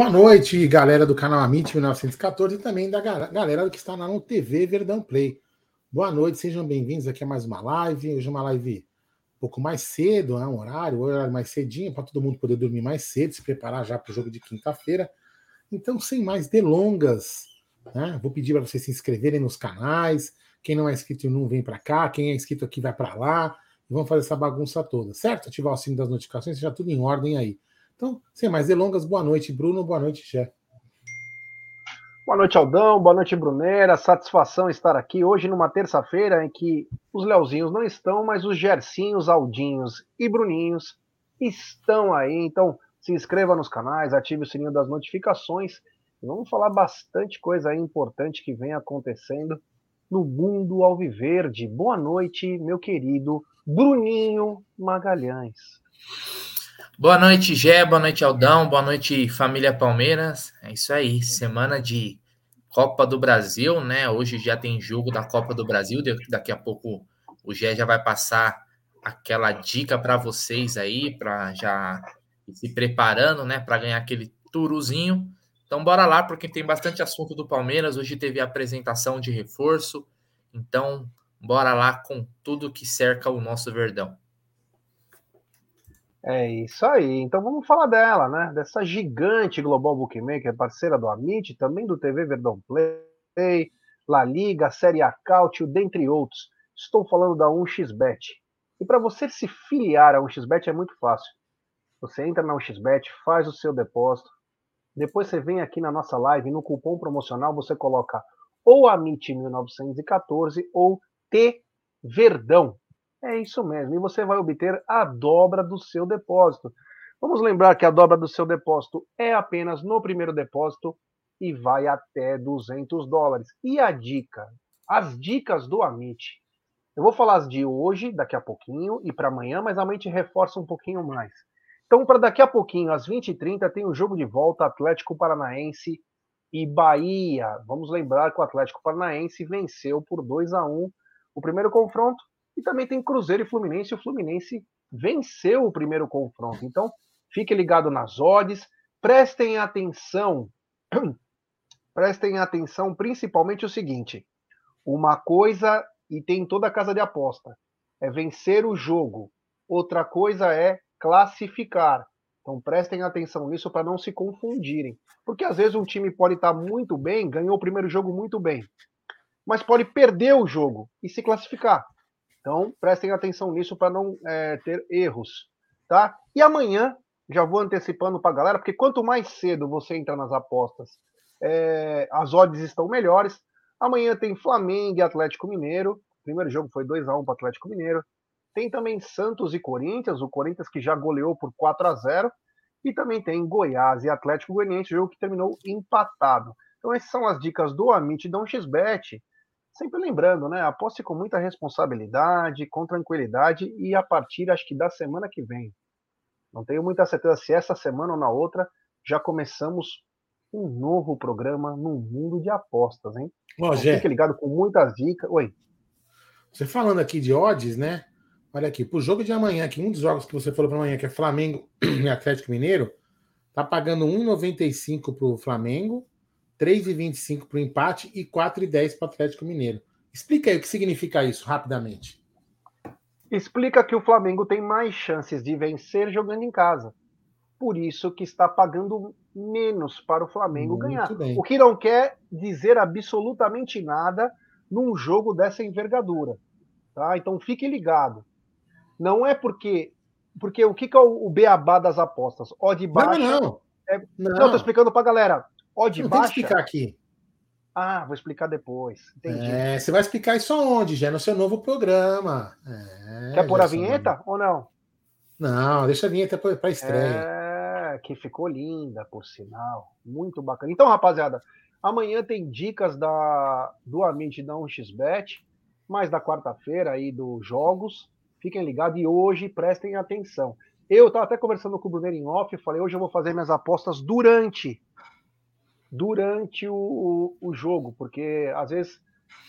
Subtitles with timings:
[0.00, 4.66] Boa noite, galera do canal Amit 1914 e também da galera que está na TV
[4.66, 5.38] Verdão Play.
[5.92, 8.14] Boa noite, sejam bem-vindos aqui a mais uma live.
[8.14, 8.78] Hoje é uma live
[9.36, 10.46] um pouco mais cedo, né?
[10.46, 13.84] um horário, um horário mais cedinho, para todo mundo poder dormir mais cedo, se preparar
[13.84, 15.10] já para o jogo de quinta-feira.
[15.70, 17.44] Então, sem mais delongas,
[17.94, 18.18] né?
[18.22, 20.32] vou pedir para vocês se inscreverem nos canais.
[20.62, 23.54] Quem não é inscrito não vem para cá, quem é inscrito aqui vai para lá.
[23.86, 25.50] Vamos fazer essa bagunça toda, certo?
[25.50, 27.58] Ativar o sino das notificações, seja tudo em ordem aí.
[28.00, 30.50] Então, sem mais delongas, boa noite, Bruno, boa noite, Jé.
[32.24, 33.94] Boa noite, Aldão, boa noite, Brunera.
[33.98, 39.28] Satisfação estar aqui hoje numa terça-feira em que os Leozinhos não estão, mas os Gercinhos,
[39.28, 40.98] Aldinhos e Bruninhos
[41.38, 42.32] estão aí.
[42.32, 45.82] Então, se inscreva nos canais, ative o sininho das notificações.
[46.22, 49.60] Vamos falar bastante coisa importante que vem acontecendo
[50.10, 51.68] no mundo alviverde.
[51.68, 55.54] Boa noite, meu querido Bruninho Magalhães.
[57.00, 60.52] Boa noite, Gé, boa noite, Aldão, boa noite, família Palmeiras.
[60.62, 62.20] É isso aí, semana de
[62.68, 64.06] Copa do Brasil, né?
[64.10, 67.06] Hoje já tem jogo da Copa do Brasil, daqui a pouco
[67.42, 68.66] o Gé já vai passar
[69.02, 72.02] aquela dica para vocês aí, para já
[72.52, 75.26] se preparando, né, para ganhar aquele turuzinho.
[75.64, 77.96] Então bora lá, porque tem bastante assunto do Palmeiras.
[77.96, 80.06] Hoje teve a apresentação de reforço.
[80.52, 81.08] Então,
[81.40, 84.18] bora lá com tudo que cerca o nosso Verdão.
[86.22, 87.20] É isso aí.
[87.20, 88.52] Então vamos falar dela, né?
[88.54, 93.70] Dessa gigante Global Bookmaker, parceira do Amit, também do TV Verdão Play,
[94.06, 96.48] La Liga, Série A Cautio, dentre outros.
[96.76, 98.18] Estou falando da 1xBet.
[98.80, 101.30] E para você se filiar a 1xBet é muito fácil.
[102.00, 104.28] Você entra na 1xBet, faz o seu depósito,
[104.96, 108.22] depois você vem aqui na nossa live, no cupom promocional você coloca
[108.64, 111.62] ou AMIT1914 ou T
[112.02, 112.76] Verdão.
[113.22, 116.72] É isso mesmo, e você vai obter a dobra do seu depósito.
[117.20, 120.96] Vamos lembrar que a dobra do seu depósito é apenas no primeiro depósito
[121.38, 123.46] e vai até 200 dólares.
[123.62, 124.46] E a dica?
[124.88, 126.40] As dicas do Amit.
[126.96, 130.08] Eu vou falar as de hoje, daqui a pouquinho, e para amanhã, mas a gente
[130.08, 131.30] reforça um pouquinho mais.
[131.86, 136.00] Então, para daqui a pouquinho, às 20h30, tem o jogo de volta Atlético Paranaense
[136.52, 137.58] e Bahia.
[137.66, 140.90] Vamos lembrar que o Atlético Paranaense venceu por 2 a 1
[141.34, 142.22] o primeiro confronto
[142.60, 143.94] e também tem Cruzeiro e Fluminense.
[143.94, 144.62] O Fluminense
[144.92, 146.64] venceu o primeiro confronto.
[146.64, 146.90] Então,
[147.32, 148.68] fique ligado nas odds.
[149.00, 150.48] Prestem atenção.
[151.94, 154.26] Prestem atenção principalmente o seguinte:
[154.84, 157.56] uma coisa, e tem toda a casa de aposta,
[158.00, 159.32] é vencer o jogo.
[159.66, 162.06] Outra coisa é classificar.
[162.40, 164.98] Então prestem atenção nisso para não se confundirem.
[165.24, 168.64] Porque às vezes um time pode estar muito bem, ganhou o primeiro jogo muito bem,
[169.46, 171.84] mas pode perder o jogo e se classificar.
[172.40, 175.48] Então, prestem atenção nisso para não é, ter erros,
[175.88, 176.16] tá?
[176.34, 176.96] E amanhã,
[177.28, 180.98] já vou antecipando para a galera, porque quanto mais cedo você entra nas apostas,
[181.42, 183.40] é, as odds estão melhores.
[183.78, 185.92] Amanhã tem Flamengo e Atlético Mineiro.
[185.92, 188.02] O primeiro jogo foi 2 a 1 para Atlético Mineiro.
[188.54, 192.32] Tem também Santos e Corinthians, o Corinthians que já goleou por 4 a 0
[192.84, 196.54] e também tem Goiás e Atlético Goianiense, jogo que terminou empatado.
[196.78, 199.22] Então essas são as dicas do Amit Dom XBet.
[199.80, 200.60] Sempre lembrando, né?
[200.60, 205.72] Aposte com muita responsabilidade, com tranquilidade e a partir, acho que da semana que vem.
[206.52, 208.68] Não tenho muita certeza se essa semana ou na outra
[209.02, 210.02] já começamos
[210.52, 213.32] um novo programa no mundo de apostas, hein?
[213.58, 215.30] Ó, então, fique ligado com muitas dicas.
[215.30, 215.50] Oi.
[216.52, 218.04] Você falando aqui de odds, né?
[218.52, 220.98] Olha aqui, pro jogo de amanhã, que um dos jogos que você falou para amanhã,
[220.98, 222.92] que é Flamengo e Atlético Mineiro,
[223.54, 226.06] tá pagando 1,95 pro Flamengo
[226.60, 229.80] 3,25 para o empate e 4,10 para o Atlético Mineiro.
[230.12, 232.20] Explica aí o que significa isso, rapidamente.
[233.30, 236.92] Explica que o Flamengo tem mais chances de vencer jogando em casa.
[237.58, 241.14] Por isso que está pagando menos para o Flamengo Muito ganhar.
[241.14, 241.38] Bem.
[241.38, 244.32] O que não quer dizer absolutamente nada
[244.70, 246.36] num jogo dessa envergadura.
[246.94, 247.16] Tá?
[247.16, 248.24] Então fique ligado.
[248.98, 249.92] Não é porque.
[250.38, 252.52] Porque o que, que é o, beabá das apostas?
[252.58, 253.18] Odd baixa.
[253.18, 253.60] Não, não.
[253.88, 254.30] É, não.
[254.32, 255.44] não, tô explicando pra galera.
[255.74, 256.24] Odd não baixa.
[256.24, 256.96] Tem que explicar aqui.
[257.74, 259.00] Ah, vou explicar depois.
[259.16, 259.50] Entendi.
[259.50, 260.96] É, você vai explicar isso aonde?
[260.96, 262.56] Já é no seu novo programa.
[262.66, 264.66] É, Quer pôr a vinheta ou não?
[265.38, 267.94] Não, deixa a vinheta para estreia.
[267.94, 269.94] É, que ficou linda, por sinal.
[270.04, 270.72] Muito bacana.
[270.72, 271.40] Então, rapaziada,
[271.82, 275.38] amanhã tem dicas da, do Amit da 1xBet,
[275.88, 278.10] mais da quarta-feira aí dos jogos.
[278.40, 280.56] Fiquem ligados e hoje prestem atenção.
[280.88, 283.48] Eu estava até conversando com o Brunner em off, falei, hoje eu vou fazer minhas
[283.48, 284.82] apostas durante
[285.90, 289.00] durante o, o, jogo, porque às vezes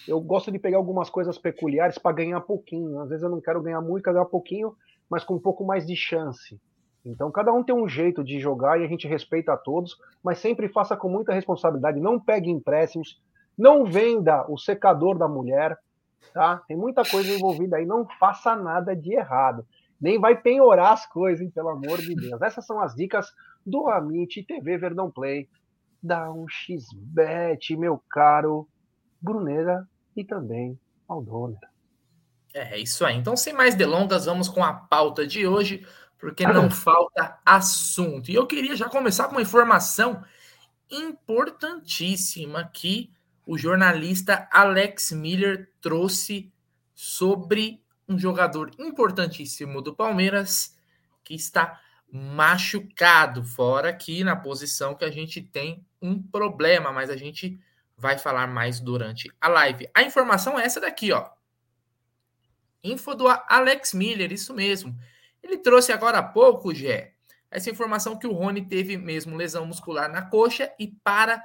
[0.08, 3.00] eu gosto de pegar algumas coisas peculiares para ganhar pouquinho.
[3.00, 4.76] Às vezes eu não quero ganhar muito, quero ganhar pouquinho,
[5.10, 6.60] mas com um pouco mais de chance.
[7.06, 10.40] Então, cada um tem um jeito de jogar e a gente respeita a todos, mas
[10.40, 12.00] sempre faça com muita responsabilidade.
[12.00, 13.20] Não pegue empréstimos,
[13.58, 15.78] não venda o secador da mulher,
[16.34, 16.62] tá?
[16.68, 17.86] Tem muita coisa envolvida aí.
[17.86, 19.66] Não faça nada de errado.
[20.00, 22.42] Nem vai penhorar as coisas, hein, pelo amor de Deus.
[22.42, 23.32] Essas são as dicas
[23.66, 25.48] do Amit TV Verdão Play.
[26.01, 28.68] Dá um xbet, meu caro
[29.21, 31.59] Brunera e também Aldona.
[32.53, 33.15] É isso aí.
[33.15, 35.86] Então, sem mais delongas, vamos com a pauta de hoje
[36.18, 38.30] porque não falta assunto.
[38.30, 40.24] E eu queria já começar com uma informação
[40.89, 43.12] importantíssima que
[43.45, 46.51] o jornalista Alex Miller trouxe
[46.94, 50.77] sobre um jogador importantíssimo do Palmeiras
[51.24, 51.80] que está
[52.12, 57.60] machucado, fora aqui na posição que a gente tem um problema, mas a gente
[57.98, 59.90] vai falar mais durante a live.
[59.94, 61.30] A informação é essa daqui, ó.
[62.84, 64.98] Info do Alex Miller, isso mesmo.
[65.42, 67.13] Ele trouxe agora há pouco, Gé,
[67.50, 71.44] essa informação que o Rony teve mesmo lesão muscular na coxa e para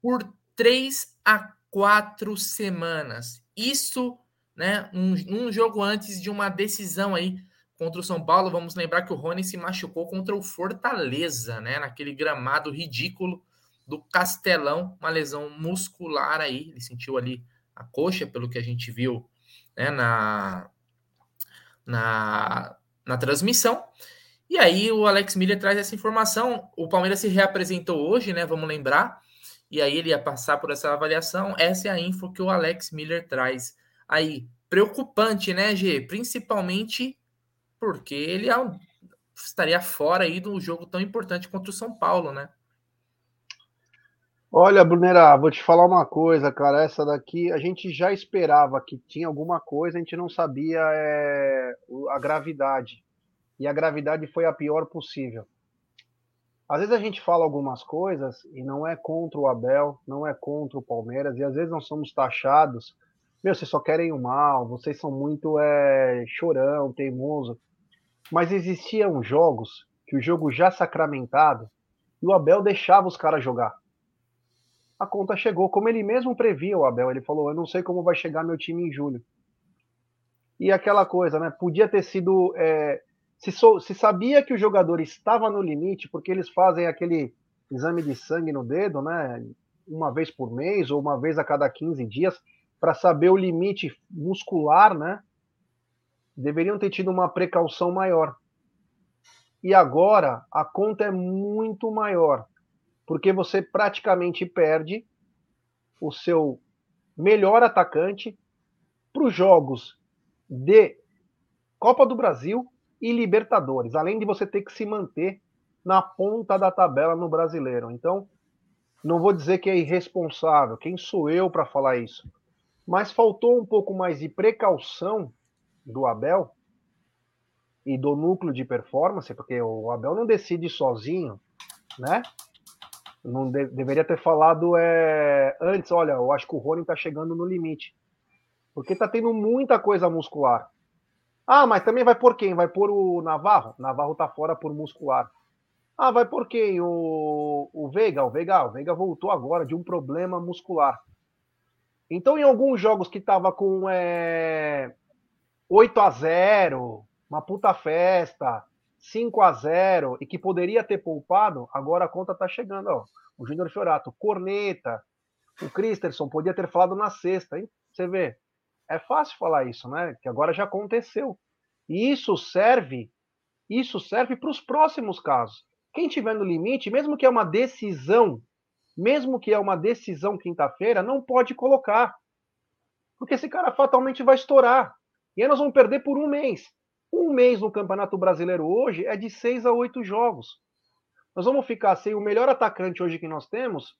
[0.00, 0.22] por
[0.54, 3.42] três a quatro semanas.
[3.56, 4.16] Isso,
[4.54, 5.14] né, um,
[5.46, 7.42] um jogo antes de uma decisão aí
[7.78, 8.50] contra o São Paulo.
[8.50, 13.42] Vamos lembrar que o Rony se machucou contra o Fortaleza, né, naquele gramado ridículo
[13.86, 16.68] do Castelão, uma lesão muscular aí.
[16.70, 17.42] Ele sentiu ali
[17.74, 19.28] a coxa, pelo que a gente viu,
[19.76, 20.68] né, na
[21.86, 22.76] na
[23.06, 23.82] na transmissão.
[24.50, 26.70] E aí o Alex Miller traz essa informação.
[26.76, 28.44] O Palmeiras se reapresentou hoje, né?
[28.44, 29.20] Vamos lembrar.
[29.70, 31.54] E aí ele ia passar por essa avaliação.
[31.58, 33.76] Essa é a info que o Alex Miller traz.
[34.06, 36.00] Aí, preocupante, né, G?
[36.00, 37.18] Principalmente
[37.80, 38.54] porque ele é
[39.34, 42.48] estaria fora aí do jogo tão importante contra o São Paulo, né?
[44.50, 46.82] Olha, Brunera, vou te falar uma coisa, cara.
[46.82, 51.74] Essa daqui a gente já esperava que tinha alguma coisa, a gente não sabia é,
[52.10, 53.04] a gravidade.
[53.60, 55.46] E a gravidade foi a pior possível.
[56.68, 60.34] Às vezes a gente fala algumas coisas e não é contra o Abel, não é
[60.34, 62.96] contra o Palmeiras, e às vezes nós somos taxados.
[63.42, 67.58] Meu, vocês só querem o mal, vocês são muito é, chorão, teimoso.
[68.30, 71.68] Mas existiam jogos que o jogo já sacramentado
[72.22, 73.74] e o Abel deixava os caras jogar
[74.98, 77.10] a conta chegou, como ele mesmo previa, o Abel.
[77.10, 79.22] Ele falou: Eu não sei como vai chegar meu time em julho.
[80.58, 81.50] E aquela coisa, né?
[81.50, 82.52] Podia ter sido.
[82.56, 83.00] É,
[83.38, 87.32] se, so, se sabia que o jogador estava no limite, porque eles fazem aquele
[87.70, 89.46] exame de sangue no dedo, né?
[89.86, 92.36] Uma vez por mês ou uma vez a cada 15 dias,
[92.80, 95.22] para saber o limite muscular, né?
[96.40, 98.36] Deveriam ter tido uma precaução maior.
[99.62, 102.46] E agora a conta é muito maior
[103.08, 105.02] porque você praticamente perde
[105.98, 106.60] o seu
[107.16, 108.38] melhor atacante
[109.14, 109.98] para os jogos
[110.48, 110.94] de
[111.78, 112.70] Copa do Brasil
[113.00, 115.40] e Libertadores, além de você ter que se manter
[115.82, 117.90] na ponta da tabela no brasileiro.
[117.90, 118.28] Então,
[119.02, 122.30] não vou dizer que é irresponsável, quem sou eu para falar isso?
[122.86, 125.32] Mas faltou um pouco mais de precaução
[125.92, 126.50] do Abel
[127.84, 131.40] e do núcleo de performance, porque o Abel não decide sozinho,
[131.98, 132.22] né?
[133.24, 137.34] Não de, deveria ter falado é, antes, olha, eu acho que o Rony está chegando
[137.34, 137.96] no limite.
[138.74, 140.70] Porque está tendo muita coisa muscular.
[141.46, 142.54] Ah, mas também vai por quem?
[142.54, 143.74] Vai por o Navarro?
[143.78, 145.30] Navarro está fora por muscular.
[145.96, 146.80] Ah, vai por quem?
[146.80, 148.22] O, o Veiga?
[148.22, 151.00] O Veiga, o Veiga voltou agora de um problema muscular.
[152.10, 154.94] Então, em alguns jogos que tava com é,
[155.68, 158.64] 8 a 0 uma puta festa,
[158.98, 162.88] 5 a 0 e que poderia ter poupado, agora a conta está chegando.
[162.88, 163.04] Ó.
[163.36, 165.02] O Júnior Fiorato, Corneta,
[165.60, 167.68] o Christensen, podia ter falado na sexta, hein?
[167.92, 168.36] Você vê,
[168.88, 170.16] é fácil falar isso, né?
[170.22, 171.38] Que agora já aconteceu.
[171.88, 173.10] E isso serve,
[173.68, 175.64] isso serve para os próximos casos.
[175.92, 178.40] Quem tiver no limite, mesmo que é uma decisão,
[178.96, 182.14] mesmo que é uma decisão quinta-feira, não pode colocar.
[183.18, 184.94] Porque esse cara fatalmente vai estourar.
[185.38, 186.66] E aí nós vamos perder por um mês.
[187.12, 190.58] Um mês no Campeonato Brasileiro hoje é de seis a oito jogos.
[191.32, 193.94] Nós vamos ficar sem o melhor atacante hoje que nós temos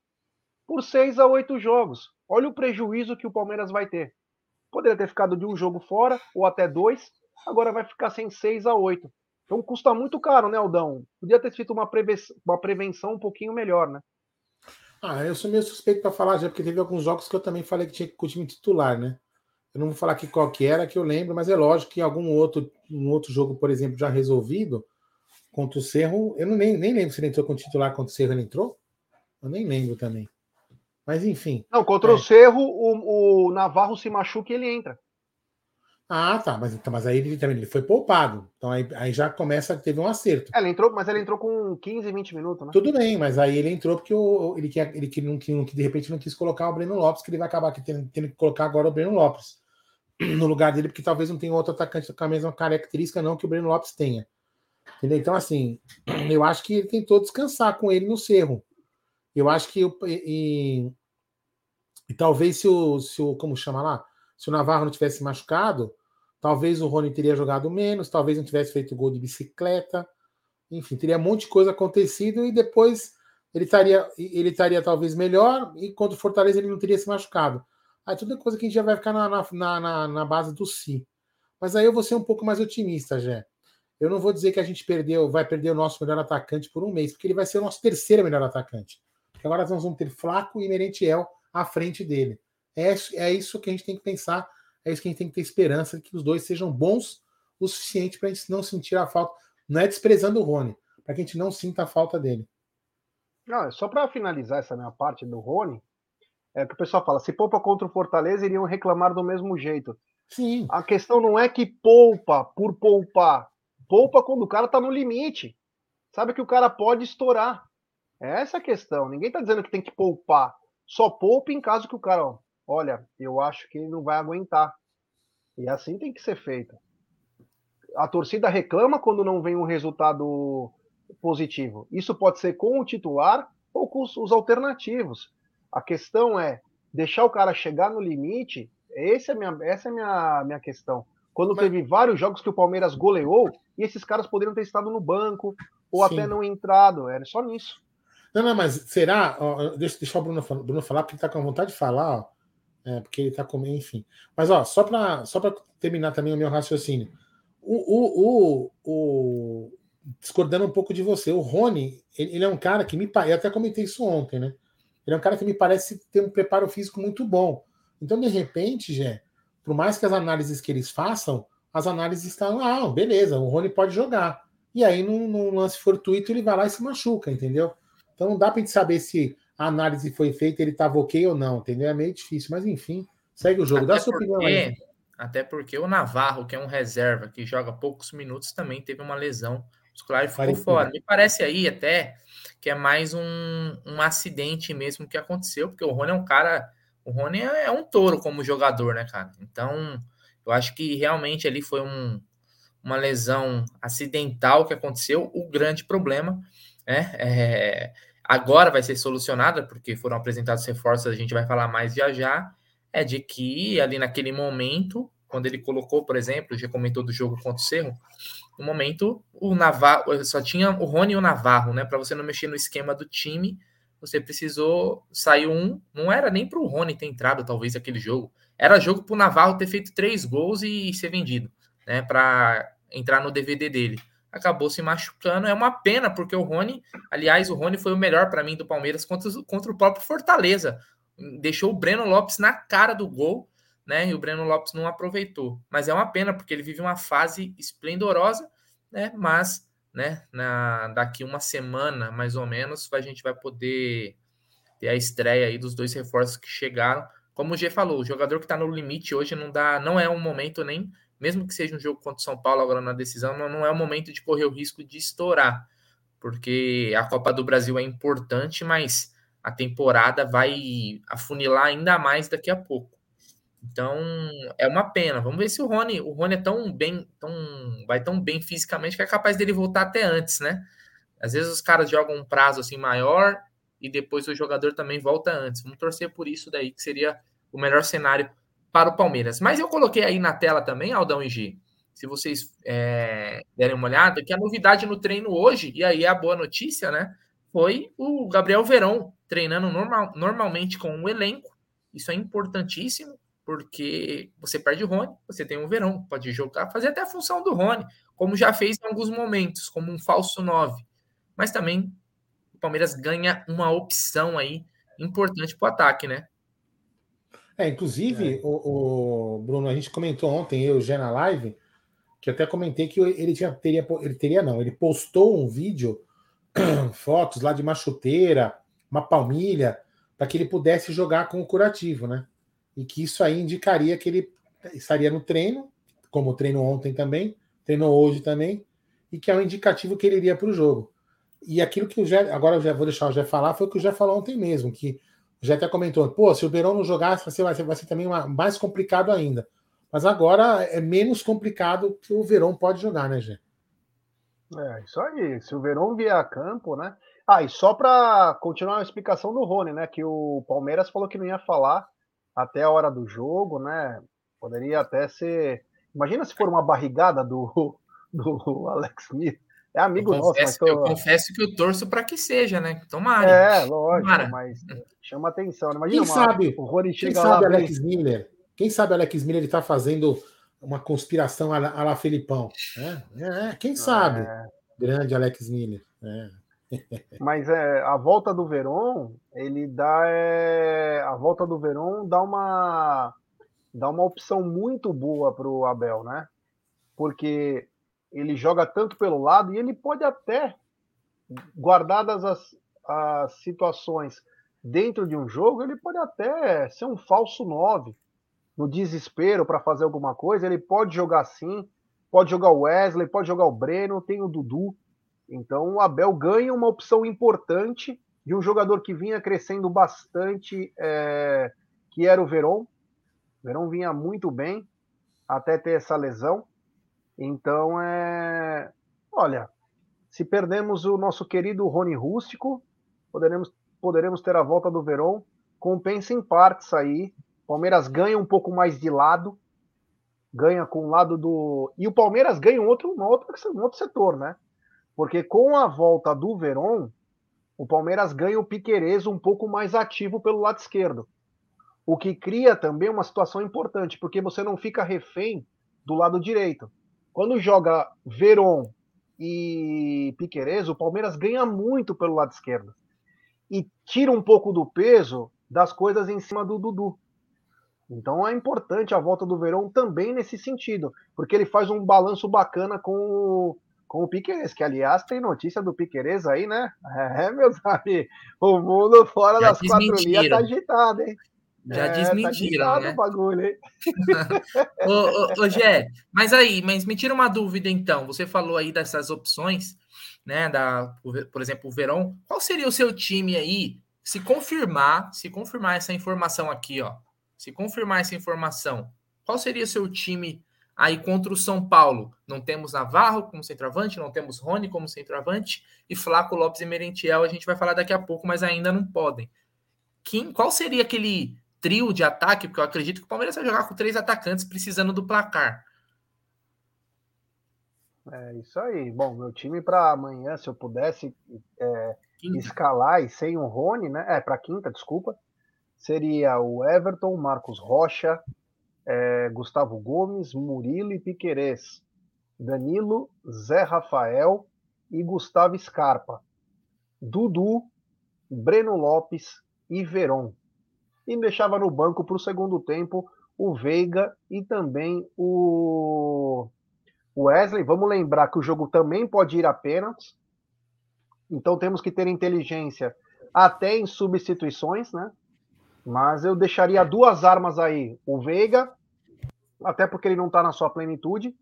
[0.66, 2.10] por seis a oito jogos.
[2.28, 4.12] Olha o prejuízo que o Palmeiras vai ter.
[4.68, 7.08] Poderia ter ficado de um jogo fora, ou até dois,
[7.46, 9.08] agora vai ficar sem seis a oito.
[9.44, 11.04] Então custa muito caro, né, Aldão?
[11.20, 14.00] Podia ter feito uma, prevenção, uma prevenção um pouquinho melhor, né?
[15.00, 17.62] Ah, eu sou meio suspeito para falar já, porque teve alguns jogos que eu também
[17.62, 19.20] falei que tinha que ir com o time titular, né?
[19.74, 22.00] Eu não vou falar aqui qual que era, que eu lembro, mas é lógico que
[22.00, 24.84] algum outro, um outro jogo, por exemplo, já resolvido,
[25.50, 28.10] contra o Cerro, eu não, nem, nem lembro se ele entrou com o titular contra
[28.12, 28.78] o Cerro, ele entrou?
[29.42, 30.28] Eu nem lembro também.
[31.06, 31.64] Mas enfim.
[31.70, 32.14] Não, contra é.
[32.14, 34.98] o Cerro, o, o, Navarro se machuca e ele entra.
[36.10, 38.48] Ah, tá, mas, então, mas aí ele também ele foi poupado.
[38.56, 40.50] Então aí, aí já começa, teve um acerto.
[40.56, 42.72] Ele entrou, mas ele entrou com 15, 20 minutos, né?
[42.72, 45.82] Tudo bem, mas aí ele entrou porque o, ele, quer, ele que, não, que, de
[45.82, 48.64] repente não quis colocar o Breno Lopes, que ele vai acabar tendo, tendo que colocar
[48.64, 49.58] agora o Breno Lopes
[50.18, 53.44] no lugar dele, porque talvez não tenha outro atacante com a mesma característica, não, que
[53.44, 54.26] o Breno Lopes tenha.
[54.98, 55.18] Entendeu?
[55.18, 55.78] Então, assim,
[56.30, 58.64] eu acho que ele tentou descansar com ele no cerro.
[59.34, 59.82] Eu acho que.
[60.06, 60.90] E,
[62.08, 63.36] e talvez se o, se o.
[63.36, 64.04] Como chama lá?
[64.36, 65.94] Se o Navarro não tivesse machucado,
[66.40, 70.08] talvez o Rony teria jogado menos, talvez não tivesse feito gol de bicicleta.
[70.70, 73.14] Enfim, teria um monte de coisa acontecido e depois
[73.54, 77.64] ele estaria, ele estaria talvez melhor e contra o Fortaleza ele não teria se machucado.
[78.04, 80.54] Aí tudo é coisa que a gente já vai ficar na, na, na, na base
[80.54, 81.06] do si.
[81.60, 83.44] Mas aí eu vou ser um pouco mais otimista, Jé.
[84.00, 86.84] Eu não vou dizer que a gente perdeu, vai perder o nosso melhor atacante por
[86.84, 89.00] um mês, porque ele vai ser o nosso terceiro melhor atacante.
[89.42, 92.38] Agora nós vamos ter Flaco e Merentiel à frente dele.
[92.76, 94.48] É, é isso que a gente tem que pensar,
[94.84, 97.22] é isso que a gente tem que ter esperança, que os dois sejam bons
[97.60, 99.34] o suficiente para a gente não sentir a falta.
[99.68, 102.48] Não é desprezando o Rony, para que a gente não sinta a falta dele.
[103.46, 105.82] Não, é só para finalizar essa minha parte do Rony,
[106.54, 109.98] é que o pessoal fala, se poupa contra o Fortaleza, iriam reclamar do mesmo jeito.
[110.28, 110.66] Sim.
[110.70, 113.48] A questão não é que poupa por poupar.
[113.88, 115.56] Poupa quando o cara tá no limite.
[116.14, 117.64] Sabe que o cara pode estourar.
[118.20, 119.08] É essa a questão.
[119.08, 120.54] Ninguém tá dizendo que tem que poupar.
[120.86, 124.18] Só poupa em caso que o cara, ó, olha, eu acho que ele não vai
[124.18, 124.74] aguentar.
[125.56, 126.76] E assim tem que ser feito.
[127.96, 130.70] A torcida reclama quando não vem um resultado
[131.20, 131.88] positivo.
[131.90, 135.32] Isso pode ser com o titular ou com os, os alternativos.
[135.72, 136.60] A questão é
[136.92, 138.70] deixar o cara chegar no limite.
[138.94, 141.06] Essa é a minha, essa é minha, minha questão.
[141.32, 141.60] Quando Mas...
[141.60, 145.56] teve vários jogos que o Palmeiras goleou, e esses caras poderiam ter estado no banco,
[145.90, 146.14] ou Sim.
[146.14, 147.08] até não entrado.
[147.08, 147.80] Era só nisso.
[148.34, 149.36] Não, não, mas será?
[149.40, 152.24] Ó, deixa, deixa o Bruno, Bruno falar, porque ele está com vontade de falar, ó,
[152.88, 154.02] é, porque ele está comendo, enfim.
[154.34, 155.40] Mas, ó, só para só
[155.78, 157.12] terminar também o meu raciocínio.
[157.60, 159.72] O, o, o, o,
[160.18, 163.34] discordando um pouco de você, o Rony, ele, ele é um cara que me eu
[163.34, 164.54] até comentei isso ontem, né?
[165.06, 167.62] Ele é um cara que me parece ter um preparo físico muito bom.
[168.00, 169.22] Então, de repente, Jé,
[169.62, 173.68] por mais que as análises que eles façam, as análises estão, ah, beleza, o Rony
[173.68, 174.42] pode jogar.
[174.74, 177.72] E aí, num, num lance fortuito, ele vai lá e se machuca, entendeu?
[178.14, 181.34] Então não dá para gente saber se a análise foi feita, ele estava ok ou
[181.34, 181.88] não, entendeu?
[181.88, 183.84] É meio difícil, mas enfim, segue o jogo.
[183.84, 184.74] Até Dá sua porque, opinião aí.
[185.18, 189.16] Até porque o Navarro, que é um reserva, que joga poucos minutos, também teve uma
[189.16, 190.90] lesão muscular e ficou Parece fora.
[190.90, 192.16] Me parece aí até
[192.60, 196.70] que é mais um, um acidente mesmo que aconteceu, porque o Rony é um cara
[197.04, 199.32] o Rony é, é um touro como jogador, né, cara?
[199.40, 199.98] Então,
[200.44, 202.20] eu acho que realmente ali foi um,
[202.84, 205.30] uma lesão acidental que aconteceu.
[205.34, 206.38] O grande problema
[206.86, 207.92] né, é,
[208.28, 212.52] agora vai ser solucionada, porque foram apresentados reforços, a gente vai falar mais já já,
[212.92, 217.36] é de que ali naquele momento, quando ele colocou, por exemplo, já comentou do jogo
[217.36, 217.92] contra o Cerro,
[218.58, 222.22] no momento o Navarro, só tinha o Rony e o Navarro, né, para você não
[222.22, 223.58] mexer no esquema do time,
[224.00, 225.80] você precisou sair um.
[225.92, 228.32] Não era nem para o Rony ter entrado, talvez, aquele jogo.
[228.56, 231.50] Era jogo para o Navarro ter feito três gols e ser vendido,
[231.86, 232.02] né?
[232.02, 233.98] Para entrar no DVD dele.
[234.30, 235.46] Acabou se machucando.
[235.46, 238.66] É uma pena, porque o Rony, aliás, o Rony foi o melhor para mim do
[238.66, 240.78] Palmeiras contra, contra o próprio Fortaleza.
[241.40, 243.48] Deixou o Breno Lopes na cara do gol,
[243.86, 244.08] né?
[244.08, 245.60] E o Breno Lopes não aproveitou.
[245.70, 248.48] Mas é uma pena, porque ele vive uma fase esplendorosa,
[248.92, 249.12] né?
[249.16, 249.68] Mas
[249.98, 250.22] né?
[250.32, 254.16] Na, daqui uma semana, mais ou menos, a gente vai poder
[254.78, 257.04] ter a estreia aí dos dois reforços que chegaram.
[257.34, 260.08] Como o G falou, o jogador que está no limite hoje não dá, não é
[260.08, 260.88] um momento nem,
[261.20, 263.70] mesmo que seja um jogo contra o São Paulo agora na decisão, não, não é
[263.70, 265.68] o momento de correr o risco de estourar,
[266.20, 272.50] porque a Copa do Brasil é importante, mas a temporada vai afunilar ainda mais daqui
[272.50, 272.98] a pouco.
[273.62, 273.96] Então,
[274.56, 275.20] é uma pena.
[275.20, 277.30] Vamos ver se o Rony, o Rony é tão bem, tão,
[277.86, 280.64] vai tão bem fisicamente que é capaz dele voltar até antes, né?
[281.20, 283.36] Às vezes os caras jogam um prazo assim maior
[283.80, 285.62] e depois o jogador também volta antes.
[285.62, 287.18] Vamos torcer por isso daí, que seria
[287.52, 288.30] o melhor cenário
[288.72, 289.40] para o Palmeiras.
[289.40, 291.56] Mas eu coloquei aí na tela também, Aldão e G,
[291.94, 296.14] se vocês é, derem uma olhada, que a novidade no treino hoje, e aí a
[296.14, 297.12] boa notícia, né?
[297.52, 301.56] Foi o Gabriel Verão treinando normal, normalmente com o elenco.
[301.92, 306.88] Isso é importantíssimo porque você perde o Rony, você tem um Verão, pode jogar, fazer
[306.88, 307.84] até a função do Rony,
[308.14, 310.84] como já fez em alguns momentos, como um falso 9.
[311.34, 311.90] Mas também
[312.54, 314.66] o Palmeiras ganha uma opção aí
[315.00, 316.28] importante para o ataque, né?
[317.58, 318.40] É, inclusive, é.
[318.42, 321.56] O, o, Bruno, a gente comentou ontem, eu já na live,
[322.20, 326.00] que eu até comentei que ele tinha, teria, ele teria não, ele postou um vídeo,
[326.94, 328.56] fotos lá de uma chuteira,
[328.90, 329.78] uma palmilha,
[330.16, 332.26] para que ele pudesse jogar com o curativo, né?
[332.78, 334.30] e que isso aí indicaria que ele
[334.72, 335.68] estaria no treino,
[336.12, 337.34] como treinou ontem também,
[337.64, 338.64] treinou hoje também,
[339.10, 340.92] e que é um indicativo que ele iria para o jogo.
[341.44, 343.70] E aquilo que o Jé, agora eu já vou deixar o Jé falar, foi o
[343.70, 345.00] que o Jé falou ontem mesmo, que
[345.40, 347.86] Jé até comentou, pô, se o Verão não jogar, vai ser, vai ser, vai ser
[347.86, 349.46] também uma, mais complicado ainda.
[349.92, 353.38] Mas agora é menos complicado que o Verão pode jogar, né, Jé?
[354.56, 355.40] É, isso aí.
[355.40, 356.96] Se o Verão vier a campo, né?
[357.26, 359.86] Ah, e só para continuar a explicação do Rony, né?
[359.86, 361.86] Que o Palmeiras falou que não ia falar
[362.34, 364.02] até a hora do jogo, né?
[364.40, 365.64] Poderia até ser.
[365.94, 367.76] Imagina se for uma barrigada do,
[368.12, 369.38] do Alex Smith.
[369.78, 370.66] É amigo eu confesso, nosso, mas tô...
[370.66, 372.80] Eu confesso que eu torço para que seja, né?
[372.90, 373.30] Tomara.
[373.30, 374.28] É, lógico, Tomara.
[374.28, 374.58] mas
[375.00, 375.70] chama atenção.
[375.70, 375.76] Né?
[375.76, 378.30] Imagina quem uma, sabe, o Rony quem sabe Alex Miller?
[378.56, 380.20] Quem sabe Alex Miller ele tá fazendo
[380.60, 382.48] uma conspiração a la, Felipão?
[382.76, 384.22] É, é, quem sabe?
[384.22, 384.46] É.
[384.76, 385.84] Grande Alex Miller.
[386.02, 386.28] É.
[387.20, 393.14] Mas é, a volta do Verón, ele dá é, a volta do Verón dá uma
[393.72, 396.26] dá uma opção muito boa para o Abel, né?
[396.96, 397.67] Porque
[398.12, 400.54] ele joga tanto pelo lado e ele pode até,
[401.56, 404.22] guardadas as, as situações
[404.62, 407.94] dentro de um jogo, ele pode até ser um falso 9
[408.56, 410.46] no desespero para fazer alguma coisa.
[410.46, 411.68] Ele pode jogar assim,
[412.10, 414.74] pode jogar o Wesley, pode jogar o Breno, tem o Dudu.
[415.28, 421.52] Então o Abel ganha uma opção importante de um jogador que vinha crescendo bastante, é,
[421.90, 422.62] que era o Verón.
[422.62, 422.66] O
[423.44, 424.66] Verón vinha muito bem
[425.26, 426.44] até ter essa lesão.
[427.18, 428.72] Então é.
[429.10, 429.48] Olha,
[430.08, 432.62] se perdemos o nosso querido Rony Rústico,
[433.10, 435.22] poderemos, poderemos ter a volta do Verón.
[435.58, 437.12] Compensa em partes aí.
[437.46, 439.38] Palmeiras ganha um pouco mais de lado,
[440.32, 441.72] ganha com o lado do.
[441.76, 444.36] E o Palmeiras ganha um outro, um outro, um outro setor, né?
[444.94, 446.90] Porque com a volta do Verón,
[447.56, 451.08] o Palmeiras ganha o Piquerez um pouco mais ativo pelo lado esquerdo.
[451.84, 455.46] O que cria também uma situação importante, porque você não fica refém
[455.84, 456.70] do lado direito.
[457.12, 458.70] Quando joga Verón
[459.18, 462.74] e Piquerez, o Palmeiras ganha muito pelo lado esquerdo.
[463.50, 466.98] E tira um pouco do peso das coisas em cima do Dudu.
[467.90, 472.28] Então é importante a volta do Verón também nesse sentido, porque ele faz um balanço
[472.28, 476.70] bacana com o, com o Piqueires, que aliás tem notícia do Piqueires aí, né?
[477.18, 478.08] É, meus amigos,
[478.40, 481.16] o mundo fora Já das quatro linhas tá agitado, hein?
[481.68, 482.90] Já é, desmentiram, tá né?
[482.90, 483.56] o bagulho, hein?
[484.86, 488.06] ô, ô, ô, Gé, mas aí, mas me tira uma dúvida então.
[488.06, 489.76] Você falou aí dessas opções,
[490.24, 490.48] né?
[490.48, 490.94] Da,
[491.30, 492.16] por exemplo, o Verão.
[492.26, 493.80] Qual seria o seu time aí?
[494.02, 496.96] Se confirmar, se confirmar essa informação aqui, ó.
[497.36, 498.90] Se confirmar essa informação,
[499.24, 500.42] qual seria o seu time
[500.78, 505.64] Aí contra o São Paulo, não temos Navarro como centroavante, não temos Rony como centroavante
[505.90, 508.86] e Flaco Lopes e Merentiel, a gente vai falar daqui a pouco, mas ainda não
[508.86, 509.28] podem.
[510.04, 512.48] Quem, qual seria aquele trio de ataque?
[512.48, 515.64] Porque eu acredito que o Palmeiras vai jogar com três atacantes precisando do placar.
[518.10, 518.90] É isso aí.
[518.90, 521.14] Bom, meu time para amanhã, se eu pudesse
[521.60, 521.96] é,
[522.36, 524.04] escalar e sem o Rony, né?
[524.08, 525.16] É, para quinta, desculpa.
[525.76, 528.20] Seria o Everton, Marcos Rocha,
[528.84, 531.82] é, Gustavo Gomes, Murilo e Piquerez,
[532.38, 534.46] Danilo, Zé Rafael
[534.90, 536.22] e Gustavo Scarpa,
[537.00, 537.62] Dudu,
[538.30, 540.32] Breno Lopes e Veron.
[541.08, 546.46] E deixava no banco para o segundo tempo o Veiga e também o
[547.16, 547.64] Wesley.
[547.64, 550.14] Vamos lembrar que o jogo também pode ir a pênaltis.
[551.30, 552.94] Então temos que ter inteligência
[553.32, 555.10] até em substituições, né?
[555.84, 558.70] Mas eu deixaria duas armas aí: o Veiga
[559.64, 561.34] até porque ele não está na sua plenitude.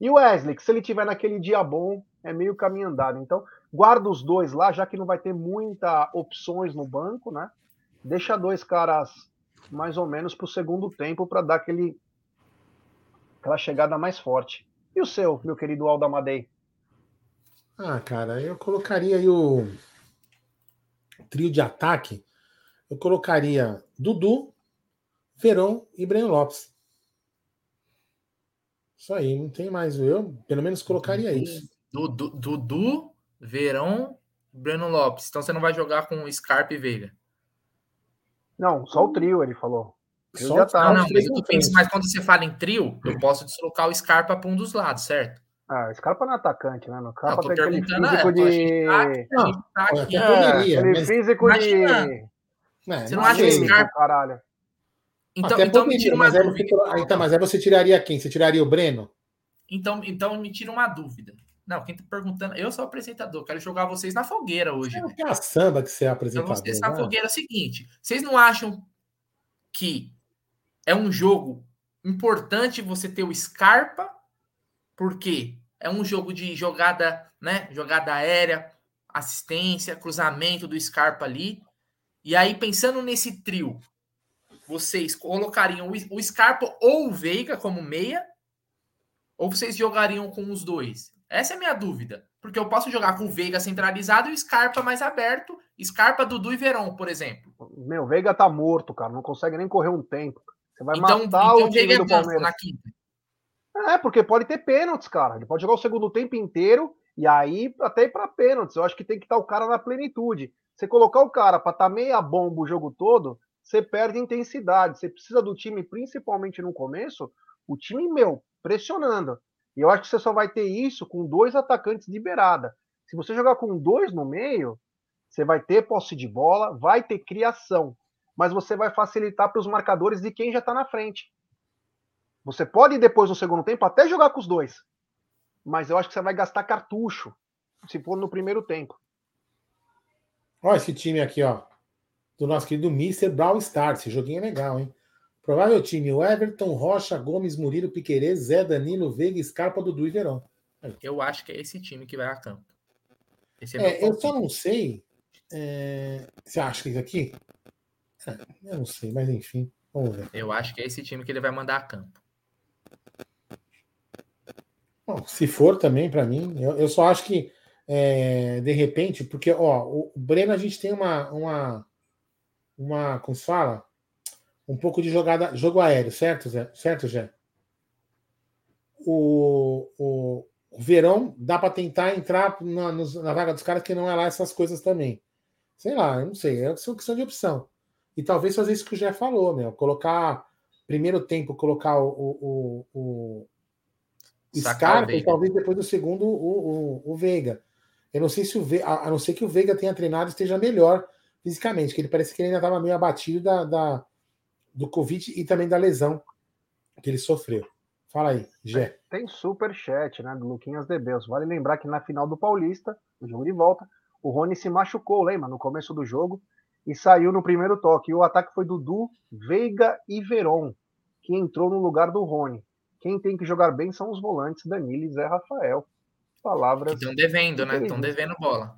[0.00, 3.18] E o Wesley, que se ele tiver naquele dia bom, é meio caminho andado.
[3.18, 7.50] Então, guarda os dois lá, já que não vai ter muita opções no banco, né?
[8.04, 9.10] Deixa dois caras
[9.70, 11.98] mais ou menos para o segundo tempo para dar aquele,
[13.40, 14.66] aquela chegada mais forte.
[14.94, 16.48] E o seu, meu querido Aldo Amadei?
[17.78, 19.66] Ah, cara, eu colocaria aí o
[21.30, 22.24] trio de ataque.
[22.90, 24.52] Eu colocaria Dudu,
[25.34, 26.72] Verão e Breno Lopes.
[28.98, 29.98] Isso aí, não tem mais.
[29.98, 31.68] Eu, pelo menos, colocaria isso.
[31.90, 34.18] Dudu, Dudu Verão,
[34.52, 35.28] Breno Lopes.
[35.28, 37.12] Então você não vai jogar com Scarpa e Veiga?
[38.62, 39.92] Não, só o trio, ele falou.
[40.36, 43.44] Só já tá, não, não, mas, penso, mas quando você fala em trio, eu posso
[43.44, 45.42] deslocar o Scarpa para um dos lados, certo?
[45.68, 47.00] Ah, o Scarpa não é atacante, né?
[47.00, 49.28] O Scarpa tem aquele físico é, de.
[49.32, 52.24] Não, tá aqui, é, aquele físico imagina, de.
[52.86, 53.90] você não acha o Scarpa.
[53.94, 54.40] Caralho.
[55.34, 56.76] Então, Até então me tira uma mas dúvida.
[56.76, 58.20] Você, então, mas aí você tiraria quem?
[58.20, 59.10] Você tiraria o Breno?
[59.68, 61.34] Então, então me tira uma dúvida.
[61.66, 64.96] Não, quem tá perguntando, eu sou apresentador, quero jogar vocês na fogueira hoje.
[64.96, 66.52] É a samba que você é apresentador.
[66.52, 66.96] Então, vocês na né?
[66.96, 68.84] fogueira é o seguinte: vocês não acham
[69.72, 70.12] que
[70.84, 71.64] é um jogo
[72.04, 74.10] importante você ter o Scarpa,
[74.96, 77.68] porque é um jogo de jogada, né?
[77.70, 78.72] Jogada aérea,
[79.08, 81.62] assistência, cruzamento do Scarpa ali.
[82.24, 83.80] E aí, pensando nesse trio,
[84.66, 88.26] vocês colocariam o Scarpa ou o Veiga como meia?
[89.36, 91.12] Ou vocês jogariam com os dois?
[91.32, 92.26] Essa é a minha dúvida.
[92.42, 95.56] Porque eu posso jogar com o Veiga centralizado e o Scarpa mais aberto.
[95.82, 97.52] Scarpa, Dudu e Verão, por exemplo.
[97.76, 99.12] Meu, o Veiga tá morto, cara.
[99.12, 100.42] Não consegue nem correr um tempo.
[100.74, 102.42] Você vai então, matar então o time do Palmeiras.
[102.42, 102.90] Na quinta.
[103.74, 105.36] É, porque pode ter pênaltis, cara.
[105.36, 108.76] Ele pode jogar o segundo tempo inteiro e aí até ir para pênaltis.
[108.76, 110.52] Eu acho que tem que estar o cara na plenitude.
[110.76, 114.98] Você colocar o cara para estar tá meia bomba o jogo todo, você perde intensidade.
[114.98, 117.32] Você precisa do time, principalmente no começo,
[117.66, 119.38] o time meu, pressionando.
[119.76, 122.76] E eu acho que você só vai ter isso com dois atacantes de beirada.
[123.06, 124.78] Se você jogar com dois no meio,
[125.28, 127.96] você vai ter posse de bola, vai ter criação,
[128.36, 131.32] mas você vai facilitar para os marcadores de quem já está na frente.
[132.44, 134.82] Você pode, depois no segundo tempo, até jogar com os dois.
[135.64, 137.34] Mas eu acho que você vai gastar cartucho
[137.88, 138.98] se for no primeiro tempo.
[140.60, 141.62] Olha esse time aqui, ó.
[142.38, 143.28] Do nosso querido Mr.
[143.28, 143.94] Brawl Star.
[143.94, 144.92] Esse joguinho é legal, hein?
[145.42, 150.42] Provável time: o Everton, Rocha, Gomes, Murilo, Piquerez, Zé, Danilo, Veiga, Scarpa, Dudu e Verão.
[151.02, 152.64] Eu acho que é esse time que vai a campo.
[153.60, 155.04] É é, eu só não sei.
[155.52, 156.26] É...
[156.44, 157.32] Você acha que isso aqui?
[158.26, 159.70] É, eu não sei, mas enfim.
[159.92, 160.28] Vamos ver.
[160.32, 162.20] Eu acho que é esse time que ele vai mandar a campo.
[165.06, 167.52] Bom, se for também, para mim, eu, eu, só acho que
[167.86, 171.86] é, de repente, porque ó, o Breno a gente tem uma, uma,
[172.78, 173.84] uma, como se fala?
[174.72, 176.70] Um pouco de jogada, jogo aéreo, certo, Zé?
[176.72, 177.30] Certo, Zé?
[179.04, 184.10] O, o, o Verão dá para tentar entrar na, na vaga dos caras que não
[184.10, 185.20] é lá essas coisas também.
[185.76, 187.68] Sei lá, eu não sei, é só questão de opção.
[188.16, 189.72] E talvez fazer isso que o Jé falou, meu.
[189.72, 190.46] Colocar
[190.86, 193.46] primeiro tempo, colocar o, o, o,
[194.54, 197.62] o Scarpa e talvez depois do segundo o, o, o Veiga.
[198.10, 200.32] Eu não sei se o Veiga, a não ser que o Veiga tenha treinado e
[200.32, 201.06] esteja melhor
[201.42, 204.06] fisicamente, que ele parece que ele ainda estava meio abatido da, da,
[204.74, 206.22] do Covid e também da lesão
[207.02, 207.66] que ele sofreu.
[208.12, 208.98] Fala aí, Gé.
[209.08, 211.26] Tem super chat, né, do Luquinhas Debeus.
[211.26, 213.88] Vale lembrar que na final do Paulista, no jogo de volta,
[214.22, 215.48] o Rony se machucou, lembra?
[215.48, 216.40] No começo do jogo,
[216.86, 218.10] e saiu no primeiro toque.
[218.10, 220.74] E o ataque foi Dudu, Veiga e Veron,
[221.22, 222.62] que entrou no lugar do Rony.
[223.00, 225.86] Quem tem que jogar bem são os volantes Danilo e Zé Rafael.
[226.42, 226.94] Palavras.
[226.94, 227.78] Estão devendo, né?
[227.78, 228.76] Estão devendo bola.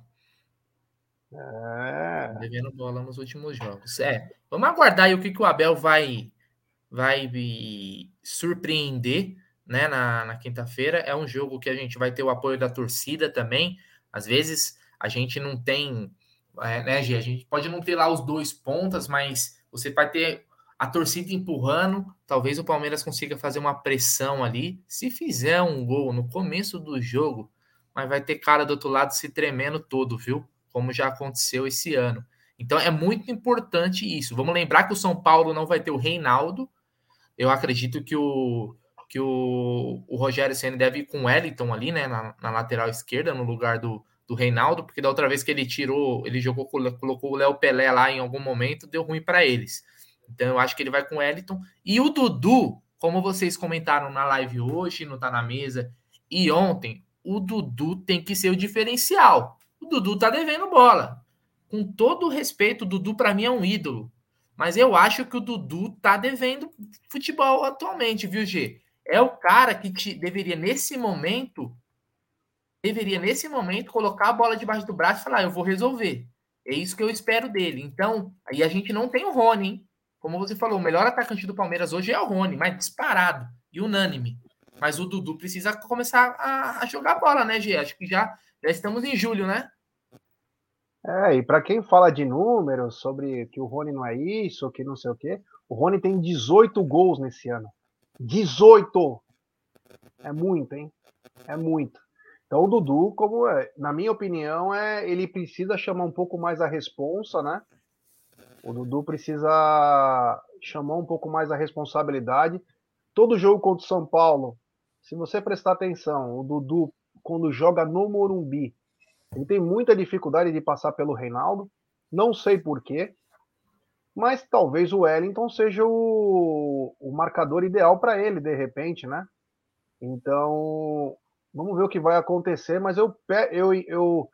[1.37, 2.39] É.
[2.39, 3.99] Devendo bola nos últimos jogos.
[3.99, 4.31] É.
[4.49, 6.31] Vamos aguardar o que, que o Abel vai,
[6.89, 7.29] vai
[8.23, 10.99] surpreender né, na, na quinta-feira.
[10.99, 13.77] É um jogo que a gente vai ter o apoio da torcida também.
[14.11, 16.11] Às vezes a gente não tem
[16.61, 17.15] é, né, Gê?
[17.15, 20.45] A gente pode não ter lá os dois pontas, mas você vai ter
[20.77, 22.05] a torcida empurrando.
[22.25, 24.81] Talvez o Palmeiras consiga fazer uma pressão ali.
[24.87, 27.51] Se fizer um gol no começo do jogo,
[27.93, 30.47] mas vai ter cara do outro lado se tremendo todo, viu?
[30.75, 32.21] Como já aconteceu esse ano.
[32.59, 34.35] Então é muito importante isso.
[34.35, 36.69] Vamos lembrar que o São Paulo não vai ter o Reinaldo.
[37.37, 38.75] Eu acredito que o,
[39.07, 42.07] que o, o Rogério Senna deve ir com o Wellington ali, né?
[42.07, 45.65] Na, na lateral esquerda, no lugar do, do Reinaldo, porque da outra vez que ele
[45.65, 49.81] tirou, ele jogou, colocou o Léo Pelé lá em algum momento, deu ruim para eles.
[50.29, 51.57] Então eu acho que ele vai com o Wellington.
[51.85, 55.89] E o Dudu, como vocês comentaram na live hoje, não tá na mesa,
[56.29, 59.57] e ontem, o Dudu tem que ser o diferencial.
[59.79, 61.23] O Dudu tá devendo bola.
[61.69, 64.11] Com todo o respeito, o Dudu para mim é um ídolo.
[64.55, 66.69] Mas eu acho que o Dudu tá devendo
[67.09, 68.81] futebol atualmente, viu, G?
[69.05, 71.75] É o cara que te, deveria, nesse momento,
[72.83, 76.25] deveria, nesse momento, colocar a bola debaixo do braço e falar: eu vou resolver.
[76.65, 77.81] É isso que eu espero dele.
[77.81, 79.87] Então, aí a gente não tem o Rony, hein?
[80.19, 83.79] Como você falou, o melhor atacante do Palmeiras hoje é o Rony, mas disparado e
[83.79, 84.39] unânime.
[84.79, 87.77] Mas o Dudu precisa começar a, a jogar bola, né, Gê?
[87.77, 88.35] Acho que já,
[88.65, 89.69] já estamos em julho, né?
[91.05, 94.83] É, e para quem fala de números, sobre que o Rony não é isso, que
[94.83, 97.69] não sei o quê, o Rony tem 18 gols nesse ano.
[98.19, 99.21] 18!
[100.23, 100.91] É muito, hein?
[101.47, 101.99] É muito.
[102.47, 106.59] Então o Dudu, como é, na minha opinião, é ele precisa chamar um pouco mais
[106.59, 107.61] a responsa, né?
[108.63, 112.59] O Dudu precisa chamar um pouco mais a responsabilidade.
[113.13, 114.57] Todo jogo contra o São Paulo,
[115.03, 116.91] se você prestar atenção, o Dudu,
[117.25, 118.73] quando joga no Morumbi,
[119.35, 121.69] ele tem muita dificuldade de passar pelo Reinaldo.
[122.11, 123.13] Não sei porquê,
[124.15, 129.25] mas talvez o Wellington seja o, o marcador ideal para ele, de repente, né?
[129.99, 131.17] Então,
[131.55, 133.15] Vamos ver o que vai acontecer, mas eu,
[133.49, 134.29] eu, eu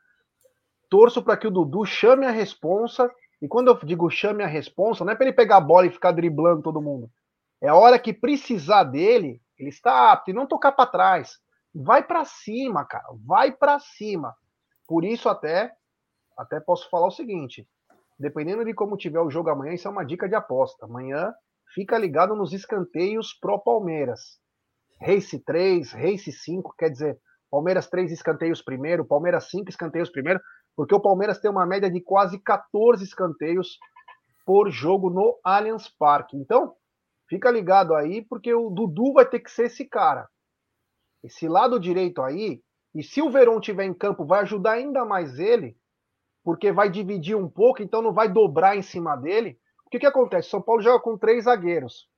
[0.89, 3.11] torço para que o Dudu chame a responsa.
[3.39, 5.91] E quando eu digo chame a responsa, não é para ele pegar a bola e
[5.91, 7.11] ficar driblando todo mundo.
[7.61, 11.37] É a hora que precisar dele, ele está apto e não tocar para trás.
[11.73, 13.05] Vai para cima, cara.
[13.25, 14.35] Vai para cima.
[14.87, 15.71] Por isso até
[16.37, 17.67] até posso falar o seguinte,
[18.17, 20.85] dependendo de como tiver o jogo amanhã, isso é uma dica de aposta.
[20.85, 21.33] Amanhã
[21.73, 24.39] fica ligado nos escanteios pro Palmeiras.
[24.99, 30.39] Race 3, Race 5, quer dizer, Palmeiras 3 escanteios primeiro, Palmeiras 5 escanteios primeiro,
[30.75, 33.77] porque o Palmeiras tem uma média de quase 14 escanteios
[34.45, 36.37] por jogo no Allianz Parque.
[36.37, 36.75] Então,
[37.27, 40.29] fica ligado aí, porque o Dudu vai ter que ser esse cara.
[41.23, 42.61] Esse lado direito aí,
[42.93, 45.77] e se o Verón tiver em campo, vai ajudar ainda mais ele,
[46.43, 49.59] porque vai dividir um pouco, então não vai dobrar em cima dele.
[49.85, 50.49] O que, que acontece?
[50.49, 52.09] São Paulo joga com três zagueiros.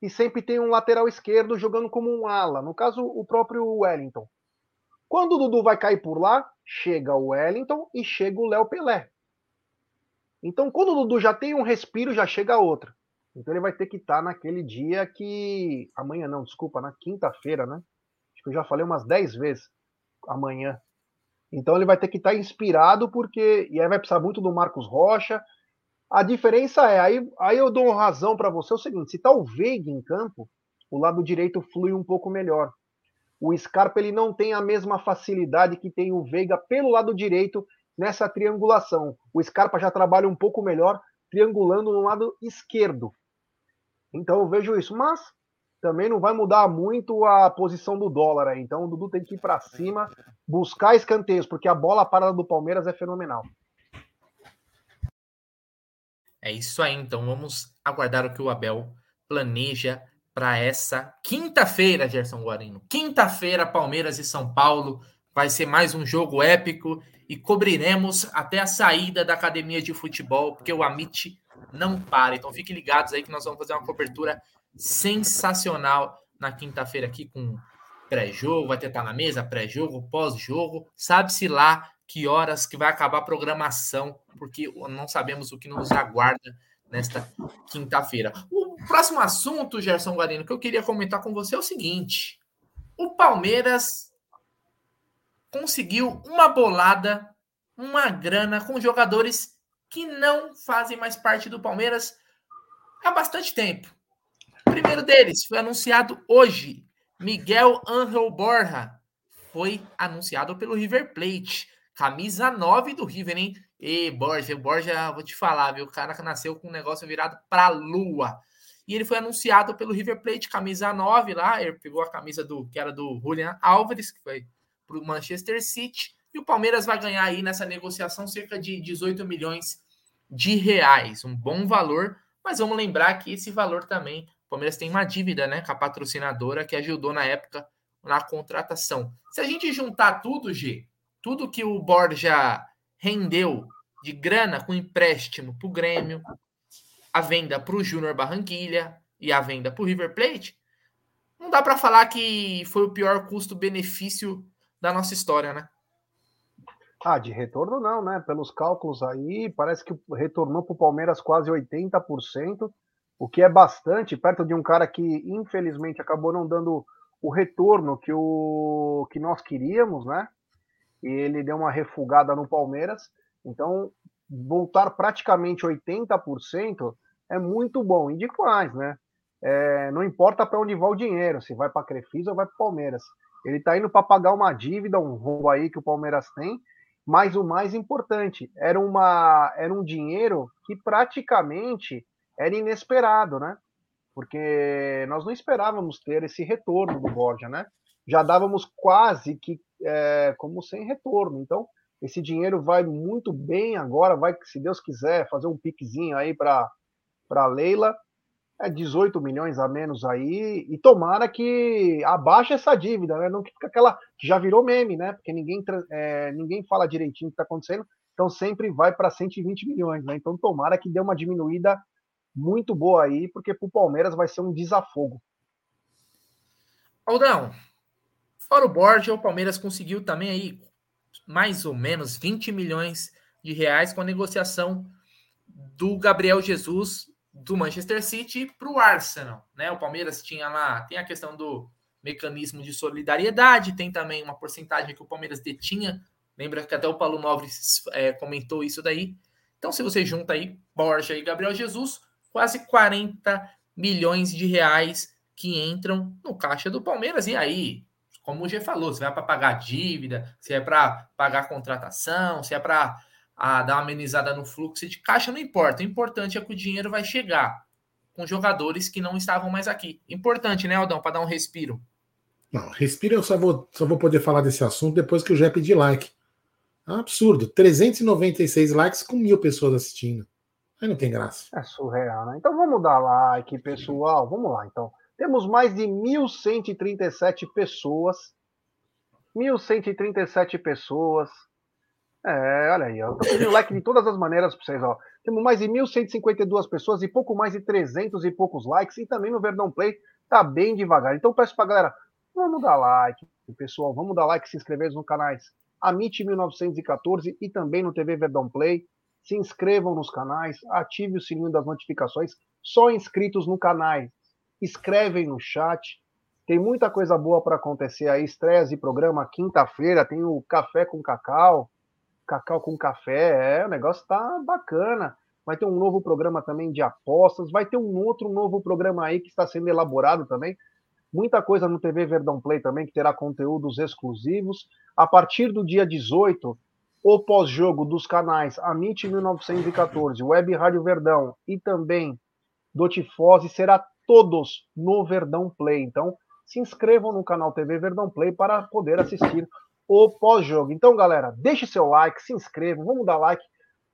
[0.00, 2.62] E sempre tem um lateral esquerdo jogando como um ala.
[2.62, 4.26] No caso, o próprio Wellington.
[5.08, 9.10] Quando o Dudu vai cair por lá, chega o Wellington e chega o Léo Pelé.
[10.42, 12.94] Então, quando o Dudu já tem um respiro, já chega outro.
[13.36, 15.90] Então ele vai ter que estar tá naquele dia que.
[15.94, 17.82] Amanhã não, desculpa, na quinta-feira, né?
[18.40, 19.68] Acho que eu já falei umas 10 vezes
[20.26, 20.80] amanhã.
[21.52, 23.68] Então ele vai ter que estar tá inspirado, porque.
[23.70, 25.42] E aí vai precisar muito do Marcos Rocha.
[26.10, 29.30] A diferença é, aí, aí eu dou razão para você, é o seguinte: se tá
[29.30, 30.48] o Veiga em campo,
[30.90, 32.72] o lado direito flui um pouco melhor.
[33.40, 37.66] O Scarpa ele não tem a mesma facilidade que tem o Veiga pelo lado direito
[37.96, 39.16] nessa triangulação.
[39.32, 41.00] O Scarpa já trabalha um pouco melhor
[41.30, 43.12] triangulando no lado esquerdo.
[44.12, 45.20] Então eu vejo isso, mas
[45.80, 48.60] também não vai mudar muito a posição do dólar aí.
[48.60, 50.08] Então o Dudu tem que ir para cima,
[50.46, 53.42] buscar escanteios, porque a bola parada do Palmeiras é fenomenal.
[56.42, 58.88] É isso aí, então vamos aguardar o que o Abel
[59.28, 60.02] planeja
[60.34, 62.80] para essa quinta-feira, Gerson Guarino.
[62.88, 65.00] Quinta-feira, Palmeiras e São Paulo.
[65.34, 70.56] Vai ser mais um jogo épico e cobriremos até a saída da academia de futebol,
[70.56, 71.38] porque o Amit
[71.72, 72.36] não para.
[72.36, 74.40] Então fiquem ligados aí que nós vamos fazer uma cobertura
[74.76, 77.56] sensacional na quinta-feira aqui com
[78.08, 83.22] pré-jogo, vai tentar na mesa, pré-jogo, pós-jogo, sabe-se lá que horas que vai acabar a
[83.22, 86.56] programação, porque não sabemos o que nos aguarda
[86.90, 87.32] nesta
[87.70, 88.32] quinta-feira.
[88.50, 92.40] O próximo assunto, Gerson Guarino, que eu queria comentar com você é o seguinte:
[92.96, 94.12] o Palmeiras
[95.52, 97.28] conseguiu uma bolada,
[97.76, 99.56] uma grana com jogadores
[99.88, 102.16] que não fazem mais parte do Palmeiras
[103.04, 103.88] há bastante tempo.
[104.70, 106.84] Primeiro deles foi anunciado hoje.
[107.18, 108.90] Miguel Angel Borja
[109.52, 111.68] foi anunciado pelo River Plate.
[111.94, 113.54] Camisa 9 do River, hein?
[113.78, 115.84] E Borja, Borja, vou te falar, viu?
[115.84, 118.40] O cara nasceu com um negócio virado para a lua.
[118.86, 121.60] E ele foi anunciado pelo River Plate, camisa 9 lá.
[121.62, 124.46] Ele pegou a camisa do que era do Julian Álvares, que foi
[124.86, 126.14] para o Manchester City.
[126.32, 129.80] E o Palmeiras vai ganhar aí nessa negociação cerca de 18 milhões
[130.30, 131.24] de reais.
[131.24, 135.62] Um bom valor, mas vamos lembrar que esse valor também, Palmeiras tem uma dívida né,
[135.62, 137.66] com a patrocinadora que ajudou na época
[138.02, 139.14] na contratação.
[139.30, 140.86] Se a gente juntar tudo, G,
[141.22, 142.66] tudo que o Borja
[142.98, 143.68] rendeu
[144.02, 146.22] de grana com empréstimo para o Grêmio,
[147.12, 150.58] a venda para o Júnior Barranquilha e a venda para o River Plate,
[151.38, 154.44] não dá para falar que foi o pior custo-benefício
[154.80, 155.68] da nossa história, né?
[157.04, 158.22] Ah, de retorno não, né?
[158.26, 162.70] Pelos cálculos aí, parece que retornou para o Palmeiras quase 80%,
[163.20, 166.86] o que é bastante, perto de um cara que infelizmente acabou não dando
[167.20, 170.26] o retorno que, o, que nós queríamos, né?
[171.02, 173.10] E ele deu uma refugada no Palmeiras.
[173.44, 173.90] Então,
[174.26, 176.94] voltar praticamente 80%
[177.30, 178.10] é muito bom.
[178.10, 178.96] E mais, né?
[179.42, 182.46] É, não importa para onde vai o dinheiro, se vai para a Crefisa ou vai
[182.46, 183.02] para o Palmeiras.
[183.44, 186.58] Ele está indo para pagar uma dívida, um roubo aí que o Palmeiras tem,
[187.06, 192.06] mas o mais importante, era, uma, era um dinheiro que praticamente
[192.40, 193.56] era inesperado, né?
[194.14, 197.66] Porque nós não esperávamos ter esse retorno do Borja, né?
[198.08, 201.40] Já dávamos quase que é, como sem retorno.
[201.40, 201.66] Então,
[202.02, 207.46] esse dinheiro vai muito bem agora, vai, se Deus quiser, fazer um piquezinho aí para
[207.46, 207.94] Leila
[208.60, 213.28] é 18 milhões a menos aí, e tomara que abaixe essa dívida, né?
[213.28, 213.98] Não que fica aquela.
[214.18, 215.14] que já virou meme, né?
[215.14, 219.66] Porque ninguém, é, ninguém fala direitinho o que está acontecendo, então sempre vai para 120
[219.66, 220.14] milhões, né?
[220.14, 221.78] Então tomara que dê uma diminuída
[222.34, 225.20] muito boa aí, porque para o Palmeiras vai ser um desafogo.
[227.04, 227.52] Aldão,
[228.38, 230.60] fora o Borja, o Palmeiras conseguiu também aí
[231.26, 233.12] mais ou menos 20 milhões
[233.42, 234.86] de reais com a negociação
[235.48, 239.70] do Gabriel Jesus do Manchester City para o Arsenal, né?
[239.70, 241.70] O Palmeiras tinha lá, tem a questão do
[242.02, 246.02] mecanismo de solidariedade, tem também uma porcentagem que o Palmeiras detinha.
[246.36, 247.48] Lembra que até o Paulo Nobre
[247.92, 249.16] é, comentou isso daí.
[249.58, 252.00] Então, se você junta aí Borja e Gabriel Jesus,
[252.32, 257.26] quase 40 milhões de reais que entram no caixa do Palmeiras.
[257.26, 257.84] E aí,
[258.22, 262.54] como o G falou, se é para pagar dívida, se é para pagar contratação, se
[262.54, 262.96] é para
[263.36, 265.82] dar uma amenizada no fluxo de caixa, não importa.
[265.82, 267.64] O importante é que o dinheiro vai chegar
[268.12, 270.00] com jogadores que não estavam mais aqui.
[270.08, 271.80] Importante, né, Aldão, para dar um respiro.
[272.52, 275.48] Não, respiro eu só vou, só vou poder falar desse assunto depois que o Jé
[275.48, 276.10] pedir like.
[276.86, 277.46] É um absurdo.
[277.46, 280.26] 396 likes com mil pessoas assistindo.
[280.80, 281.46] Aí não tem graça.
[281.54, 282.36] É surreal, né?
[282.38, 284.28] Então vamos dar like, pessoal.
[284.28, 284.90] Vamos lá, então.
[285.16, 288.16] Temos mais de 1.137 pessoas.
[289.36, 291.28] 1.137 pessoas.
[292.24, 293.12] É, olha aí, ó.
[293.12, 294.98] Tô pedindo like de todas as maneiras para vocês, ó.
[295.22, 298.96] Temos mais de 1.152 pessoas e pouco mais de 300 e poucos likes.
[298.98, 299.94] E também no Verdão Play
[300.28, 301.14] tá bem devagar.
[301.14, 301.94] Então peço pra galera,
[302.34, 303.94] vamos dar like, pessoal.
[303.94, 305.44] Vamos dar like, se inscrever nos canais
[305.80, 308.84] Amit 1914 e também no TV Verdão Play.
[309.22, 312.32] Se inscrevam nos canais, ative o sininho das notificações.
[312.62, 314.02] Só inscritos no canal.
[314.60, 315.98] Escrevem no chat.
[316.46, 318.24] Tem muita coisa boa para acontecer aí.
[318.24, 320.04] Estreias de programa quinta-feira.
[320.04, 321.70] Tem o Café com Cacau.
[322.26, 323.60] Cacau com Café.
[323.60, 325.16] É, o negócio tá bacana.
[325.44, 327.50] Vai ter um novo programa também de apostas.
[327.50, 330.56] Vai ter um outro novo programa aí que está sendo elaborado também.
[331.12, 334.68] Muita coisa no TV Verdão Play também, que terá conteúdos exclusivos.
[334.96, 336.56] A partir do dia 18,
[337.02, 342.18] o pós-jogo dos canais Amit 1914, Web Rádio Verdão e também
[342.74, 345.82] do Tifose será todos no Verdão Play.
[345.82, 346.14] Então,
[346.46, 349.48] se inscrevam no canal TV Verdão Play para poder assistir
[349.88, 350.72] o pós-jogo.
[350.72, 353.42] Então, galera, deixe seu like, se inscrevam, vamos dar like.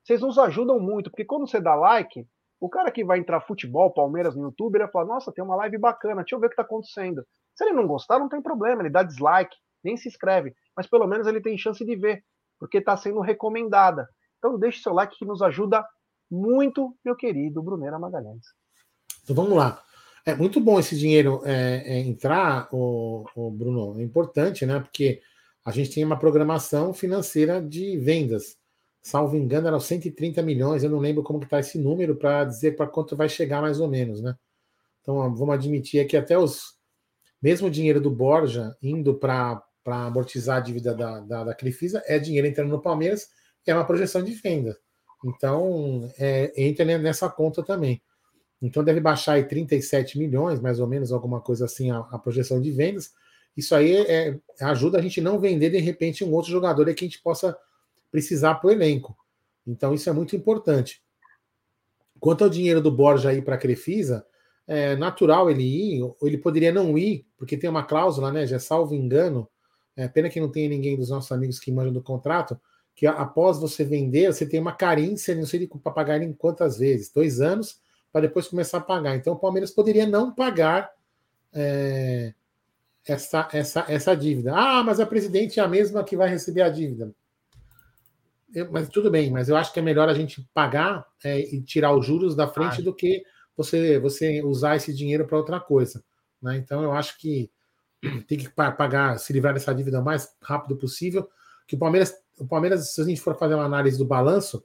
[0.03, 2.25] Vocês nos ajudam muito, porque quando você dá like,
[2.59, 5.55] o cara que vai entrar futebol, Palmeiras no YouTube, ele vai falar: Nossa, tem uma
[5.55, 7.23] live bacana, deixa eu ver o que está acontecendo.
[7.55, 11.07] Se ele não gostar, não tem problema, ele dá dislike, nem se inscreve, mas pelo
[11.07, 12.23] menos ele tem chance de ver,
[12.59, 14.09] porque está sendo recomendada.
[14.37, 15.85] Então deixe seu like que nos ajuda
[16.29, 18.45] muito, meu querido Brunera Magalhães.
[19.23, 19.81] Então vamos lá.
[20.25, 23.99] É muito bom esse dinheiro é, é entrar, o, o, Bruno.
[23.99, 24.79] É importante, né?
[24.79, 25.21] Porque
[25.63, 28.57] a gente tem uma programação financeira de vendas
[29.07, 32.87] salvo engano, eram 130 milhões, eu não lembro como está esse número para dizer para
[32.87, 34.35] quanto vai chegar mais ou menos, né?
[35.01, 36.75] Então vamos admitir que até os
[37.41, 39.63] mesmo dinheiro do Borja indo para
[39.95, 43.29] amortizar a dívida da, da, da Crefisa é dinheiro entrando no Palmeiras
[43.71, 44.77] é uma projeção de venda.
[45.25, 48.01] Então é, entra nessa conta também.
[48.61, 52.61] Então deve baixar aí 37 milhões, mais ou menos, alguma coisa assim, a, a projeção
[52.61, 53.13] de vendas.
[53.55, 57.07] Isso aí é, ajuda a gente não vender de repente um outro jogador que a
[57.07, 57.57] gente possa
[58.11, 59.15] precisar para o elenco.
[59.65, 61.03] Então isso é muito importante.
[62.19, 64.25] Quanto ao dinheiro do Borja aí para a Crefisa,
[64.65, 68.45] é natural ele ir, ou ele poderia não ir, porque tem uma cláusula, né?
[68.45, 69.47] Já salvo engano,
[69.97, 72.59] é pena que não tenha ninguém dos nossos amigos que manjam do contrato,
[72.95, 77.11] que após você vender, você tem uma carência, não sei para pagar em quantas vezes,
[77.11, 77.81] dois anos,
[78.11, 79.15] para depois começar a pagar.
[79.15, 80.89] Então o Palmeiras poderia não pagar
[81.53, 82.33] é,
[83.05, 84.53] essa, essa, essa dívida.
[84.55, 87.13] Ah, mas a presidente é a mesma que vai receber a dívida
[88.53, 91.61] eu, mas tudo bem, mas eu acho que é melhor a gente pagar é, e
[91.61, 92.83] tirar os juros da frente ah.
[92.83, 93.23] do que
[93.55, 96.03] você, você usar esse dinheiro para outra coisa.
[96.41, 96.57] Né?
[96.57, 97.51] Então eu acho que
[98.27, 101.27] tem que pagar, se livrar dessa dívida o mais rápido possível.
[101.67, 104.63] Que o Palmeiras, o Palmeiras, se a gente for fazer uma análise do balanço,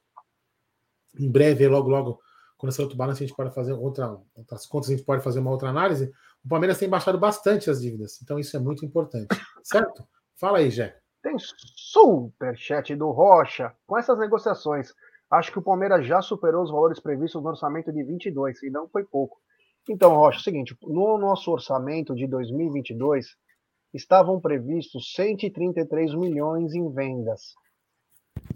[1.18, 2.21] em breve, logo, logo,
[2.57, 5.40] quando sair outro balanço, a gente pode fazer outra, outras contas, a gente pode fazer
[5.40, 6.12] uma outra análise.
[6.45, 9.29] O Palmeiras tem baixado bastante as dívidas, então isso é muito importante.
[9.62, 10.07] Certo?
[10.37, 10.97] Fala aí, Jé.
[11.23, 13.73] Tem superchat do Rocha.
[13.87, 14.92] Com essas negociações,
[15.31, 18.88] acho que o Palmeiras já superou os valores previstos no orçamento de 22, e não
[18.88, 19.40] foi pouco.
[19.88, 23.37] Então, Rocha, é o seguinte, no nosso orçamento de 2022
[23.92, 27.55] estavam previstos 133 milhões em vendas.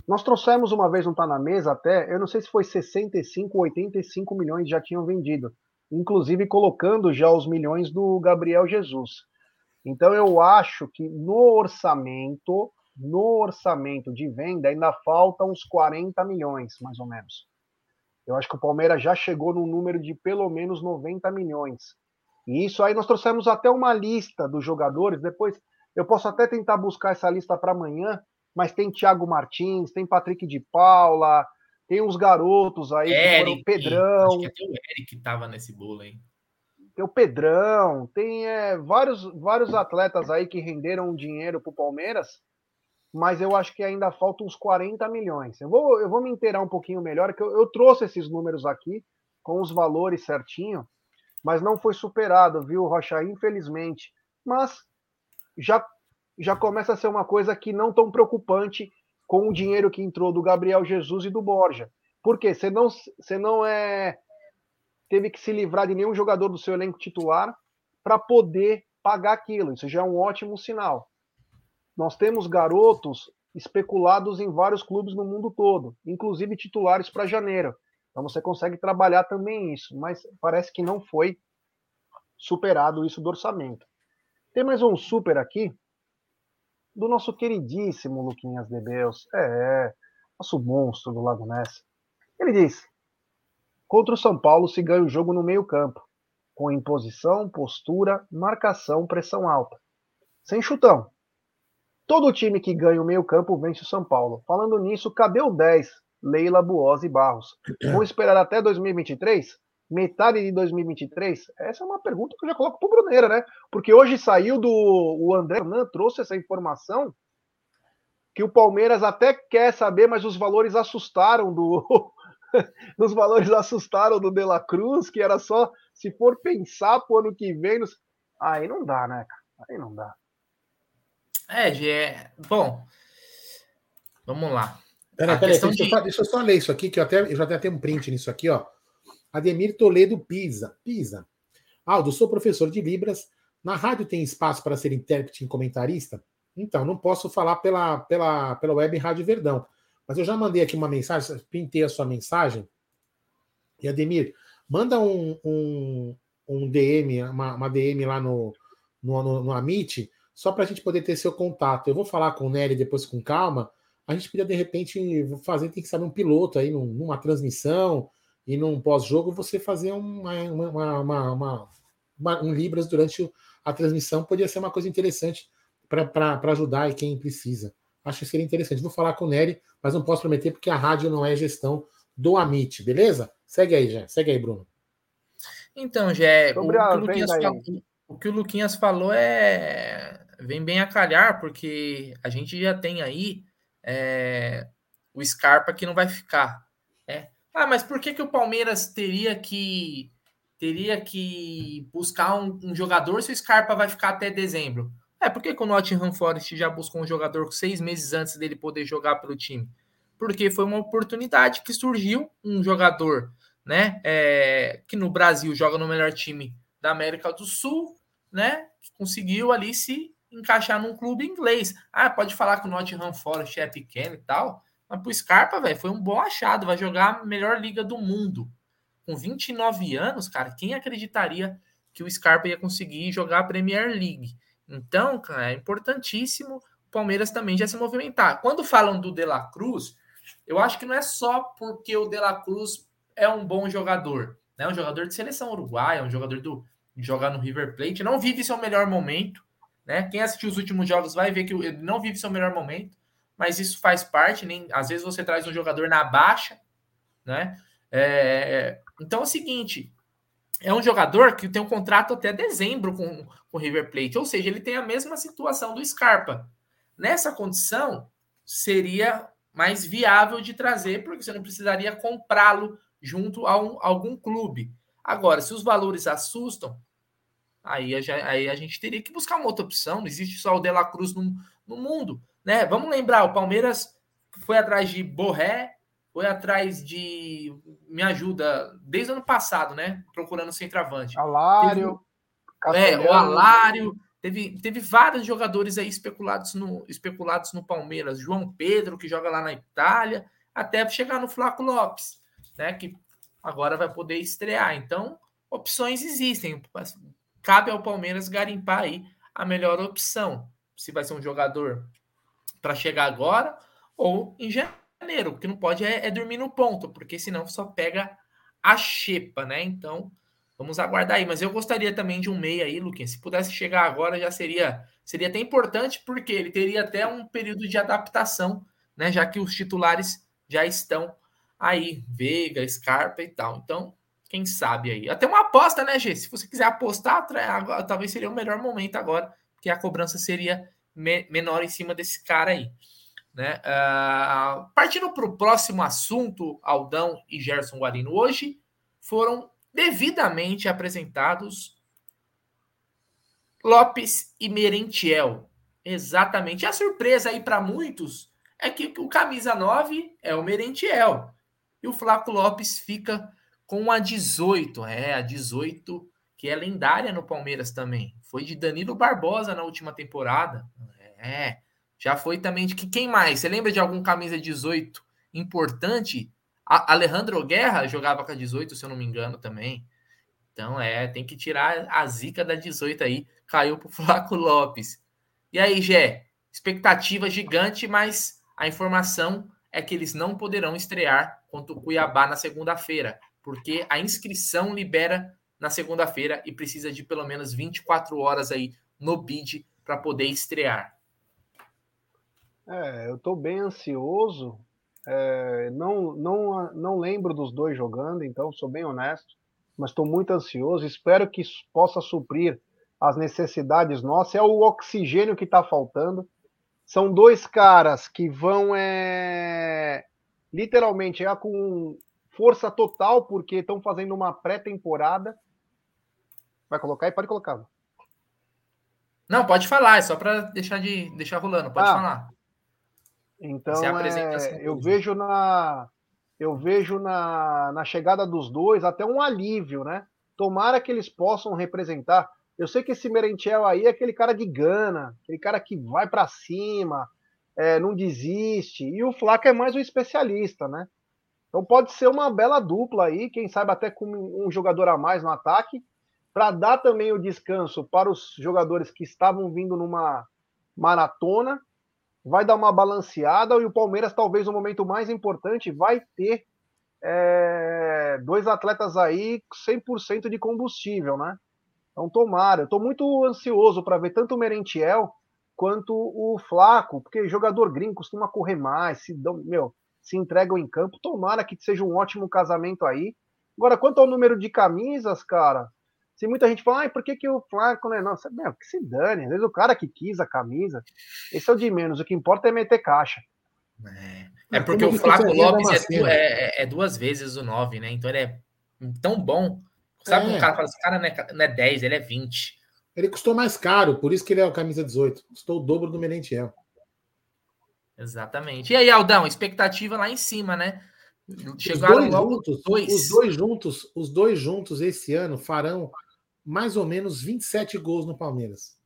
[0.06, 3.58] Nós trouxemos uma vez, não está na mesa até, eu não sei se foi 65
[3.58, 5.52] ou 85 milhões já tinham vendido,
[5.90, 9.10] inclusive colocando já os milhões do Gabriel Jesus.
[9.84, 16.74] Então eu acho que no orçamento, no orçamento de venda ainda falta uns 40 milhões,
[16.80, 17.46] mais ou menos.
[18.26, 21.94] Eu acho que o Palmeiras já chegou no número de pelo menos 90 milhões.
[22.46, 25.20] E isso aí nós trouxemos até uma lista dos jogadores.
[25.20, 25.58] Depois
[25.94, 28.20] eu posso até tentar buscar essa lista para amanhã,
[28.54, 31.46] mas tem Thiago Martins, tem Patrick de Paula,
[31.88, 34.26] tem uns garotos aí, Eric, Pedrão.
[34.26, 36.20] Acho que até o Eric estava nesse bolo, hein?
[36.96, 42.40] tem o Pedrão, tem é, vários, vários atletas aí que renderam dinheiro para o Palmeiras,
[43.16, 45.58] mas eu acho que ainda falta uns 40 milhões.
[45.60, 48.66] Eu vou, eu vou me inteirar um pouquinho melhor, que eu, eu trouxe esses números
[48.66, 49.02] aqui
[49.42, 50.86] com os valores certinho,
[51.42, 53.22] mas não foi superado, viu, Rocha?
[53.22, 54.12] Infelizmente.
[54.44, 54.76] Mas
[55.56, 55.84] já,
[56.38, 58.92] já começa a ser uma coisa que não tão preocupante
[59.26, 61.90] com o dinheiro que entrou do Gabriel Jesus e do Borja.
[62.22, 62.54] Por quê?
[62.54, 64.18] Você não, você não é
[65.08, 67.56] teve que se livrar de nenhum jogador do seu elenco titular
[68.04, 69.72] para poder pagar aquilo.
[69.72, 71.08] Isso já é um ótimo sinal.
[71.96, 77.74] Nós temos garotos especulados em vários clubes no mundo todo, inclusive titulares para janeiro.
[78.10, 81.38] Então você consegue trabalhar também isso, mas parece que não foi
[82.36, 83.86] superado isso do orçamento.
[84.52, 85.74] Tem mais um super aqui
[86.94, 89.26] do nosso queridíssimo Luquinhas de Deus.
[89.34, 89.94] É,
[90.38, 91.82] nosso monstro do Lago Ness.
[92.38, 92.86] Ele diz:
[93.88, 96.02] Contra o São Paulo se ganha o jogo no meio-campo,
[96.54, 99.78] com imposição, postura, marcação, pressão alta.
[100.44, 101.10] Sem chutão.
[102.06, 104.42] Todo time que ganha o meio-campo vence o São Paulo.
[104.46, 105.88] Falando nisso, cadê o 10?
[106.22, 107.58] Leila Buosi Barros.
[107.92, 109.58] Vão esperar até 2023?
[109.90, 111.46] Metade de 2023?
[111.58, 113.44] Essa é uma pergunta que eu já coloco pro Bruneira, né?
[113.70, 114.68] Porque hoje saiu do.
[114.68, 117.14] O André Hernan trouxe essa informação
[118.34, 122.12] que o Palmeiras até quer saber, mas os valores assustaram do,
[122.98, 127.34] nos valores assustaram do De La Cruz, que era só se for pensar pro ano
[127.34, 127.78] que vem.
[127.78, 127.96] Nos...
[128.40, 129.70] Aí não dá, né, cara?
[129.70, 130.14] Aí não dá.
[131.48, 132.32] É, Gé.
[132.48, 132.84] Bom,
[134.24, 134.80] vamos lá.
[135.16, 136.02] Peraí, peraí, deixa, de...
[136.02, 138.10] deixa, eu só ler isso aqui, que eu, até, eu já até tenho um print
[138.10, 138.66] nisso aqui, ó.
[139.32, 140.76] Ademir Toledo Pisa.
[140.84, 141.26] Pisa.
[141.84, 143.28] Aldo, sou professor de Libras.
[143.62, 146.22] Na rádio tem espaço para ser intérprete e comentarista?
[146.56, 149.66] Então, não posso falar pela, pela, pela web Rádio Verdão.
[150.06, 152.68] Mas eu já mandei aqui uma mensagem, pintei a sua mensagem.
[153.80, 154.34] E Ademir,
[154.68, 156.16] manda um, um,
[156.48, 158.54] um DM, uma, uma, DM lá no,
[159.02, 161.88] no, no, no Amit, só para a gente poder ter seu contato.
[161.88, 163.70] Eu vou falar com o Nery depois com calma.
[164.06, 168.10] A gente podia, de repente, fazer, tem que saber um piloto aí, numa transmissão
[168.46, 171.32] e num pós-jogo, você fazer uma, uma, uma,
[172.20, 173.32] uma, um Libras durante
[173.64, 174.24] a transmissão.
[174.24, 175.48] Podia ser uma coisa interessante
[175.88, 177.74] para ajudar quem precisa.
[178.04, 178.82] Acho que seria interessante.
[178.82, 181.86] Vou falar com o Nery, mas não posso prometer porque a rádio não é gestão
[182.14, 183.32] do Amit, beleza?
[183.46, 184.06] Segue aí, já.
[184.06, 184.66] Segue aí, Bruno.
[185.74, 192.14] Então, Jé, o, o, o, que o Luquinhas falou é vem bem a calhar, porque
[192.22, 193.44] a gente já tem aí
[193.82, 194.66] é,
[195.14, 196.64] o Scarpa que não vai ficar.
[197.06, 197.28] Né?
[197.54, 200.12] Ah, mas por que, que o Palmeiras teria que
[200.58, 204.90] teria que buscar um, um jogador se o Scarpa vai ficar até dezembro?
[205.20, 208.56] É, por que, que o Nottingham Forest já buscou um jogador seis meses antes dele
[208.56, 209.68] poder jogar pelo time?
[210.18, 213.32] Porque foi uma oportunidade que surgiu, um jogador
[213.64, 217.98] né, é, que no Brasil joga no melhor time da América do Sul,
[218.30, 221.74] né, que conseguiu ali se encaixar num clube inglês.
[221.92, 225.78] Ah, pode falar que o Nottingham Forest é pequeno e tal, mas pro Scarpa, velho,
[225.78, 228.48] foi um bom achado, vai jogar a melhor liga do mundo.
[229.04, 231.60] Com 29 anos, cara, quem acreditaria
[231.92, 234.36] que o Scarpa ia conseguir jogar a Premier League?
[234.68, 238.40] Então, cara, é importantíssimo o Palmeiras também já se movimentar.
[238.40, 239.96] Quando falam do De La Cruz,
[240.46, 244.38] eu acho que não é só porque o De La Cruz é um bom jogador,
[244.58, 244.66] né?
[244.68, 246.64] Um jogador de seleção uruguaia, um jogador do
[246.96, 249.44] jogar no River Plate, não vive seu melhor momento,
[249.86, 250.02] né?
[250.08, 252.96] Quem assistiu os últimos jogos vai ver que ele não vive seu melhor momento,
[253.36, 256.58] mas isso faz parte, nem às vezes você traz um jogador na baixa,
[257.24, 257.56] né?
[257.90, 259.92] É, então é o seguinte,
[260.60, 264.48] é um jogador que tem um contrato até dezembro com, o River Plate, ou seja,
[264.48, 266.48] ele tem a mesma situação do Scarpa.
[266.96, 268.10] Nessa condição,
[268.44, 274.16] seria mais viável de trazer, porque você não precisaria comprá-lo junto a, um, a, algum
[274.16, 274.70] clube.
[275.02, 276.78] Agora, se os valores assustam,
[277.66, 280.00] aí a, aí a, gente teria que buscar uma outra opção.
[280.00, 281.34] Não existe só o De La Cruz no,
[281.66, 282.20] no mundo.
[282.44, 282.64] Né?
[282.64, 283.94] Vamos lembrar, o Palmeiras
[284.44, 285.74] foi atrás de Borré,
[286.12, 287.54] foi atrás de.
[287.88, 290.02] Me ajuda, desde o ano passado, né?
[290.14, 291.18] Procurando centroavante.
[291.18, 292.00] Alário.
[292.62, 293.96] Teve, é, o Alário.
[294.22, 298.18] Teve, teve vários jogadores aí especulados no, especulados no Palmeiras.
[298.18, 302.20] João Pedro, que joga lá na Itália, até chegar no Flaco Lopes,
[302.56, 302.72] né?
[302.72, 302.96] Que
[303.42, 304.74] agora vai poder estrear.
[304.74, 305.18] Então,
[305.50, 306.62] opções existem.
[307.46, 310.50] Cabe ao Palmeiras garimpar aí a melhor opção.
[310.76, 311.88] Se vai ser um jogador
[312.60, 313.56] para chegar agora
[313.96, 315.30] ou em janeiro.
[315.30, 318.18] O que não pode é, é dormir no ponto, porque senão só pega
[318.60, 319.62] a xepa, né?
[319.62, 320.10] Então,
[320.58, 321.24] vamos aguardar aí.
[321.24, 323.12] Mas eu gostaria também de um meia aí, Luquinhas.
[323.12, 327.68] Se pudesse chegar agora, já seria, seria até importante, porque ele teria até um período
[327.68, 328.66] de adaptação,
[328.96, 329.12] né?
[329.12, 331.14] Já que os titulares já estão
[331.60, 333.58] aí, Veiga, Scarpa e tal.
[333.62, 333.95] Então,
[334.28, 335.08] quem sabe aí.
[335.08, 336.14] Até uma aposta, né, Gê?
[336.14, 337.26] Se você quiser apostar,
[337.86, 342.24] talvez seria o melhor momento agora, porque a cobrança seria me menor em cima desse
[342.24, 342.70] cara aí.
[343.34, 343.60] Né?
[343.60, 348.58] Uh, partindo para o próximo assunto, Aldão e Gerson Guarino, hoje
[348.98, 351.76] foram devidamente apresentados
[353.62, 355.50] Lopes e Merentiel.
[355.84, 356.64] Exatamente.
[356.64, 361.30] A surpresa aí para muitos é que o camisa 9 é o Merentiel.
[361.82, 363.30] E o Flaco Lopes fica
[363.66, 364.84] com a 18.
[364.86, 368.14] É, a 18, que é lendária no Palmeiras também.
[368.22, 370.64] Foi de Danilo Barbosa na última temporada.
[371.18, 371.58] É,
[371.98, 373.40] já foi também de que quem mais?
[373.40, 375.02] Você lembra de algum camisa 18
[375.32, 376.30] importante?
[376.64, 379.86] A Alejandro Guerra jogava com a 18, se eu não me engano, também.
[380.52, 383.26] Então, é, tem que tirar a zica da 18 aí.
[383.46, 385.00] Caiu pro Flaco Lopes.
[385.52, 386.26] E aí, Gé?
[386.52, 392.34] Expectativa gigante, mas a informação é que eles não poderão estrear contra o Cuiabá na
[392.34, 398.72] segunda-feira, porque a inscrição libera na segunda-feira e precisa de pelo menos 24 horas aí
[398.98, 400.98] no bid para poder estrear.
[402.66, 404.58] É, eu estou bem ansioso.
[405.06, 409.36] É, não, não, não lembro dos dois jogando, então sou bem honesto,
[409.76, 410.84] mas estou muito ansioso.
[410.84, 411.42] Espero que
[411.72, 412.60] possa suprir
[413.00, 414.34] as necessidades nossas.
[414.34, 416.28] É o oxigênio que está faltando.
[416.84, 420.04] São dois caras que vão é,
[420.52, 421.96] literalmente é, com
[422.36, 425.36] força total, porque estão fazendo uma pré-temporada.
[426.68, 427.12] Vai colocar aí?
[427.12, 427.64] Pode colocar.
[429.28, 432.30] Não, pode falar, é só para deixar de deixar rolando, pode ah, falar.
[433.40, 435.88] Então, é, eu vejo na
[436.38, 440.06] eu vejo na, na chegada dos dois até um alívio, né?
[440.36, 442.28] Tomara que eles possam representar.
[442.58, 446.06] Eu sei que esse Merentiel aí é aquele cara de gana, aquele cara que vai
[446.08, 447.08] para cima,
[447.56, 448.84] é, não desiste.
[448.84, 450.86] E o Flaco é mais um especialista, né?
[451.48, 455.22] Então pode ser uma bela dupla aí, quem sabe até com um jogador a mais
[455.22, 455.82] no ataque,
[456.34, 460.26] para dar também o descanso para os jogadores que estavam vindo numa
[460.76, 461.60] maratona
[462.24, 466.44] vai dar uma balanceada e o Palmeiras, talvez no momento mais importante, vai ter
[467.02, 471.36] é, dois atletas aí 100% de combustível, né?
[471.92, 472.62] Então, tomara.
[472.62, 475.10] Eu estou muito ansioso para ver tanto o Merentiel
[475.54, 479.72] quanto o Flaco, porque jogador gringo costuma correr mais, se, dão, meu,
[480.06, 481.00] se entregam em campo.
[481.02, 483.14] Tomara que seja um ótimo casamento aí.
[483.58, 485.68] Agora, quanto ao número de camisas, cara,
[486.14, 488.32] se muita gente fala, ah, por que, que o Flaco não é nosso?
[488.32, 490.82] Meu, que se dane, às vezes o cara que quis a camisa,
[491.32, 493.20] esse é o de menos, o que importa é meter caixa.
[493.84, 497.90] É, é porque o Flaco Lopes é, é, é, duas vezes o 9, né?
[497.90, 498.38] Então ele é
[499.02, 499.60] tão bom.
[500.04, 500.36] Sabe é.
[500.36, 502.56] um cara fala, esse cara não é, não é 10, ele é 20.
[502.94, 505.24] Ele custou mais caro, por isso que ele é o camisa 18.
[505.28, 506.54] Custou o dobro do Merentiel.
[507.98, 508.72] Exatamente.
[508.72, 510.82] E aí, Aldão, expectativa lá em cima, né?
[511.58, 512.92] Chegaram os dois logo juntos, dois.
[512.92, 515.90] Os dois juntos, os dois juntos esse ano farão
[516.44, 518.78] mais ou menos 27 gols no Palmeiras.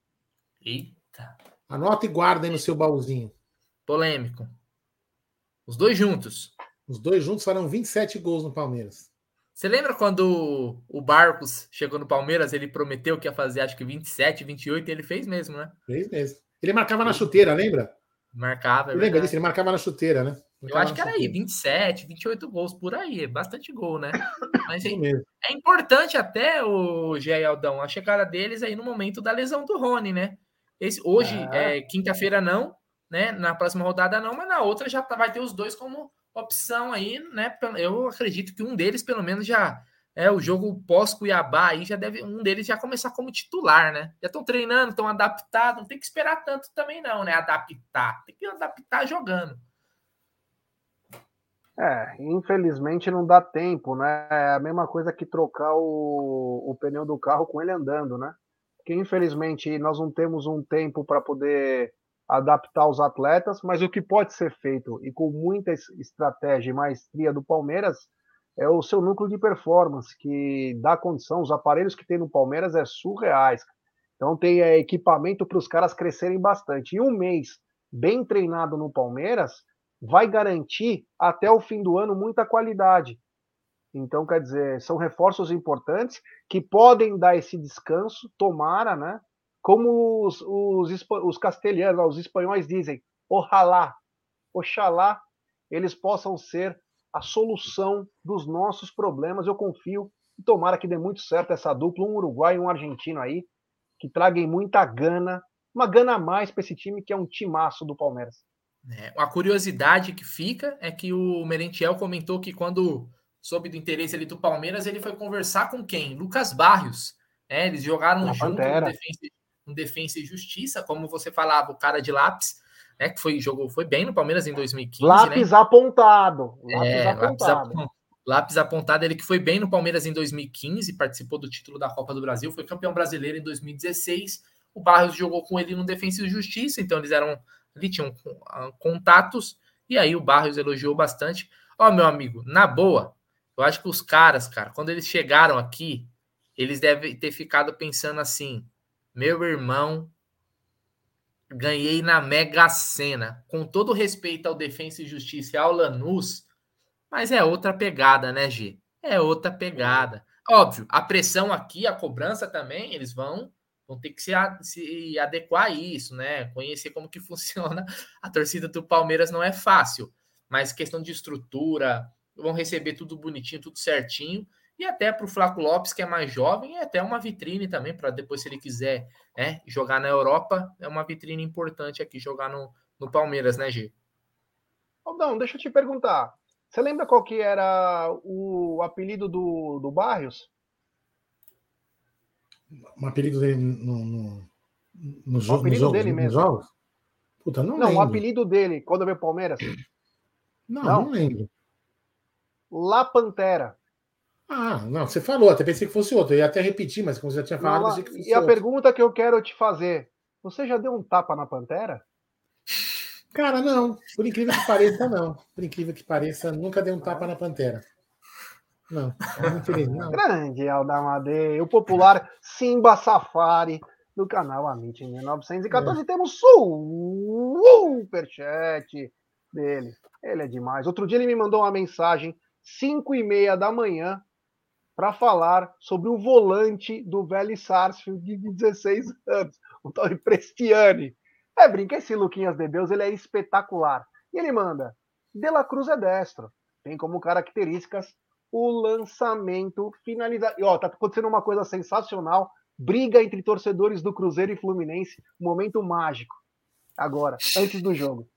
[0.63, 1.37] Eita.
[1.69, 3.31] Anota e guarda aí no seu baúzinho.
[3.85, 4.49] Polêmico.
[5.67, 6.55] Os dois juntos.
[6.89, 9.11] Os dois juntos farão 27 gols no Palmeiras.
[9.53, 13.85] Você lembra quando o Barcos chegou no Palmeiras, ele prometeu que ia fazer acho que
[13.85, 15.71] 27, 28 e ele fez mesmo, né?
[15.85, 16.39] Fez mesmo.
[16.63, 17.95] Ele marcava na chuteira, lembra?
[18.33, 18.93] Marcava.
[18.93, 19.35] É lembra disso?
[19.35, 20.37] Ele marcava na chuteira, né?
[20.63, 24.11] Eu acho que era aí, 27, 28 gols por aí, é bastante gol, né?
[24.69, 29.33] Mas é, é importante até o Gé Aldão, a chegada deles aí no momento da
[29.33, 30.37] lesão do Rony, né?
[30.79, 31.57] Esse, hoje, ah.
[31.57, 32.75] é, quinta-feira não,
[33.11, 33.33] né?
[33.33, 36.93] Na próxima rodada não, mas na outra já tá, vai ter os dois como opção
[36.93, 37.57] aí, né?
[37.77, 39.83] Eu acredito que um deles, pelo menos, já
[40.15, 44.13] é o jogo pós-Cuiabá aí já deve um deles já começar como titular, né?
[44.21, 47.33] Já estão treinando, estão adaptados, não tem que esperar tanto também não, né?
[47.33, 49.57] Adaptar, tem que adaptar jogando.
[51.79, 54.27] É, infelizmente não dá tempo, né?
[54.31, 58.35] É a mesma coisa que trocar o, o pneu do carro com ele andando, né?
[58.77, 61.95] Porque infelizmente nós não temos um tempo para poder
[62.29, 67.33] adaptar os atletas, mas o que pode ser feito e com muita estratégia e maestria
[67.33, 67.97] do Palmeiras
[68.59, 72.75] é o seu núcleo de performance, que dá condição, os aparelhos que tem no Palmeiras
[72.75, 73.65] é surreais.
[74.17, 76.97] Então tem é, equipamento para os caras crescerem bastante.
[76.97, 77.59] E um mês
[77.91, 79.53] bem treinado no Palmeiras
[80.01, 83.19] vai garantir até o fim do ano muita qualidade.
[83.93, 89.21] Então, quer dizer, são reforços importantes que podem dar esse descanso, tomara, né?
[89.61, 93.95] Como os, os, os castelhanos, os espanhóis dizem, ojalá,
[94.55, 95.21] oxalá,
[95.71, 96.81] eles possam ser
[97.13, 99.47] a solução dos nossos problemas.
[99.47, 103.21] Eu confio e tomara que dê muito certo essa dupla, um uruguaio e um argentino
[103.21, 103.45] aí,
[103.99, 105.43] que traguem muita gana,
[105.75, 108.37] uma gana a mais para esse time que é um timaço do Palmeiras.
[108.91, 113.09] É, a curiosidade que fica é que o Merentiel comentou que quando
[113.43, 116.15] soube do interesse ali do Palmeiras, ele foi conversar com quem?
[116.15, 117.15] Lucas Barrios.
[117.49, 119.29] É, eles jogaram Na junto no defesa,
[119.67, 122.60] no defesa, e Justiça, como você falava, o cara de lápis,
[123.01, 125.03] né, que foi, jogou, foi bem no Palmeiras em 2015.
[125.03, 125.57] Lápis né?
[125.57, 126.59] apontado.
[126.63, 127.75] Lápis é, apontado.
[127.75, 127.91] Lápis,
[128.27, 132.13] lápis apontado, ele que foi bem no Palmeiras em 2015, participou do título da Copa
[132.13, 134.45] do Brasil, foi campeão brasileiro em 2016.
[134.75, 137.41] O Barrios jogou com ele no Defensa e Justiça, então eles eram
[137.75, 138.13] ali tinham
[138.49, 141.49] ah, contatos, e aí o Barrios elogiou bastante.
[141.79, 143.15] Ó, meu amigo, na boa,
[143.57, 146.07] Eu acho que os caras, cara, quando eles chegaram aqui,
[146.57, 148.67] eles devem ter ficado pensando assim:
[149.15, 150.11] meu irmão,
[151.51, 153.45] ganhei na Mega Sena.
[153.49, 156.47] Com todo respeito ao Defensa e Justiça e ao Lanús,
[157.11, 158.79] mas é outra pegada, né, G?
[159.03, 160.25] É outra pegada.
[160.49, 163.53] Óbvio, a pressão aqui, a cobrança também, eles vão
[163.87, 164.33] vão ter que se,
[164.63, 166.45] se adequar a isso, né?
[166.55, 167.85] Conhecer como que funciona
[168.23, 170.13] a torcida do Palmeiras não é fácil,
[170.49, 174.47] mas questão de estrutura, vão receber tudo bonitinho, tudo certinho.
[174.81, 177.95] E até para o Flaco Lopes, que é mais jovem, é até uma vitrine também,
[177.95, 179.07] para depois, se ele quiser
[179.37, 183.93] né, jogar na Europa, é uma vitrine importante aqui jogar no, no Palmeiras, né, G?
[185.05, 186.33] Aldão, deixa eu te perguntar.
[186.67, 190.51] Você lembra qual que era o apelido do, do Barrios?
[192.97, 194.49] Um apelido dele no, no,
[195.27, 196.41] no, o apelido no dele mesmo.
[196.41, 196.67] jogos?
[197.45, 197.99] Puta, não, não lembro.
[197.99, 199.61] o apelido dele, quando veio Palmeiras.
[200.67, 201.51] Não, não, não lembro.
[202.71, 203.79] La Pantera.
[204.53, 206.35] Ah, não, você falou, até pensei que fosse outro.
[206.35, 208.35] Eu ia até repetir, mas como você já tinha falado, não, pensei que fosse E
[208.35, 208.53] a outro.
[208.53, 210.11] pergunta que eu quero te fazer:
[210.43, 212.03] você já deu um tapa na Pantera?
[213.33, 213.97] Cara, não.
[214.17, 215.37] Por incrível que pareça, não.
[215.55, 217.81] Por incrível que pareça, nunca dei um tapa na Pantera.
[218.91, 219.15] Não,
[219.89, 220.11] não.
[220.11, 223.81] Grande Aldamadei, o popular Simba Safari
[224.17, 226.01] do canal Amit em 1914.
[226.01, 226.05] É.
[226.05, 226.41] Temos
[228.01, 229.13] superchat
[229.53, 229.95] dele.
[230.21, 230.89] Ele é demais.
[230.89, 234.21] Outro dia ele me mandou uma mensagem, 5 e meia da manhã,
[234.97, 241.17] para falar sobre o volante do velho Sarsfield de 16 anos, o tal de Prestiani.
[241.59, 244.07] É, brinca, esse Luquinhas de Deus, ele é espetacular.
[244.33, 244.97] E ele manda,
[245.35, 246.51] De La Cruz é destro,
[246.83, 248.15] tem como características
[248.53, 250.57] o lançamento finalizado.
[250.59, 255.83] E ó, tá acontecendo uma coisa sensacional, briga entre torcedores do Cruzeiro e Fluminense, momento
[255.83, 256.35] mágico.
[256.97, 258.29] Agora, antes do jogo.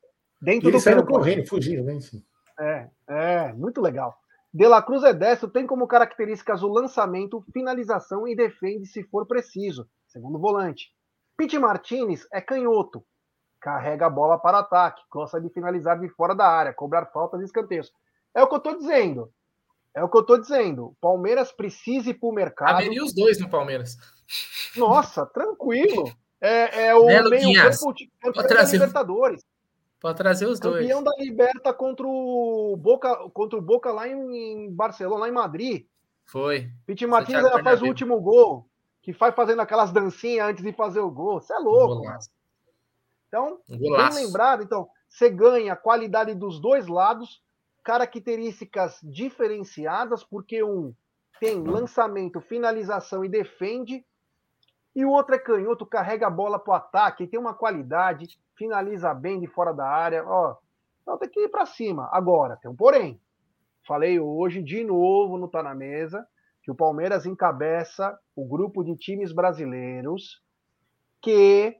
[0.41, 1.99] Dentro e eles do saíram correndo, fugiram, né?
[1.99, 2.24] Sim.
[2.60, 4.16] É, é, muito legal.
[4.54, 9.26] De La Cruz é destro, tem como características o lançamento, finalização e defende se for
[9.26, 10.91] preciso, segundo volante.
[11.36, 13.04] Pete Martinez é canhoto,
[13.60, 17.45] carrega a bola para ataque, gosta de finalizar de fora da área, cobrar faltas e
[17.45, 17.91] escanteios.
[18.36, 19.34] É o que eu estou dizendo.
[19.95, 20.95] É o que eu estou dizendo.
[21.01, 22.78] Palmeiras precisa ir para o mercado.
[22.78, 23.97] Caberia os dois no Palmeiras.
[24.76, 26.12] Nossa, tranquilo.
[26.39, 29.43] É, é o né, meio campo campeão da Libertadores.
[30.04, 30.86] Pode trazer os campeão dois.
[30.86, 35.86] Campeão da Liberta contra o Boca, contra o Boca lá em, Barcelona, lá em Madrid.
[36.26, 36.70] Foi.
[36.86, 38.70] Piti Martins faz o último gol,
[39.01, 41.39] que faz fazendo aquelas dancinhas antes de fazer o gol.
[41.39, 42.01] Você é louco.
[42.01, 42.30] Golaço.
[43.30, 44.18] Então, Golaço.
[44.18, 47.41] bem lembrado, então, você ganha a qualidade dos dois lados,
[47.82, 50.93] características diferenciadas, porque um
[51.39, 54.06] tem lançamento, finalização e defende,
[54.95, 59.13] e o outro é canhoto, carrega a bola para o ataque, tem uma qualidade, finaliza
[59.13, 60.23] bem de fora da área.
[60.25, 60.55] Ó,
[61.01, 62.09] então tem que ir para cima.
[62.11, 63.19] Agora, tem um porém.
[63.87, 66.25] Falei hoje de novo no Tá na Mesa
[66.63, 70.41] que o Palmeiras encabeça o grupo de times brasileiros
[71.21, 71.77] que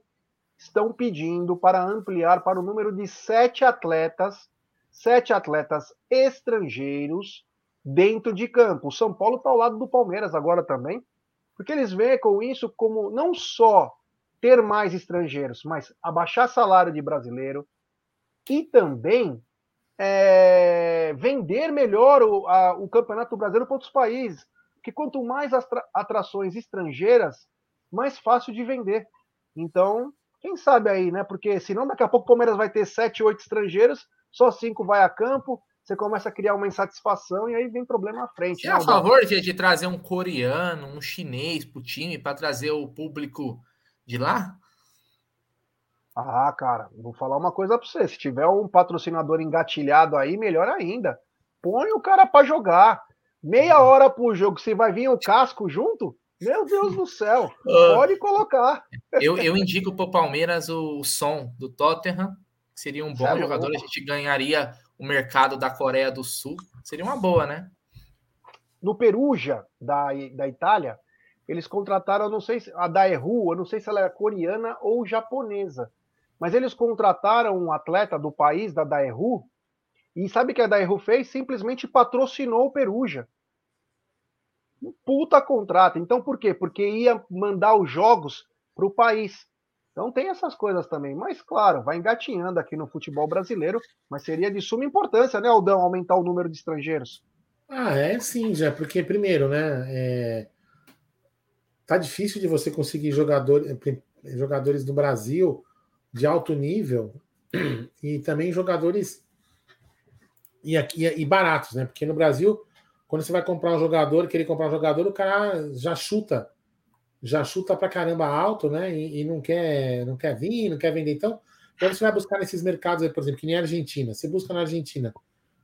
[0.58, 4.48] estão pedindo para ampliar para o número de sete atletas,
[4.90, 7.46] sete atletas estrangeiros
[7.82, 8.88] dentro de campo.
[8.88, 11.02] O São Paulo está ao lado do Palmeiras agora também,
[11.56, 13.92] porque eles veem com isso como não só
[14.40, 17.66] ter mais estrangeiros, mas abaixar salário de brasileiro
[18.48, 19.42] e também
[19.98, 24.46] é, vender melhor o, a, o Campeonato Brasileiro para outros países.
[24.74, 25.52] Porque quanto mais
[25.94, 27.48] atrações estrangeiras,
[27.90, 29.06] mais fácil de vender.
[29.56, 31.24] Então, quem sabe aí, né?
[31.24, 35.02] Porque senão daqui a pouco o Palmeiras vai ter sete, oito estrangeiros, só cinco vai
[35.02, 38.62] a campo, você começa a criar uma insatisfação e aí vem problema à frente.
[38.62, 42.34] Você é a favor de, de, trazer um coreano, um chinês para o time, para
[42.34, 43.60] trazer o público
[44.06, 44.56] de lá?
[46.16, 48.08] Ah, cara, vou falar uma coisa para você.
[48.08, 51.18] Se tiver um patrocinador engatilhado aí, melhor ainda.
[51.60, 53.02] Põe o cara para jogar.
[53.42, 57.50] Meia hora pro jogo, se vai vir o casco junto, meu Deus do céu,
[57.94, 58.82] pode colocar.
[59.12, 62.34] Eu, eu indico para o Palmeiras o som do Tottenham,
[62.74, 63.70] que seria um bom é jogador.
[63.74, 66.56] A gente ganharia o mercado da Coreia do Sul.
[66.82, 67.70] Seria uma boa, né?
[68.82, 70.98] No Perugia, da, da Itália,
[71.48, 75.06] eles contrataram, não sei se a Daeru, eu não sei se ela é coreana ou
[75.06, 75.90] japonesa,
[76.38, 79.44] mas eles contrataram um atleta do país, da Daeru,
[80.16, 81.28] e sabe o que a Daeru fez?
[81.28, 83.28] Simplesmente patrocinou o Perugia.
[84.82, 85.98] Um puta contrato.
[85.98, 86.54] Então por quê?
[86.54, 89.46] Porque ia mandar os jogos para o país.
[89.94, 91.14] Então tem essas coisas também.
[91.14, 93.80] Mas, claro, vai engatinhando aqui no futebol brasileiro,
[94.10, 97.22] mas seria de suma importância, né, Aldão, aumentar o número de estrangeiros.
[97.68, 99.84] Ah, é sim, já, porque primeiro, né?
[99.88, 100.48] É...
[101.86, 103.62] Tá difícil de você conseguir jogador,
[104.24, 105.64] jogadores do Brasil
[106.12, 107.14] de alto nível
[108.02, 109.24] e também jogadores
[110.64, 111.84] e, aqui, e baratos, né?
[111.84, 112.60] Porque no Brasil,
[113.14, 116.50] Quando você vai comprar um jogador, querer comprar um jogador, o cara já chuta,
[117.24, 118.94] já chuta pra caramba alto, né?
[118.94, 121.14] E, e não quer, não quer vir, não quer vender.
[121.14, 121.40] Então,
[121.78, 124.60] quando você vai buscar nesses mercados, por exemplo, que nem a Argentina, você busca na
[124.60, 125.12] Argentina,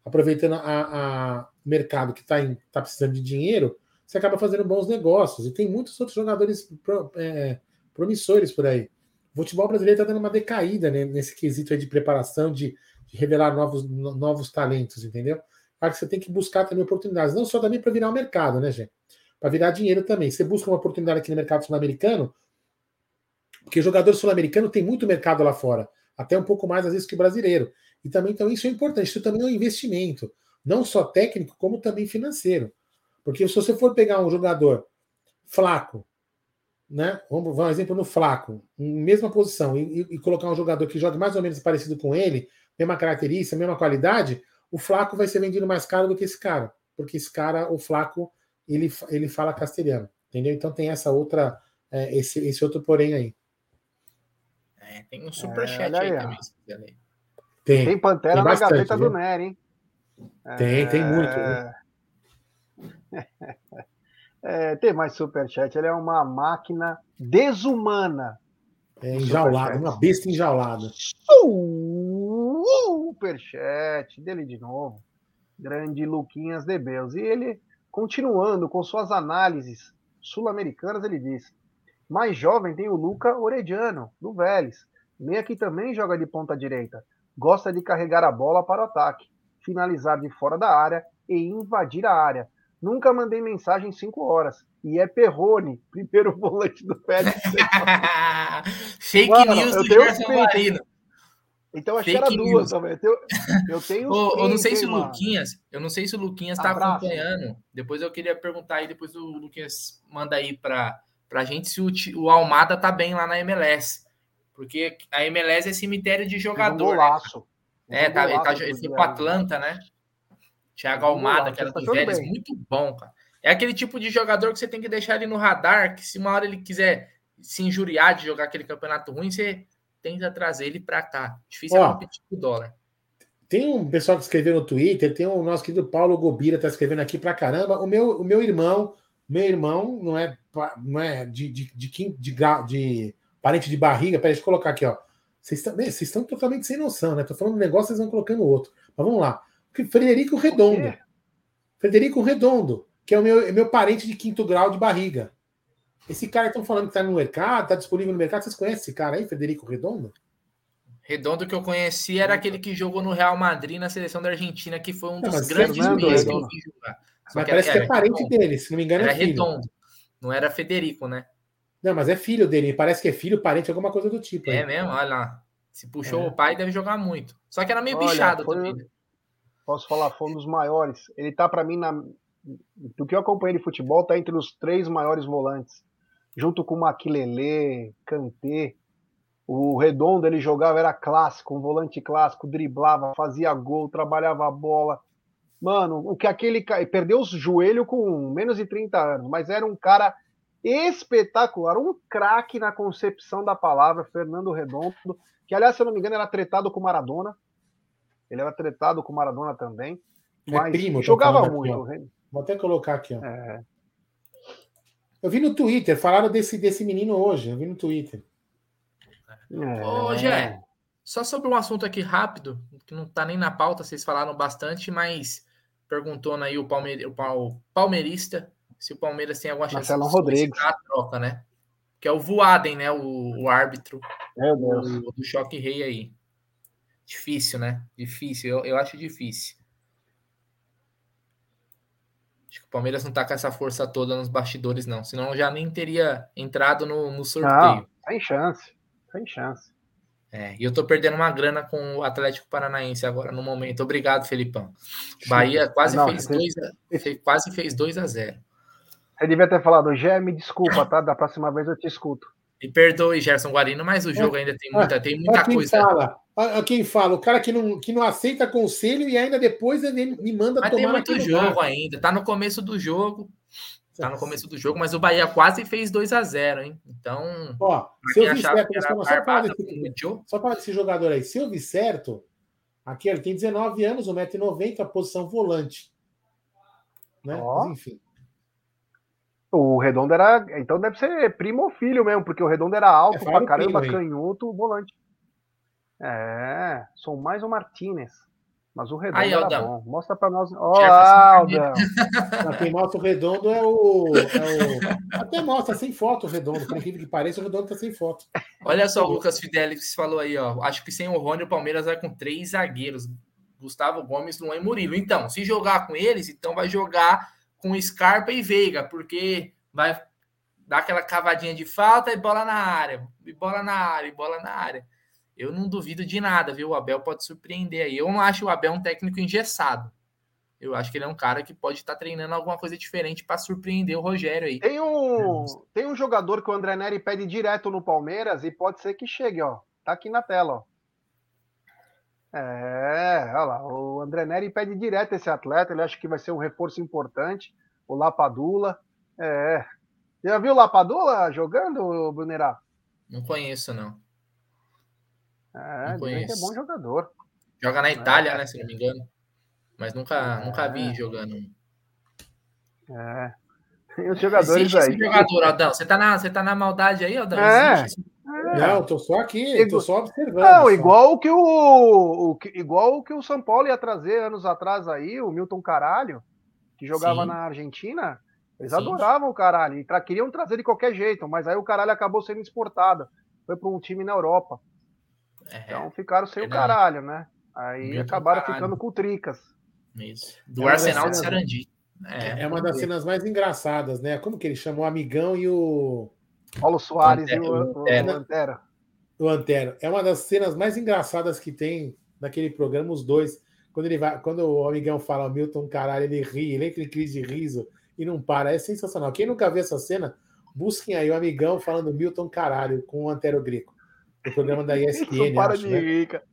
[0.03, 2.37] aproveitando a, a mercado que está
[2.73, 5.47] tá precisando de dinheiro, você acaba fazendo bons negócios.
[5.47, 7.61] E tem muitos outros jogadores pro, é,
[7.93, 8.89] promissores por aí.
[9.35, 12.75] O futebol brasileiro está dando uma decaída né, nesse quesito de preparação, de,
[13.07, 15.39] de, revelar novos, novos talentos, entendeu?
[15.79, 18.59] Claro que você tem que buscar também oportunidades, não só também para virar o mercado,
[18.61, 18.91] né, gente?
[19.41, 20.31] Para virar dinheiro também.
[20.31, 22.33] Você busca uma oportunidade aqui no mercado sul-americano,
[23.65, 27.15] porque jogador sul-americano tem muito mercado lá fora, até um pouco mais às vezes que
[27.15, 27.73] o brasileiro.
[28.05, 29.07] E também, então, isso é importante.
[29.07, 30.33] Isso também é um investimento,
[30.65, 32.73] não só técnico, como também financeiro.
[33.25, 34.87] Porque se você for pegar um jogador
[35.47, 36.07] flaco,
[36.89, 37.21] né?
[37.31, 41.17] Vamos, vamos um exemplo no flaco, mesma posição, e, e, colocar um jogador que joga
[41.17, 45.67] mais ou menos parecido com ele, mesma característica, mesma qualidade, o flaco vai ser vendido
[45.67, 46.73] mais caro do que esse cara.
[46.97, 48.33] Porque esse cara, o flaco,
[48.75, 50.09] ele, ele fala castelhano.
[50.29, 50.55] Entendeu?
[50.55, 51.61] Então tem essa outra,
[51.91, 53.35] é, esse, esse outro porém aí.
[54.81, 56.97] É, tem um superchat é, aí, aí também, se quiser ler.
[57.65, 59.11] Tem, tem Pantera tem bastante, na gaveta viu?
[59.11, 59.59] do Nery, hein?
[60.57, 60.87] Tem, é...
[60.87, 61.37] tem muito.
[61.37, 61.75] Né?
[64.43, 65.77] É, tem mais superchat.
[65.77, 68.41] Ele é uma máquina desumana.
[69.03, 70.91] É enjaulada, uma besta enjaulada.
[72.87, 75.03] Superchat dele de novo.
[75.59, 77.15] Grande Luquinhas de Beus.
[77.15, 77.61] E ele,
[77.91, 81.53] continuando com suas análises sul-americanas, ele diz:
[82.09, 84.87] mais jovem tem o Luca Orediano, do Vélez.
[85.19, 87.05] Meia que também joga de ponta direita
[87.41, 89.27] gosta de carregar a bola para o ataque,
[89.65, 92.49] finalizar de fora da área e invadir a área.
[92.83, 94.65] Nunca mandei mensagem em cinco horas.
[94.83, 97.41] E é Perrone, primeiro volante do Félix.
[99.01, 100.81] Fake Mano, news do Gerson Marino.
[101.73, 102.93] Então acho Fake que era duas também.
[102.93, 103.19] Eu tenho,
[103.69, 106.73] eu tenho eu não sei se o Luquinhas, eu não sei se o Luquinhas está
[106.73, 107.57] acompanhando.
[107.73, 111.01] Depois eu queria perguntar aí, depois o Luquinhas manda aí para
[111.33, 114.05] a gente se o, o Almada tá bem lá na MLS.
[114.55, 116.85] Porque a MLS é cemitério de jogador.
[116.85, 117.47] Um golaço.
[117.89, 118.05] Né?
[118.05, 119.79] É, tá, ele, tá, ele foi pro Atlanta, né?
[120.77, 123.13] Thiago Almada, que era do Vélez, muito bom, cara.
[123.43, 126.19] É aquele tipo de jogador que você tem que deixar ele no radar, que se
[126.19, 129.67] uma hora ele quiser se injuriar de jogar aquele campeonato ruim, você
[130.03, 131.39] tenta trazer ele para cá.
[131.49, 132.75] Difícil Ó, é competir com o dólar.
[133.49, 137.01] Tem um pessoal que escreveu no Twitter, tem o nosso querido Paulo Gobira tá escrevendo
[137.01, 137.81] aqui pra caramba.
[137.81, 138.95] O meu, o meu irmão,
[139.29, 140.39] meu irmão não é,
[140.85, 144.19] não é de, de, de, de, de, de parente de barriga.
[144.19, 144.97] Peraí, deixa eu colocar aqui, ó.
[145.41, 147.25] Vocês estão, vocês estão totalmente sem noção, né?
[147.25, 148.73] Tô falando um negócio, vocês vão colocando outro.
[148.97, 149.43] Mas vamos lá.
[149.73, 150.93] Frederico Redondo.
[151.79, 155.33] Frederico Redondo, que é o meu, é meu parente de quinto grau de barriga.
[156.09, 158.43] Esse cara estão falando que está no mercado, está disponível no mercado.
[158.43, 160.13] Vocês conhecem esse cara aí, Frederico Redondo?
[161.03, 164.79] Redondo que eu conheci era aquele que jogou no Real Madrid na seleção da Argentina,
[164.79, 166.99] que foi um dos grandes meios que eu vi jogar.
[167.35, 169.05] Mas parece que é parente dele, se não me engano.
[169.05, 169.69] Era é Redondo.
[170.21, 171.27] Não era Federico, né?
[171.83, 172.75] Não, mas é filho dele.
[172.75, 174.51] Parece que é filho, parente, alguma coisa do tipo.
[174.51, 174.67] É aí.
[174.67, 175.43] mesmo, olha lá.
[175.73, 176.27] Se puxou é.
[176.27, 177.35] o pai, deve jogar muito.
[177.49, 178.75] Só que era meio olha, bichado foi, também.
[178.75, 178.85] Né?
[179.65, 181.11] Posso falar, foi um dos maiores.
[181.17, 182.03] Ele tá para mim na
[182.77, 185.85] do que eu acompanhei de futebol, tá entre os três maiores volantes.
[186.41, 188.75] Junto com o Maquilele, Kanté.
[189.47, 195.01] O Redondo ele jogava, era clássico, um volante clássico, driblava, fazia gol, trabalhava a bola.
[195.61, 199.77] Mano, o que aquele perdeu os joelhos com menos de 30 anos, mas era um
[199.77, 200.15] cara
[200.65, 205.99] espetacular, um craque na concepção da palavra, Fernando Redondo, que aliás, se eu não me
[205.99, 207.37] engano, era tretado com Maradona.
[208.31, 210.01] Ele era tretado com Maradona também.
[210.47, 211.83] É mas é primo, jogava muito.
[211.83, 213.15] Aqui, Vou até colocar aqui.
[213.15, 213.25] Ó.
[213.25, 213.65] É.
[215.23, 217.51] Eu vi no Twitter, falaram desse, desse menino hoje.
[217.51, 218.23] Eu vi no Twitter.
[219.51, 219.85] É.
[219.85, 220.61] Ô, Gé,
[221.05, 224.91] só sobre um assunto aqui rápido, que não tá nem na pauta, vocês falaram bastante,
[224.91, 225.45] mas
[225.89, 227.05] perguntou aí o, palme...
[227.05, 228.51] o palmeirista
[228.81, 230.59] se o Palmeiras tem alguma chance de Rodrigues.
[230.59, 231.45] a troca, né?
[232.01, 232.91] Que é o Voaden, né?
[232.91, 234.01] O, o árbitro
[234.35, 234.91] Meu Deus.
[234.91, 236.13] Do, do choque rei aí.
[237.05, 237.85] Difícil, né?
[237.95, 238.51] Difícil.
[238.51, 239.57] Eu, eu acho difícil.
[242.51, 245.05] Acho que o Palmeiras não tá com essa força toda nos bastidores, não.
[245.05, 247.53] Senão já nem teria entrado no, no sorteio.
[247.53, 248.73] Não, sem chance.
[249.13, 249.73] Sem chance.
[250.33, 253.83] É, e eu tô perdendo uma grana com o Atlético Paranaense agora no momento.
[253.85, 254.73] Obrigado, Felipão.
[255.29, 258.37] Bahia quase não, fez 2 a, quase fez 2 a 0.
[259.17, 261.01] Você devia ter falado, Gé, me desculpa, tá?
[261.01, 262.27] Da próxima vez eu te escuto.
[262.61, 265.79] E perdoe, Gerson Guarino, mas o jogo ainda tem muita, tem muita quem coisa.
[265.79, 270.17] Fala, quem fala, o cara que não, que não aceita conselho e ainda depois ele
[270.17, 271.03] me manda mas tomar.
[271.03, 273.31] Tem muito jogo ainda, tá no começo do jogo.
[273.97, 276.81] Tá no começo do jogo, mas o Bahia quase fez 2 a 0 hein?
[276.87, 277.55] Então.
[277.61, 281.23] Ó, se eu vi certo, só falar desse, só falar desse jogador aí.
[281.23, 282.25] Se eu vi certo,
[282.85, 285.93] aqui ele tem 19 anos, 1,90m, a posição volante.
[287.23, 287.39] Né?
[287.43, 287.69] Oh.
[287.69, 288.01] Mas enfim.
[289.53, 290.47] O Redondo era.
[290.59, 293.81] Então deve ser primo ou filho mesmo, porque o Redondo era alto é, pra caramba,
[293.81, 294.95] primo, canhoto, volante.
[296.01, 298.11] É, sou mais o Martinez.
[298.75, 299.67] Mas o redondo Aí, era Aldão.
[299.67, 299.91] bom.
[299.91, 300.51] Mostra para nós.
[300.53, 301.75] Ó, oh, Aldão.
[302.59, 306.67] Quem mostra o redondo é o, é o, Até mostra sem foto o redondo.
[306.67, 308.25] Por incrível que pareça, o redondo tá sem foto.
[308.65, 310.63] Olha só o Lucas Fidelix falou aí, ó.
[310.63, 313.09] Acho que sem o Rony, o Palmeiras vai com três zagueiros.
[313.61, 314.95] Gustavo Gomes, Luan e Murilo.
[314.95, 317.29] Então, se jogar com eles, então vai jogar
[317.61, 320.01] com Scarpa e Veiga, porque vai
[320.59, 324.41] dar aquela cavadinha de falta e bola na área, e bola na área, e bola
[324.41, 324.87] na área.
[325.37, 326.71] Eu não duvido de nada, viu?
[326.71, 327.97] O Abel pode surpreender aí.
[327.97, 329.91] Eu não acho o Abel um técnico engessado.
[330.61, 333.25] Eu acho que ele é um cara que pode estar tá treinando alguma coisa diferente
[333.25, 334.61] para surpreender o Rogério aí.
[334.61, 338.83] Tem um, tem um jogador que o André Neri pede direto no Palmeiras e pode
[338.83, 339.61] ser que chegue, ó.
[339.83, 340.63] Tá aqui na tela, ó.
[342.33, 346.31] É, olha lá, o André Neri pede direto esse atleta, ele acha que vai ser
[346.31, 347.53] um reforço importante,
[347.89, 348.79] o Lapadula.
[349.19, 349.65] É.
[350.23, 352.59] Já viu o Lapadula jogando, Brunerá?
[353.09, 353.99] Não conheço, não.
[355.55, 357.11] É, dizem que é bom jogador.
[357.63, 358.39] Joga na Itália, é.
[358.39, 358.47] né?
[358.47, 359.09] Se não me engano.
[359.77, 360.45] Mas nunca, é.
[360.45, 361.37] nunca vi jogando.
[362.91, 363.35] É.
[363.97, 364.91] Tem os jogadores aí.
[364.91, 365.75] Esse jogador, Aldão.
[365.75, 367.39] Você tá, na, você tá na maldade aí, Aldão?
[367.41, 367.87] É.
[368.33, 368.59] É.
[368.59, 370.43] Não, tô só aqui, tô só observando.
[370.43, 370.71] Não, só.
[370.71, 375.31] igual que o, o, igual que o São Paulo ia trazer anos atrás aí, o
[375.31, 376.23] Milton Caralho,
[376.77, 377.29] que jogava Sim.
[377.29, 378.21] na Argentina.
[378.59, 378.79] Eles Sim.
[378.79, 382.21] adoravam o Caralho e tra queriam trazer de qualquer jeito, mas aí o Caralho acabou
[382.21, 383.09] sendo exportado.
[383.47, 384.61] Foi para um time na Europa.
[385.51, 387.27] É, então ficaram sem o caralho, né?
[387.55, 388.55] Aí acabaram caralho.
[388.55, 389.41] ficando com tricas.
[389.97, 390.39] Isso.
[390.47, 391.69] Do é Arsenal de Sarandi.
[392.07, 394.19] É, é uma das cenas mais engraçadas, né?
[394.19, 396.11] Como que ele chamou o Amigão e o.
[396.59, 398.59] Paulo Soares Antero, e o, o, Antero.
[399.19, 399.77] O Antero.
[399.81, 403.43] É uma das cenas mais engraçadas que tem naquele programa, os dois.
[403.73, 407.21] Quando ele vai, quando o amigão fala Milton, caralho, ele ri, ele entra em crise
[407.21, 408.53] de riso e não para.
[408.53, 409.13] É sensacional.
[409.13, 410.17] Quem nunca viu essa cena,
[410.55, 413.75] busquem aí o amigão falando Milton, caralho, com o Antero Greco
[414.27, 415.35] o programa da ESPN.
[415.35, 415.79] para acho, de né?
[415.79, 416.25] rir, cara.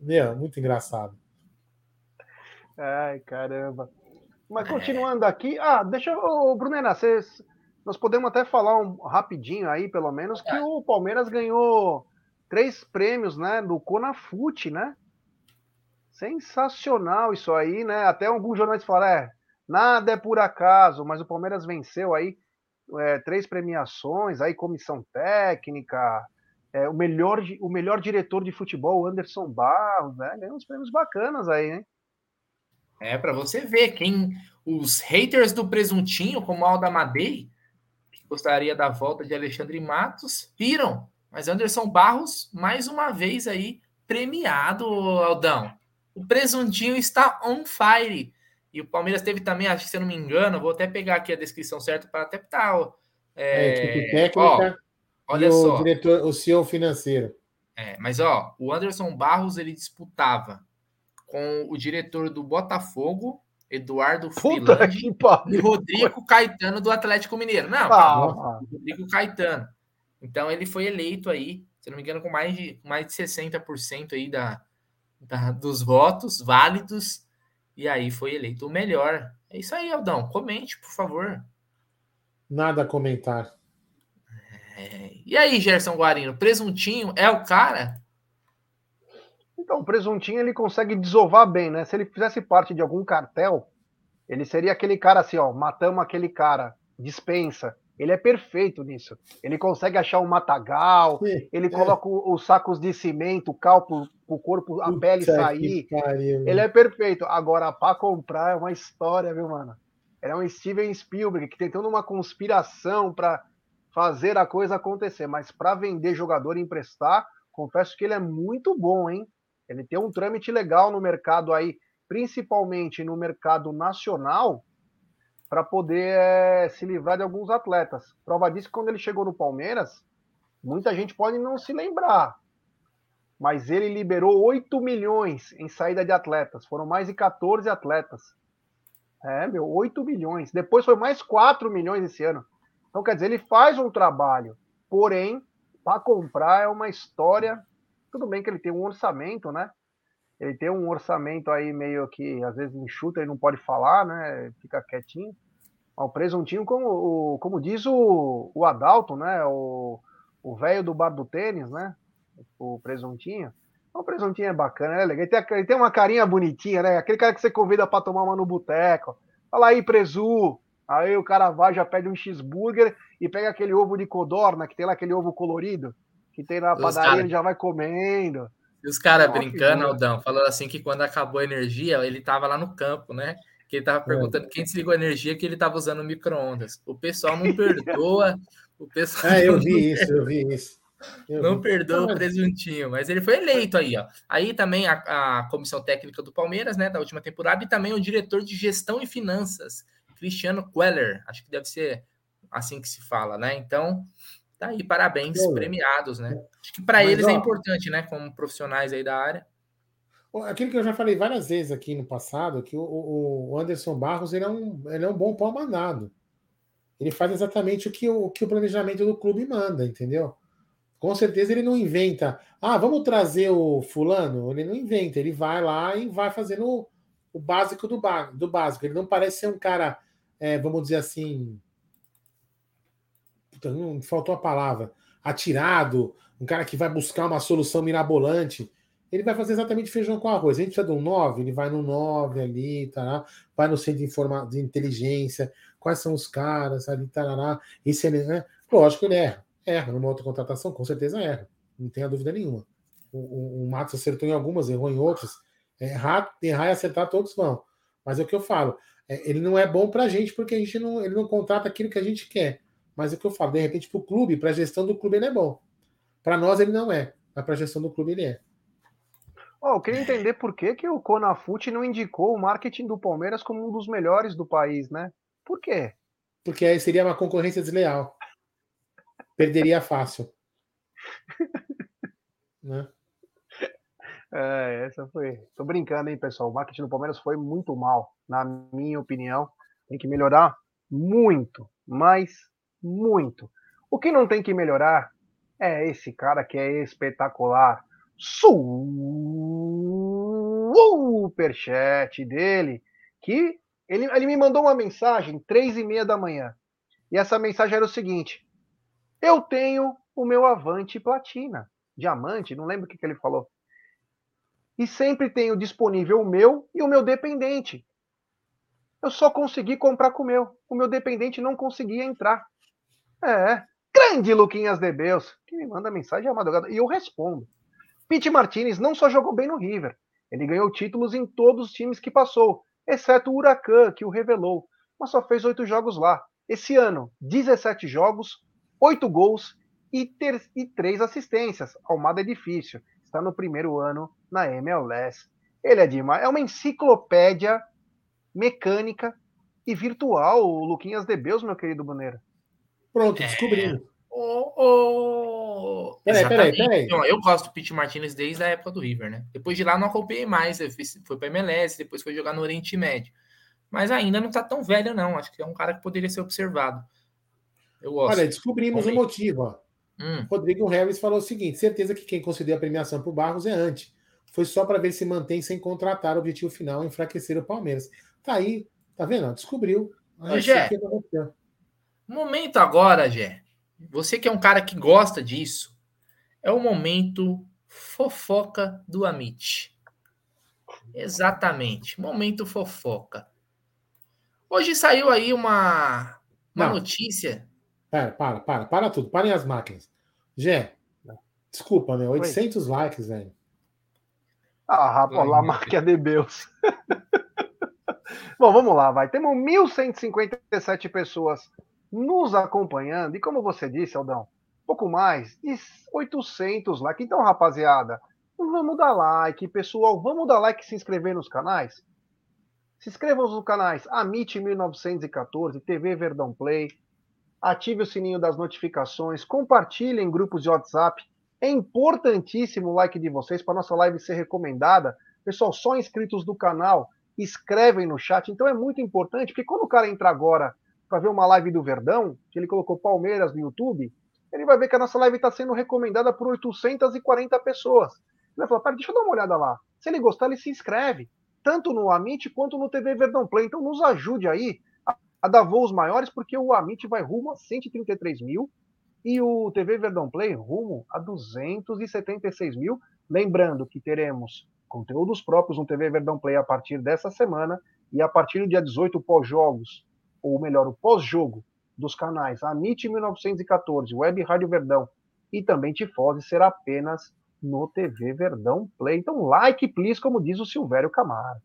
[0.00, 1.16] Meu, muito engraçado.
[2.76, 3.90] Ai, caramba.
[4.48, 7.42] Mas continuando aqui, ah, deixa eu, Brunena, vocês,
[7.84, 12.06] nós podemos até falar um rapidinho aí, pelo menos, que o Palmeiras ganhou
[12.48, 14.96] três prêmios, né, do Conafute, né?
[16.10, 18.04] Sensacional isso aí, né?
[18.04, 19.30] Até alguns jornalistas falam, é,
[19.66, 22.36] nada é por acaso, mas o Palmeiras venceu aí
[22.98, 26.24] é, três premiações, aí comissão técnica,
[26.72, 30.36] é, o, melhor, o melhor diretor de futebol, Anderson Barros, né?
[30.38, 31.86] Ganhou uns prêmios bacanas aí, hein?
[33.00, 34.30] É, para você ver quem
[34.64, 37.50] os haters do presuntinho, como Alda Madei,
[38.28, 41.08] gostaria da volta de Alexandre Matos, viram.
[41.30, 45.72] Mas Anderson Barros, mais uma vez aí, premiado, Aldão.
[46.14, 48.32] O presuntinho está on fire.
[48.72, 51.16] E o Palmeiras teve também, acho que se eu não me engano, vou até pegar
[51.16, 52.74] aqui a descrição certa para até estar.
[53.34, 54.40] É, é, equipe técnica.
[54.40, 54.82] Ó,
[55.32, 55.76] Olha só.
[55.76, 57.34] O diretor, o CEO financeiro.
[57.76, 60.62] É, mas ó, o Anderson Barros ele disputava
[61.26, 63.42] com o diretor do Botafogo,
[63.72, 65.16] Eduardo Filandi,
[65.48, 67.70] e Rodrigo Caetano do Atlético Mineiro.
[67.70, 69.66] Não, ah, Rodrigo Caetano.
[70.20, 74.12] Então ele foi eleito aí, se não me engano, com mais de, mais de 60%
[74.12, 74.60] aí da,
[75.18, 77.26] da, dos votos válidos,
[77.74, 79.32] e aí foi eleito o melhor.
[79.48, 80.28] É isso aí, Aldão.
[80.28, 81.42] Comente, por favor.
[82.48, 83.54] Nada a comentar.
[84.76, 85.12] É.
[85.24, 88.01] E aí, Gerson Guarino, presuntinho é o cara?
[89.58, 91.84] Então, o presuntinho ele consegue desovar bem, né?
[91.84, 93.68] Se ele fizesse parte de algum cartel,
[94.28, 97.76] ele seria aquele cara assim, ó, matamos aquele cara, dispensa.
[97.98, 99.16] Ele é perfeito nisso.
[99.42, 101.70] Ele consegue achar um matagal, Sim, ele é.
[101.70, 105.86] coloca os sacos de cimento, cal pro, pro corpo, a Puta pele sair.
[105.88, 107.24] Pariu, ele é perfeito.
[107.26, 109.76] Agora, para comprar é uma história, viu, mano?
[110.20, 113.44] É um Steven Spielberg que tentando uma conspiração para
[113.92, 115.26] fazer a coisa acontecer.
[115.26, 119.28] Mas para vender jogador e emprestar, confesso que ele é muito bom, hein?
[119.72, 124.64] Ele tem um trâmite legal no mercado aí, principalmente no mercado nacional,
[125.48, 128.14] para poder é, se livrar de alguns atletas.
[128.24, 130.02] Prova disso quando ele chegou no Palmeiras,
[130.62, 132.36] muita gente pode não se lembrar,
[133.38, 136.64] mas ele liberou 8 milhões em saída de atletas.
[136.66, 138.22] Foram mais de 14 atletas.
[139.24, 140.52] É, meu, 8 milhões.
[140.52, 142.44] Depois foi mais 4 milhões esse ano.
[142.88, 144.56] Então, quer dizer, ele faz um trabalho,
[144.88, 145.42] porém,
[145.84, 147.62] para comprar é uma história.
[148.12, 149.70] Tudo bem que ele tem um orçamento, né?
[150.38, 154.52] Ele tem um orçamento aí meio que às vezes enxuta, ele não pode falar, né?
[154.60, 155.34] Fica quietinho.
[155.96, 159.44] O presuntinho, como, como diz o, o Adalto, né?
[159.44, 160.00] O
[160.56, 161.96] velho do bar do tênis, né?
[162.58, 163.52] O presuntinho.
[163.94, 165.24] O presuntinho é bacana, é legal.
[165.24, 166.96] Ele tem, ele tem uma carinha bonitinha, né?
[166.96, 169.16] Aquele cara que você convida para tomar uma no boteco,
[169.52, 170.58] Fala aí, presu.
[170.88, 174.74] Aí o cara vai, já pede um cheeseburger e pega aquele ovo de codorna, que
[174.74, 175.94] tem lá aquele ovo colorido,
[176.32, 177.20] que tem na padaria, cara...
[177.20, 178.50] ele já vai comendo.
[178.82, 182.58] E os caras brincando, Aldão, falando assim que quando acabou a energia, ele tava lá
[182.58, 183.36] no campo, né?
[183.68, 184.02] Que ele tava é.
[184.02, 184.48] perguntando é.
[184.48, 186.82] quem desligou a energia que ele tava usando micro-ondas.
[186.84, 188.36] O pessoal não perdoa.
[188.78, 190.82] o pessoal é, eu vi isso, eu vi isso.
[191.28, 191.62] Eu não vi.
[191.62, 194.06] perdoa o presuntinho, mas ele foi eleito aí, ó.
[194.28, 194.94] Aí também a,
[195.38, 199.00] a comissão técnica do Palmeiras, né, da última temporada, e também o diretor de gestão
[199.00, 199.84] e finanças,
[200.16, 201.22] Cristiano Queller.
[201.26, 202.04] Acho que deve ser
[202.50, 203.56] assim que se fala, né?
[203.56, 204.06] Então,
[204.62, 206.40] Tá aí, parabéns, premiados, né?
[206.60, 208.02] Acho que para eles é ó, é importante, né?
[208.02, 209.44] Como profissionais aí da área.
[210.44, 214.32] Aquilo que eu já falei várias vezes aqui no passado, que o, o Anderson Barros
[214.32, 216.12] ele é, um, ele é um bom pau mandado.
[217.00, 220.36] Ele faz exatamente o que o, o que o planejamento do clube manda, entendeu?
[221.00, 222.38] Com certeza ele não inventa.
[222.60, 224.48] Ah, vamos trazer o fulano.
[224.52, 226.88] Ele não inventa, ele vai lá e vai fazendo o,
[227.32, 228.00] o básico do,
[228.32, 228.86] do básico.
[228.86, 229.98] Ele não parece ser um cara,
[230.38, 231.60] é, vamos dizer assim,
[233.70, 234.92] não faltou a palavra,
[235.22, 238.70] atirado, um cara que vai buscar uma solução mirabolante,
[239.12, 240.58] ele vai fazer exatamente feijão com arroz.
[240.58, 243.98] A gente precisa de um 9, ele vai no 9 ali, tará, vai no centro
[243.98, 247.60] de, informa de inteligência, quais são os caras ali, tarará.
[247.84, 248.44] Esse ele, né?
[248.70, 249.44] Lógico, ele erra.
[249.66, 251.46] Erra numa outra contratação, com certeza erra.
[251.78, 252.66] Não tenha dúvida nenhuma.
[253.12, 255.30] O, o, o Matos acertou em algumas, errou em outras.
[255.78, 257.62] Errar, errar e acertar todos vão.
[258.04, 258.76] Mas é o que eu falo.
[259.08, 261.90] É, ele não é bom pra gente porque a gente não, ele não contrata aquilo
[261.90, 262.60] que a gente quer.
[262.96, 265.16] Mas o que eu falo, de repente, para o clube, para a gestão do clube,
[265.16, 265.60] ele é bom.
[266.22, 267.14] Para nós, ele não é.
[267.34, 268.40] Mas para a gestão do clube, ele é.
[269.60, 273.42] Oh, eu queria entender por que, que o Conafute não indicou o marketing do Palmeiras
[273.42, 275.12] como um dos melhores do país, né?
[275.44, 275.94] Por quê?
[276.44, 278.16] Porque aí seria uma concorrência desleal.
[279.36, 280.32] Perderia fácil.
[282.62, 282.88] né?
[284.34, 285.38] É, essa foi.
[285.54, 286.50] Tô brincando, hein, pessoal.
[286.50, 289.48] O marketing do Palmeiras foi muito mal, na minha opinião.
[289.88, 290.56] Tem que melhorar
[290.90, 292.32] muito, mas
[292.82, 293.50] muito.
[293.90, 295.12] O que não tem que melhorar
[295.58, 297.84] é esse cara que é espetacular.
[300.74, 302.82] Superchat dele,
[303.20, 303.58] que
[303.88, 306.54] ele, ele me mandou uma mensagem três e meia da manhã.
[307.10, 308.46] E essa mensagem era o seguinte:
[309.20, 313.48] Eu tenho o meu Avante Platina, diamante, não lembro o que, que ele falou.
[314.78, 317.86] E sempre tenho disponível o meu e o meu dependente.
[319.02, 320.56] Eu só consegui comprar com o meu.
[320.68, 322.46] O meu dependente não conseguia entrar.
[323.24, 323.62] É.
[323.94, 326.70] Grande Luquinhas de Beus, que me manda mensagem à madrugada.
[326.70, 327.46] E eu respondo.
[328.08, 329.96] Pete Martinez não só jogou bem no River,
[330.32, 334.66] ele ganhou títulos em todos os times que passou, exceto o Huracan, que o revelou,
[334.98, 336.22] mas só fez oito jogos lá.
[336.48, 338.42] Esse ano, 17 jogos,
[338.80, 339.54] oito gols
[339.92, 340.06] e,
[340.74, 341.74] três assistências.
[341.84, 345.28] Almada é difícil, está no primeiro ano na MLS.
[345.62, 347.62] Ele é demais, é uma enciclopédia
[348.34, 349.14] mecânica
[349.66, 352.22] e virtual, o Luquinhas de Beus, meu querido Boneira.
[352.92, 353.26] Pronto, é...
[353.26, 353.82] descobrimos.
[354.10, 355.98] Oh, oh.
[356.04, 356.84] Peraí, peraí, peraí.
[356.84, 359.24] Então, eu gosto do Pete Martinez desde a época do River, né?
[359.32, 360.58] Depois de lá não acompanhei mais.
[361.04, 363.12] Foi para MLS, depois foi jogar no Oriente Médio.
[363.70, 365.16] Mas ainda não tá tão velho, não.
[365.16, 366.84] Acho que é um cara que poderia ser observado.
[367.80, 368.18] Eu gosto.
[368.18, 369.42] Olha, descobrimos o um motivo.
[369.42, 369.58] Ó.
[369.98, 370.26] Hum.
[370.30, 373.52] Rodrigo Harris falou o seguinte: certeza que quem concedeu a premiação para o Barros é
[373.52, 373.92] antes.
[374.30, 377.90] Foi só para ver se mantém sem contratar o objetivo final enfraquecer o Palmeiras.
[378.22, 378.66] Tá aí,
[378.96, 379.32] tá vendo?
[379.34, 379.92] Descobriu.
[380.18, 380.68] Ô, Gé,
[382.12, 383.42] Momento agora, Gé.
[383.90, 385.74] Você que é um cara que gosta disso,
[386.42, 389.74] é o momento fofoca do Amit.
[390.94, 393.26] Exatamente, momento fofoca.
[394.48, 396.20] Hoje saiu aí uma,
[396.54, 397.48] uma notícia.
[397.90, 399.90] Pera, para, para, para tudo, parem as máquinas.
[400.36, 400.74] Gé,
[401.50, 402.70] desculpa, meu, 800 Oi.
[402.70, 403.34] likes, velho.
[404.68, 406.46] Ah, rapaz, lá marca de Deus.
[408.38, 409.08] Bom, vamos lá, vai.
[409.08, 411.50] Temos 1.157 pessoas
[411.92, 413.14] nos acompanhando.
[413.16, 414.26] E como você disse, Aldão,
[414.66, 415.58] pouco mais de
[415.92, 417.04] 800 likes.
[417.04, 418.00] Então, rapaziada,
[418.38, 420.00] vamos dar like, pessoal.
[420.00, 421.84] Vamos dar like e se inscrever nos canais.
[422.80, 426.68] Se inscrevam nos canais Amit 1914, TV Verdão Play.
[427.40, 429.24] Ative o sininho das notificações.
[429.24, 431.02] Compartilhem em grupos de WhatsApp.
[431.40, 434.96] É importantíssimo o like de vocês para nossa live ser recomendada.
[435.24, 436.88] Pessoal, só inscritos do canal
[437.18, 438.30] escrevem no chat.
[438.30, 440.54] Então é muito importante, porque quando o cara entra agora
[440.92, 443.90] para ver uma live do Verdão, que ele colocou Palmeiras no YouTube,
[444.30, 447.94] ele vai ver que a nossa live está sendo recomendada por 840 pessoas.
[447.94, 449.58] Ele vai falar, para, deixa eu dar uma olhada lá.
[449.80, 451.08] Se ele gostar, ele se inscreve,
[451.42, 453.46] tanto no Amit quanto no TV Verdão Play.
[453.46, 457.36] Então nos ajude aí a, a dar voos maiores, porque o Amit vai rumo a
[457.36, 458.50] 133 mil
[459.02, 462.78] e o TV Verdão Play rumo a 276 mil.
[463.08, 467.58] Lembrando que teremos conteúdos próprios no TV Verdão Play a partir dessa semana
[467.90, 469.86] E a partir do dia 18, pós-jogos,
[470.22, 471.44] ou melhor, o pós-jogo
[471.76, 474.88] dos canais Amit 1914, Web Rádio Verdão
[475.32, 477.12] e também Tifose será apenas
[477.42, 478.98] no TV Verdão Play.
[478.98, 481.40] Então, like, please, como diz o Silvério Camaro.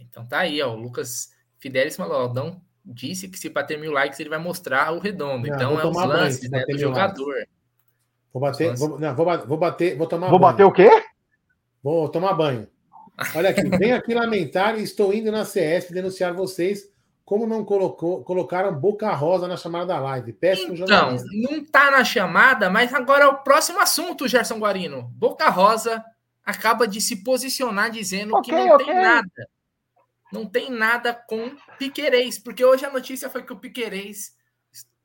[0.00, 0.72] Então tá aí, ó.
[0.72, 4.98] O Lucas Fidelis falou, não disse que se bater mil likes ele vai mostrar o
[4.98, 5.46] redondo.
[5.46, 7.34] Não, então é os lances né, do jogador.
[7.34, 7.56] Likes.
[8.32, 10.52] Vou bater, vou, não, vou, vou, bater, vou tomar Vou banho.
[10.52, 11.04] bater o quê?
[11.82, 12.68] Vou tomar banho.
[13.34, 16.90] Olha aqui, vem aqui lamentar e estou indo na CS denunciar vocês
[17.26, 20.32] como não colocou, colocaram Boca Rosa na chamada da live.
[20.32, 21.28] Péssimo então, jornalista.
[21.32, 25.10] não tá na chamada, mas agora é o próximo assunto, Gerson Guarino.
[25.12, 26.04] Boca Rosa
[26.44, 28.86] acaba de se posicionar dizendo okay, que não okay.
[28.86, 29.48] tem nada.
[30.32, 34.36] Não tem nada com Piquerez, porque hoje a notícia foi que o Piquerez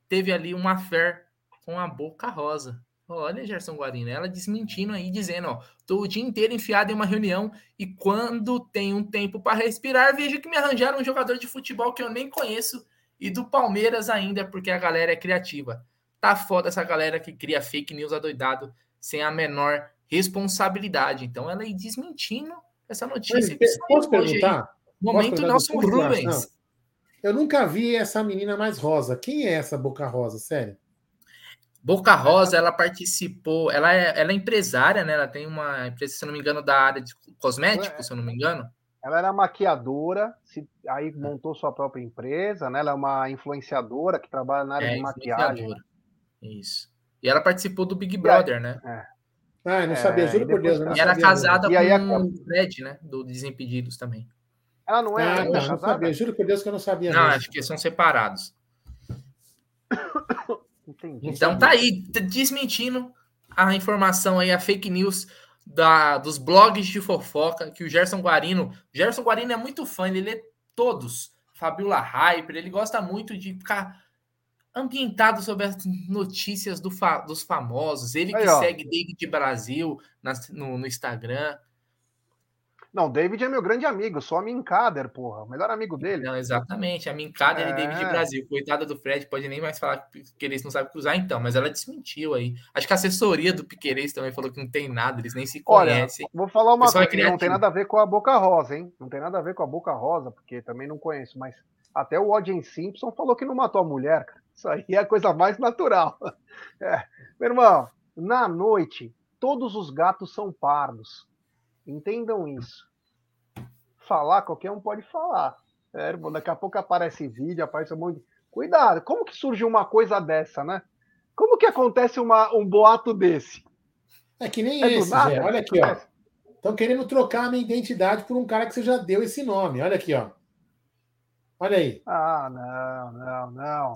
[0.08, 1.24] teve ali uma fé
[1.66, 2.80] com a Boca Rosa.
[3.14, 7.06] Olha, Gerson Guarino, ela desmentindo aí, dizendo, ó, tô o dia inteiro enfiado em uma
[7.06, 11.46] reunião e quando tem um tempo para respirar, vejo que me arranjaram um jogador de
[11.46, 12.84] futebol que eu nem conheço
[13.20, 15.84] e do Palmeiras ainda, porque a galera é criativa.
[16.20, 21.24] Tá foda essa galera que cria fake news adoidado sem a menor responsabilidade.
[21.24, 22.54] Então ela aí desmentindo
[22.88, 23.56] essa notícia.
[23.60, 24.74] Mas, posso perguntar?
[25.00, 26.52] Momento Nelson Rubens.
[27.22, 29.16] Eu nunca vi essa menina mais rosa.
[29.16, 30.76] Quem é essa Boca Rosa, sério?
[31.82, 35.14] Boca Rosa, ela participou, ela é, ela é empresária, né?
[35.14, 38.16] Ela tem uma empresa, se não me engano, da área de cosméticos, é, se eu
[38.16, 38.68] não me engano.
[39.04, 42.78] Ela era maquiadora, se, aí montou sua própria empresa, né?
[42.78, 45.74] Ela é uma influenciadora que trabalha na área é, de maquiagem.
[46.40, 46.88] Isso.
[47.20, 48.80] E ela participou do Big Brother, aí, né?
[48.84, 49.06] É.
[49.64, 50.96] Ah, eu não sabia, juro por Deus.
[50.96, 52.98] e era casada com o Fred, né?
[53.02, 54.28] Do Desimpedidos também.
[54.86, 55.40] Ela não é.
[55.40, 57.12] Ah, não, não sabia, juro por Deus que eu não sabia.
[57.12, 57.36] Não, mesmo.
[57.36, 58.54] acho que são separados.
[60.86, 61.28] Entendi.
[61.28, 63.12] Então tá aí, desmentindo
[63.50, 65.26] a informação aí, a fake news
[65.66, 68.72] da, dos blogs de fofoca, que o Gerson Guarino.
[68.92, 70.42] Gerson Guarino é muito fã, ele lê
[70.74, 71.32] todos.
[71.54, 74.02] Fabiola Hyper, ele gosta muito de ficar
[74.74, 75.76] ambientado sobre as
[76.08, 78.14] notícias do fa, dos famosos.
[78.14, 81.56] Ele que aí, segue David Brasil na, no, no Instagram.
[82.92, 86.24] Não, David é meu grande amigo, sou a Minkader, porra, o melhor amigo dele.
[86.24, 87.70] Não, exatamente, a Minkader é.
[87.70, 88.46] e David Brasil.
[88.46, 90.06] Coitada do Fred, pode nem mais falar
[90.38, 92.54] que eles não sabem cruzar, então, mas ela desmentiu aí.
[92.74, 95.62] Acho que a assessoria do Piqueires também falou que não tem nada, eles nem se
[95.62, 96.26] conhecem.
[96.26, 98.76] Olha, vou falar uma coisa, é não tem nada a ver com a Boca Rosa,
[98.76, 98.92] hein?
[99.00, 101.56] Não tem nada a ver com a Boca Rosa, porque também não conheço, mas
[101.94, 104.42] até o Odin Simpson falou que não matou a mulher, cara.
[104.54, 106.18] Isso aí é a coisa mais natural.
[106.80, 107.02] É.
[107.40, 111.26] Meu irmão, na noite, todos os gatos são pardos.
[111.86, 112.86] Entendam isso.
[113.98, 115.56] Falar, qualquer um pode falar.
[115.94, 118.24] É, irmão, daqui a pouco aparece vídeo, aparece um monte de...
[118.50, 120.82] Cuidado, como que surge uma coisa dessa, né?
[121.34, 123.64] Como que acontece uma, um boato desse?
[124.38, 125.40] É que nem é esse, Zé.
[125.40, 125.96] Olha aqui, ó.
[126.50, 129.80] Estão querendo trocar a minha identidade por um cara que você já deu esse nome.
[129.80, 130.30] Olha aqui, ó.
[131.58, 132.02] Olha aí.
[132.04, 133.92] Ah, não, não, não.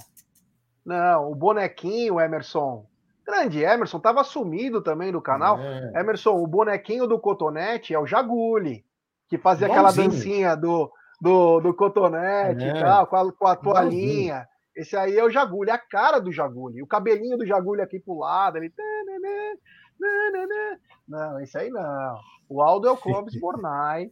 [0.84, 2.86] Não, o bonequinho, Emerson.
[3.26, 5.58] Grande Emerson, estava sumido também do canal.
[5.58, 6.00] É.
[6.00, 8.84] Emerson, o bonequinho do cotonete é o Jaguli,
[9.28, 10.90] que fazia aquela dancinha do,
[11.20, 12.68] do, do cotonete é.
[12.70, 14.46] e tal, com a, com a toalhinha.
[14.76, 16.82] Esse aí é o Jaguli, a cara do Jaguli.
[16.82, 18.72] O cabelinho do Jaguli aqui pro lado, ele.
[21.08, 22.20] Não, esse aí não.
[22.48, 24.10] O Aldo é o Clóvis Bornai.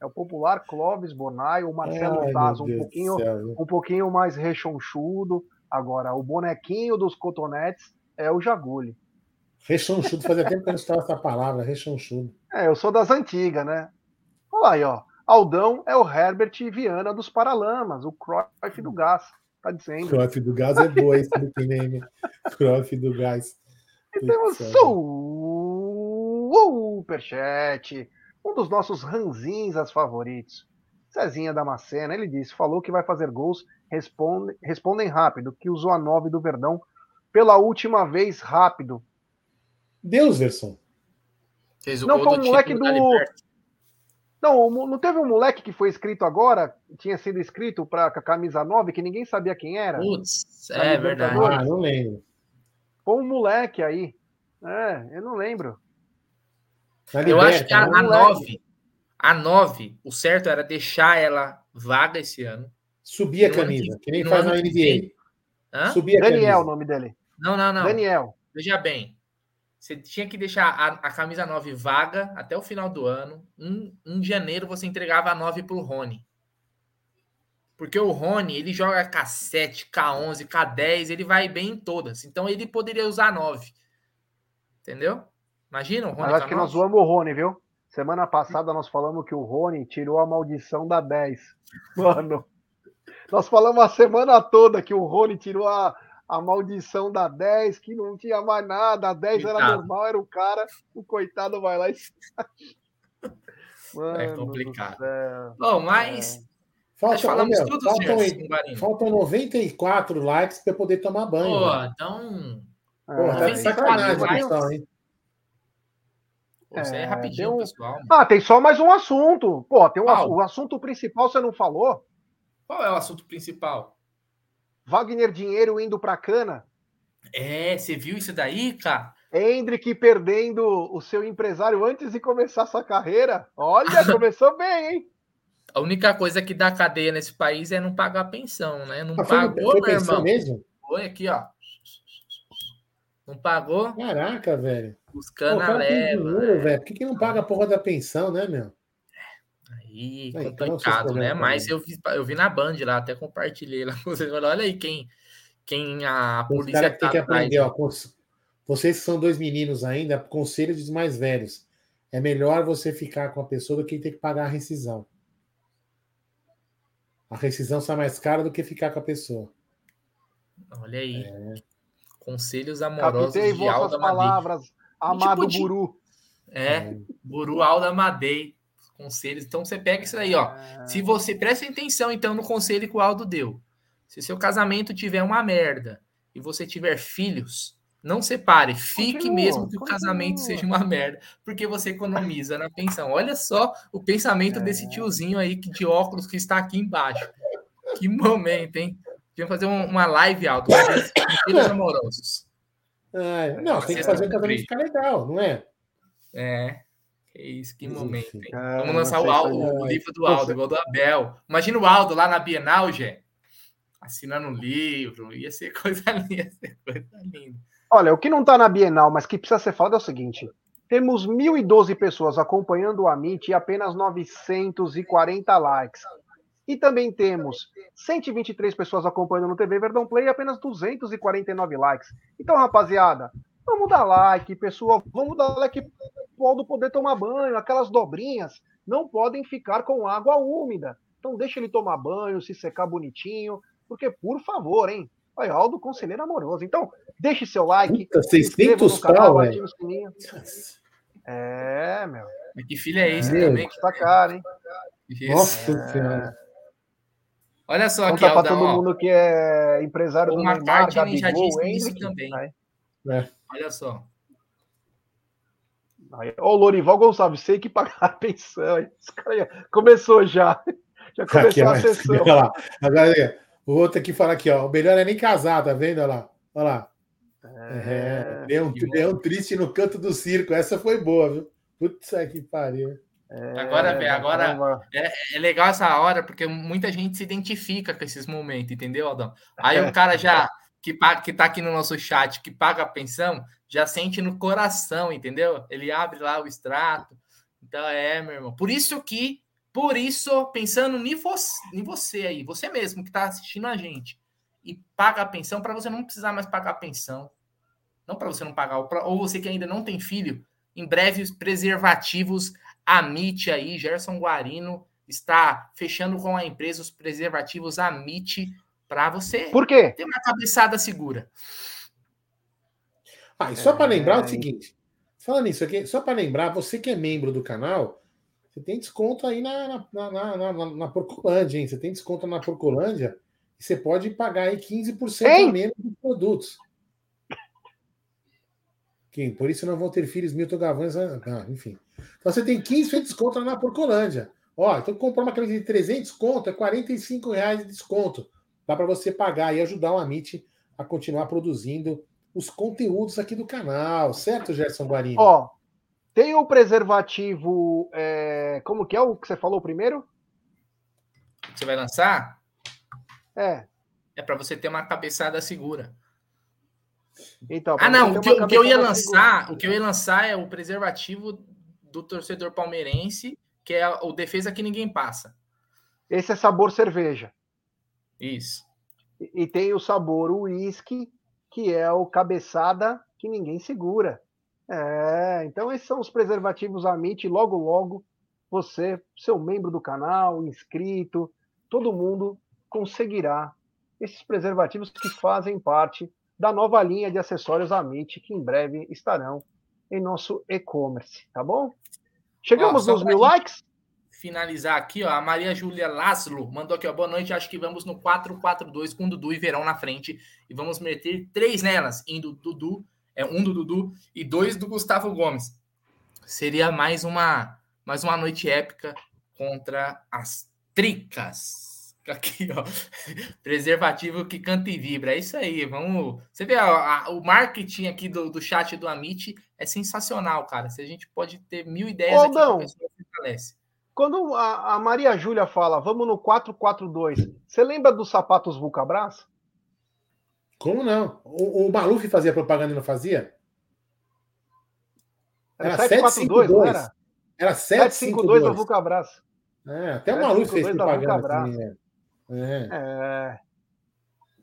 [0.00, 3.16] É o popular Clóvis Bornai, o Marcelo Ai, Taz, um pouquinho,
[3.58, 5.44] um pouquinho mais rechonchudo.
[5.70, 8.96] Agora, o bonequinho dos cotonetes é o Jaguli.
[9.66, 12.34] Rechonchudo, fazia tempo que eu não estava essa palavra, rechonchudo.
[12.52, 13.88] É, eu sou das antigas, né?
[14.52, 15.02] Olha aí, ó.
[15.26, 19.22] Aldão é o Herbert Viana dos Paralamas, o Cruyff do Gás,
[19.62, 20.08] tá dizendo.
[20.08, 22.02] Cruyff do Gás é boa esse nickname.
[22.56, 23.56] Cruyff do Gás.
[24.14, 24.58] E temos
[27.04, 28.10] superchat,
[28.44, 30.68] um dos nossos ranzinhas favoritos.
[31.08, 35.98] Cezinha Damascena, ele disse, falou que vai fazer gols responde, respondem rápido, que usou a
[35.98, 36.80] 9 do Verdão
[37.34, 39.02] pela última vez rápido.
[40.00, 40.78] Deus, Verson.
[42.06, 42.80] Não, foi um moleque do.
[44.40, 48.62] Não, não teve um moleque que foi escrito agora, tinha sido escrito para a camisa
[48.62, 49.98] 9, que ninguém sabia quem era?
[49.98, 51.36] Putz, é verdade.
[51.36, 52.22] Ah, não lembro.
[53.04, 54.14] Foi um moleque aí.
[54.62, 55.78] É, eu não lembro.
[57.26, 58.62] eu acho que a, a 9,
[59.18, 62.70] a 9, o certo era deixar ela vaga esse ano.
[63.02, 65.10] Subir a camisa, que, que nem faz na NBA.
[65.72, 65.90] Hã?
[65.90, 67.16] Subir a Daniel, o nome dele.
[67.38, 67.84] Não, não, não.
[67.84, 68.36] Daniel.
[68.54, 69.16] Veja bem.
[69.78, 73.46] Você tinha que deixar a, a camisa 9 vaga até o final do ano.
[73.58, 76.24] Em, em janeiro você entregava a 9 para o Rony.
[77.76, 82.24] Porque o Rony, ele joga K7, K11, K10, ele vai bem em todas.
[82.24, 83.72] Então ele poderia usar 9.
[84.80, 85.24] Entendeu?
[85.70, 86.22] Imagina o Rony.
[86.22, 87.60] Mas acho que nós zoamos o Rony, viu?
[87.88, 91.40] Semana passada nós falamos que o Rony tirou a maldição da 10.
[91.96, 92.44] Mano,
[93.30, 95.94] nós falamos a semana toda que o Rony tirou a,
[96.28, 99.58] a maldição da 10, que não tinha mais nada, a 10 coitado.
[99.58, 101.94] era normal, era o cara, o coitado vai lá e.
[103.94, 105.04] Mano é complicado.
[105.58, 106.36] Bom, mas.
[106.36, 106.54] É.
[106.96, 111.58] Falta, falamos meu, tudo, faltam, senhor, faltam 94 likes para poder tomar banho.
[111.58, 112.62] Pô, então.
[113.06, 114.88] Porra, tá de sacanagem, pessoal, hein?
[116.70, 117.58] Pô, é, é rapidinho, um...
[117.58, 117.98] pessoal.
[118.10, 119.66] Ah, tem só mais um assunto.
[119.68, 122.04] Pô, tem um, o assunto principal você não falou?
[122.66, 123.93] Qual é o assunto principal?
[124.86, 126.64] Wagner Dinheiro indo para cana.
[127.32, 129.14] É, você viu isso daí, cara?
[129.32, 130.62] Hendrick perdendo
[130.94, 133.48] o seu empresário antes de começar sua carreira.
[133.56, 135.08] Olha, começou bem, hein?
[135.74, 139.02] A única coisa que dá cadeia nesse país é não pagar pensão, né?
[139.02, 140.22] Não ah, pagou, foi, foi meu irmão.
[140.22, 140.64] Mesmo?
[140.86, 141.42] Foi aqui, ó.
[143.26, 143.92] Não pagou?
[143.94, 144.96] Caraca, velho.
[145.12, 146.40] Os cana leva.
[146.40, 146.54] Né?
[146.56, 146.78] velho.
[146.78, 148.72] Por que, que não paga a porra da pensão, né, meu?
[149.70, 151.32] Aí, aí complicado, né?
[151.34, 154.32] Mas eu vi, eu vi na Band lá, até compartilhei lá com vocês.
[154.32, 155.08] Olha aí quem,
[155.64, 156.80] quem a polícia.
[156.80, 157.72] Os caras tá tem que aprender, ó.
[158.66, 161.66] Vocês que são dois meninos ainda, conselho dos mais velhos.
[162.10, 165.06] É melhor você ficar com a pessoa do que ter que pagar a rescisão.
[167.28, 169.50] A rescisão sai mais cara do que ficar com a pessoa.
[170.78, 171.24] Olha aí.
[171.24, 171.54] É.
[172.20, 176.00] Conselhos amorosos Captei de Alda palavras, amado tipo Buru.
[176.48, 178.54] É, é, Buru Alda Madei.
[178.96, 179.44] Conselhos.
[179.44, 180.54] Então você pega isso aí, ó.
[180.54, 180.86] É.
[180.86, 183.60] Se você presta atenção, então, no conselho que o Aldo deu.
[184.06, 186.00] Se seu casamento tiver uma merda
[186.34, 189.84] e você tiver filhos, não separe, fique continua, mesmo que continua.
[189.84, 193.10] o casamento seja uma merda, porque você economiza na pensão.
[193.10, 194.62] Olha só o pensamento é.
[194.62, 197.28] desse tiozinho aí de óculos que está aqui embaixo.
[197.98, 198.98] Que momento, hein?
[199.34, 200.70] Tinha fazer uma live alto,
[201.46, 202.46] filhos amorosos.
[203.12, 205.64] É, não, tem que fazer o casamento ficar legal, não é?
[206.32, 206.80] É.
[207.34, 208.50] Que isso, que momento, hein?
[208.52, 211.36] Vamos lançar o, Aldo, o livro do Aldo, igual do Abel.
[211.48, 213.22] Imagina o Aldo lá na Bienal, Gê,
[214.00, 217.58] assinando um livro, ia ser coisa linda, ia ser coisa linda.
[217.90, 220.48] Olha, o que não está na Bienal, mas que precisa ser falado é o seguinte:
[220.88, 226.02] temos 1.012 pessoas acompanhando o Amit e apenas 940 likes.
[226.68, 232.08] E também temos 123 pessoas acompanhando no TV Verdão Play e apenas 249 likes.
[232.38, 233.30] Então, rapaziada,
[233.64, 235.02] vamos dar like, pessoal.
[235.12, 235.90] Vamos dar like para
[236.38, 237.56] o poder tomar banho.
[237.56, 240.98] Aquelas dobrinhas não podem ficar com água úmida.
[241.18, 243.60] Então, deixa ele tomar banho, se secar bonitinho.
[243.88, 245.10] Porque, por favor, hein?
[245.36, 246.64] Olha, Aldo Conselheiro Amoroso.
[246.64, 248.06] Então, deixe seu like.
[248.06, 249.64] Puta, 600 pau, velho.
[251.26, 252.26] É, meu.
[252.68, 253.68] Que filho é esse é, também?
[253.80, 254.42] Tá caro, hein?
[255.28, 255.88] Nossa é...
[255.88, 256.36] Senhora.
[257.66, 258.76] Olha só aqui, Alda, para todo ó.
[258.76, 262.30] mundo que é empresário o do Neymar, Gabigol, já disse isso também.
[263.10, 263.28] É.
[263.54, 264.04] Olha só.
[266.12, 268.86] Ô, oh, Lorival Gonçalves, sei que pagar a pensão.
[269.70, 270.62] começou já.
[271.16, 272.16] Já começou aqui, a sessão.
[272.20, 272.52] Olha lá.
[272.82, 274.66] Agora, o outro aqui fala aqui, ó.
[274.66, 275.98] O melhor é nem casar, tá vendo?
[275.98, 276.30] Olha lá.
[276.54, 276.90] Olha lá.
[277.44, 280.54] É, é, um, leão triste no canto do circo.
[280.54, 281.50] Essa foi boa, viu?
[281.78, 282.98] Putz, que pariu.
[283.30, 288.04] É, agora, velho, agora é, é, legal essa hora, porque muita gente se identifica com
[288.04, 289.34] esses momentos, entendeu, Aldão?
[289.58, 290.48] Aí o cara já,
[290.84, 294.38] que, paga, que tá aqui no nosso chat, que paga a pensão, já sente no
[294.38, 295.64] coração, entendeu?
[295.70, 297.16] Ele abre lá o extrato.
[297.62, 298.54] Então, é, meu irmão.
[298.54, 299.42] Por isso que
[299.72, 304.20] por isso, pensando em você, em você aí, você mesmo que está assistindo a gente
[304.62, 307.30] e paga a pensão, para você não precisar mais pagar a pensão.
[308.06, 310.46] Não para você não pagar, ou você que ainda não tem filho,
[310.76, 312.52] em breve os preservativos
[312.84, 318.54] Amit aí, Gerson Guarino está fechando com a empresa os preservativos Amit
[318.94, 319.90] para você Por quê?
[319.90, 321.28] ter uma cabeçada segura.
[323.36, 324.24] Ah, e só para lembrar é...
[324.24, 324.76] o seguinte,
[325.18, 328.00] falando isso aqui, só para lembrar, você que é membro do canal,
[328.52, 331.66] você tem desconto aí na, na, na, na, na Porcolândia, hein?
[331.66, 333.18] Você tem desconto na Porcolândia
[333.58, 335.48] e você pode pagar aí 15% Ei?
[335.48, 336.56] a menos dos produtos.
[339.10, 340.96] Que, por isso não vão ter filhos Milton Gavães.
[340.96, 341.76] Ah, ah enfim.
[342.20, 344.30] Então você tem 15% de desconto na Porcolândia.
[344.56, 348.30] Ó, então comprar uma camisa de 300 conto é 45 reais de desconto.
[348.66, 350.46] Dá para você pagar e ajudar o Amit
[350.76, 352.04] a continuar produzindo
[352.34, 355.16] os conteúdos aqui do canal, certo, Gerson Guarini?
[355.18, 355.48] Ó,
[356.12, 357.90] tem o preservativo.
[357.92, 360.06] É, como que é o que você falou primeiro?
[361.54, 362.40] Você vai lançar?
[363.36, 363.66] É.
[364.16, 365.94] É para você ter uma cabeçada segura.
[367.48, 368.16] Então, ah, não.
[368.16, 369.52] O que, o que, eu ia lançar, segura.
[369.52, 371.44] o que eu ia lançar é o preservativo
[371.82, 375.36] do torcedor palmeirense, que é o defesa que ninguém passa.
[376.08, 377.32] Esse é sabor cerveja.
[378.20, 378.64] Isso.
[379.20, 381.12] E, e tem o sabor uísque,
[381.50, 384.20] que é o cabeçada que ninguém segura.
[384.68, 387.28] É, então esses são os preservativos Amit.
[387.28, 388.04] Logo, logo,
[388.50, 391.32] você, seu membro do canal, inscrito,
[391.68, 392.38] todo mundo
[392.68, 393.52] conseguirá
[394.00, 399.42] esses preservativos que fazem parte da nova linha de acessórios Amit, que em breve estarão
[399.90, 401.72] em nosso e-commerce, tá bom?
[402.42, 403.64] Chegamos ó, nos mil likes?
[404.24, 407.84] Finalizar aqui, ó, a Maria Júlia Laszlo mandou aqui, ó, boa noite, acho que vamos
[407.84, 410.18] no 4-4-2 com Dudu e Verão na frente
[410.48, 412.82] e vamos meter três nelas, indo Dudu,
[413.14, 415.60] é um do Dudu e dois do Gustavo Gomes.
[416.24, 418.94] Seria mais uma mais uma noite épica
[419.36, 421.94] contra as tricas.
[422.08, 422.64] Aqui, ó.
[423.42, 425.12] Preservativo que canta e vibra.
[425.12, 425.66] É isso aí.
[425.66, 426.22] Vamos.
[426.32, 430.68] Você vê, ó, a, o marketing aqui do, do chat do Amit é sensacional, cara.
[430.68, 432.56] Se a gente pode ter mil ideias Ô, aqui, não.
[432.56, 433.63] a pessoa fortalece.
[433.94, 439.26] Quando a, a Maria Júlia fala, vamos no 442, você lembra dos sapatos Vulcabras?
[440.58, 441.20] Como não?
[441.22, 443.34] O, o Maluf fazia propaganda e não fazia?
[445.58, 446.92] Era, era 752, não era?
[447.38, 449.22] Era 752 da Vulcabras.
[449.66, 451.28] É, até o Maluf fez propaganda.
[451.28, 451.74] Também, é.
[452.30, 452.68] É.
[452.72, 453.40] é.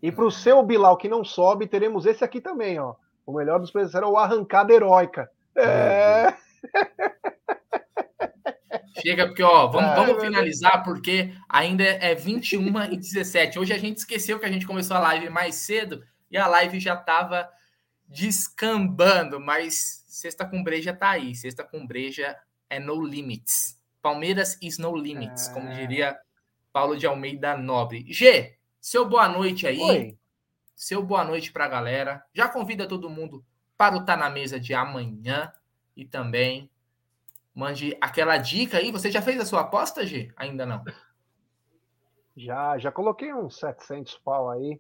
[0.02, 2.96] E para o seu Bilal que não sobe, teremos esse aqui também, ó.
[3.26, 5.30] O melhor dos preços era o Arrancada Heróica.
[5.56, 5.64] É.
[5.64, 6.38] é.
[9.02, 13.60] Chega, porque, ó, vamos, Ai, vamos finalizar, porque ainda é 21 e 17.
[13.60, 16.80] Hoje a gente esqueceu que a gente começou a live mais cedo e a live
[16.80, 17.50] já estava
[18.08, 21.36] descambando, mas Sexta com Breja tá aí.
[21.36, 22.38] Sexta com Breja
[22.70, 23.80] é no limits.
[24.02, 25.54] Palmeiras is no limits, é...
[25.54, 26.18] como diria
[26.74, 28.06] Paulo de Almeida Nobre.
[28.08, 29.80] G, seu boa noite aí.
[29.80, 30.18] Oi.
[30.76, 32.26] Seu boa noite para a galera.
[32.34, 33.46] Já convida todo mundo
[33.78, 35.52] para o Tá na Mesa de amanhã
[35.96, 36.71] e também
[37.54, 38.92] mande aquela dica aí.
[38.92, 40.32] Você já fez a sua aposta, G?
[40.36, 40.84] Ainda não.
[42.36, 44.80] Já, já coloquei uns 700 pau aí,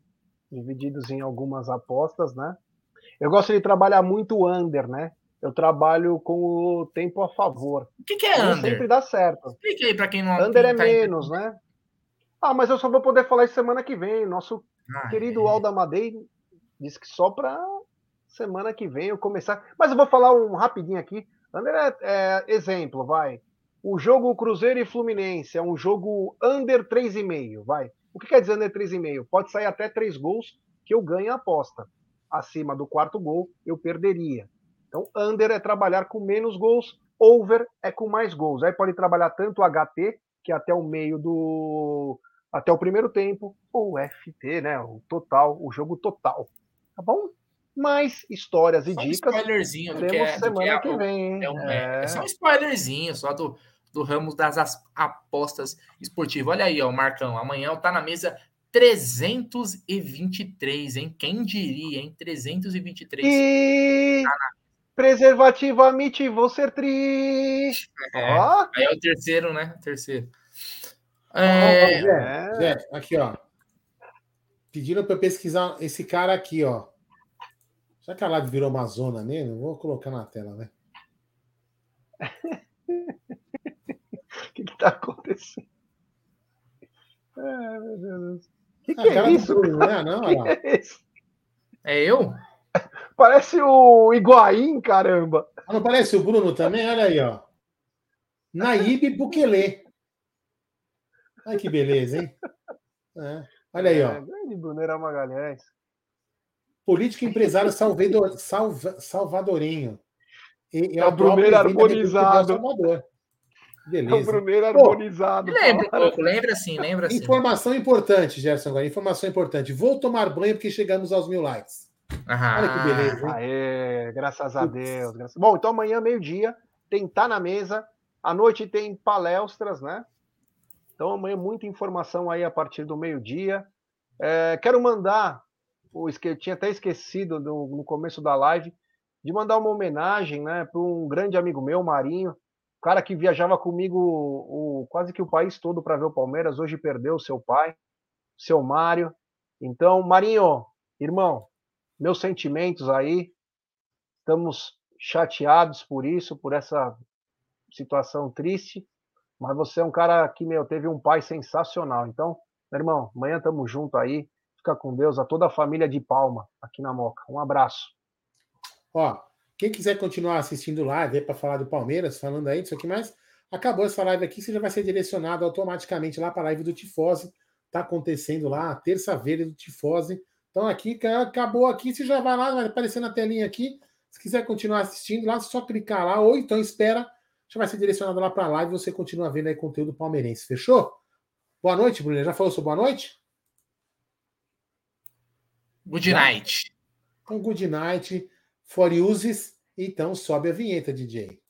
[0.52, 2.56] divididos em algumas apostas, né?
[3.19, 5.11] Eu gosto de trabalhar muito under, né?
[5.41, 7.88] Eu trabalho com o tempo a favor.
[7.99, 8.72] O que, que é under?
[8.72, 9.49] Sempre dá certo.
[9.49, 11.56] Explique aí para quem não Under é tá menos, né?
[12.41, 14.26] Ah, mas eu só vou poder falar isso semana que vem.
[14.26, 14.64] Nosso
[14.95, 15.49] ah, querido é.
[15.49, 16.14] Alda Madei
[16.80, 17.60] disse que só para
[18.27, 19.64] semana que vem eu começar.
[19.77, 21.27] Mas eu vou falar um rapidinho aqui.
[21.53, 23.41] Under é, exemplo, vai.
[23.84, 27.91] O jogo Cruzeiro e Fluminense é um jogo under 3,5, vai.
[28.14, 29.26] O que quer dizer under 3,5?
[29.30, 31.88] Pode sair até 3 gols que eu ganho a aposta.
[32.30, 34.48] Acima do quarto gol, eu perderia.
[34.88, 38.64] Então, under é trabalhar com menos gols, over é com mais gols.
[38.64, 42.19] Aí pode trabalhar tanto o HT, que é até o meio do,
[42.52, 44.80] até o primeiro tempo, ou FT, né?
[44.80, 46.49] O total, o jogo total.
[46.95, 47.30] Tá bom?
[47.76, 49.34] Mais histórias e só dicas.
[49.34, 51.43] Um spoilerzinho do que é, semana que, é, que vem.
[51.43, 52.03] É, um, é.
[52.03, 53.57] é, só um spoilerzinho, só do,
[53.93, 56.53] do ramo das apostas esportivas.
[56.53, 57.38] Olha aí, ó, o Marcão.
[57.38, 58.38] Amanhã tá na mesa
[58.72, 61.15] 323, hein?
[61.18, 62.15] Quem diria, hein?
[62.18, 63.26] 323.
[63.26, 64.23] E...
[64.23, 64.31] Tá
[64.95, 67.89] Preservativo Amit, vou ser triste.
[68.14, 68.34] É.
[68.34, 68.68] Ó.
[68.76, 69.73] Aí é o terceiro, né?
[69.81, 70.30] Terceiro.
[71.34, 72.02] É...
[72.02, 73.35] Zé, Zé, aqui, ó.
[74.72, 76.88] Pediram para pesquisar esse cara aqui, ó.
[78.12, 80.70] Já que a live virou uma zona mesmo, vou colocar na tela, né?
[82.20, 82.20] O
[84.54, 85.66] que, está acontecendo?
[87.38, 88.50] Ai, meu Deus.
[88.84, 89.56] Que, que é isso?
[89.56, 90.22] Bruno, não é, não?
[90.22, 91.00] Que é, isso?
[91.86, 92.34] é eu?
[93.16, 95.50] Parece o Higuaín, caramba.
[95.66, 96.86] Ah, não parece o Bruno também?
[96.90, 97.40] Olha aí, ó.
[98.54, 99.86] Naíbe Bukele.
[101.48, 102.38] Olha que beleza, hein?
[103.18, 103.48] É.
[103.72, 104.12] Olha aí, ó.
[104.12, 105.64] É, grande Brunera Magalhães.
[106.92, 109.98] Político empresário salvador, salva, salvadorenho.
[110.74, 112.60] E, é o Bruneiro harmonizado.
[113.88, 114.14] Beleza.
[114.14, 115.54] É o Bruneiro harmonizado.
[115.54, 117.16] lembra um pouco, lembra sim, lembra sim.
[117.16, 118.86] Informação importante, Gerson, agora.
[118.86, 119.72] Informação importante.
[119.72, 121.90] Vou tomar banho porque chegamos aos mil likes.
[122.28, 122.58] Aham.
[122.58, 123.26] Olha que beleza.
[123.26, 123.34] Hein?
[123.36, 125.16] Aê, graças a Deus.
[125.16, 125.38] Graças...
[125.38, 126.54] Bom, então amanhã, meio-dia,
[126.90, 127.88] tem Tá na Mesa.
[128.22, 130.04] À noite tem palestras, né?
[130.94, 133.66] Então amanhã muita informação aí a partir do meio-dia.
[134.20, 135.42] É, quero mandar,
[135.92, 138.74] o eu tinha até esquecido no, no começo da live,
[139.24, 142.36] de mandar uma homenagem né, para um grande amigo meu, Marinho,
[142.82, 146.78] cara que viajava comigo o, quase que o país todo para ver o Palmeiras, hoje
[146.78, 147.76] perdeu seu pai,
[148.38, 149.14] seu Mário.
[149.62, 150.66] Então, Marinho,
[151.00, 151.48] irmão,
[152.00, 153.32] meus sentimentos aí,
[154.20, 156.98] estamos chateados por isso, por essa
[157.72, 158.86] situação triste.
[159.40, 162.08] Mas você é um cara que, meu, teve um pai sensacional.
[162.08, 162.38] Então,
[162.72, 164.28] meu irmão, amanhã estamos junto aí.
[164.62, 167.24] Fica com Deus a toda a família de Palma, aqui na Moca.
[167.28, 167.90] Um abraço.
[168.94, 169.20] Ó,
[169.58, 173.12] quem quiser continuar assistindo live aí para falar do Palmeiras, falando aí disso aqui, mas
[173.52, 176.74] acabou essa live aqui, você já vai ser direcionado automaticamente lá para a live do
[176.74, 177.34] Tifose.
[177.72, 180.22] Tá acontecendo lá, terça-feira do Tifose.
[180.52, 183.80] Então aqui, acabou aqui, você já vai lá, vai aparecer na telinha aqui.
[184.12, 187.10] Se quiser continuar assistindo lá, só clicar lá, ou então espera,
[187.50, 190.46] já vai ser direcionado lá para a live e você continua vendo aí conteúdo palmeirense.
[190.46, 190.94] Fechou?
[191.64, 192.24] Boa noite, Bruno.
[192.24, 193.20] Já falou sou boa noite?
[195.86, 196.72] Good night.
[197.30, 198.30] Um good night
[198.66, 199.58] for uses.
[199.78, 201.41] Então sobe a vinheta, DJ.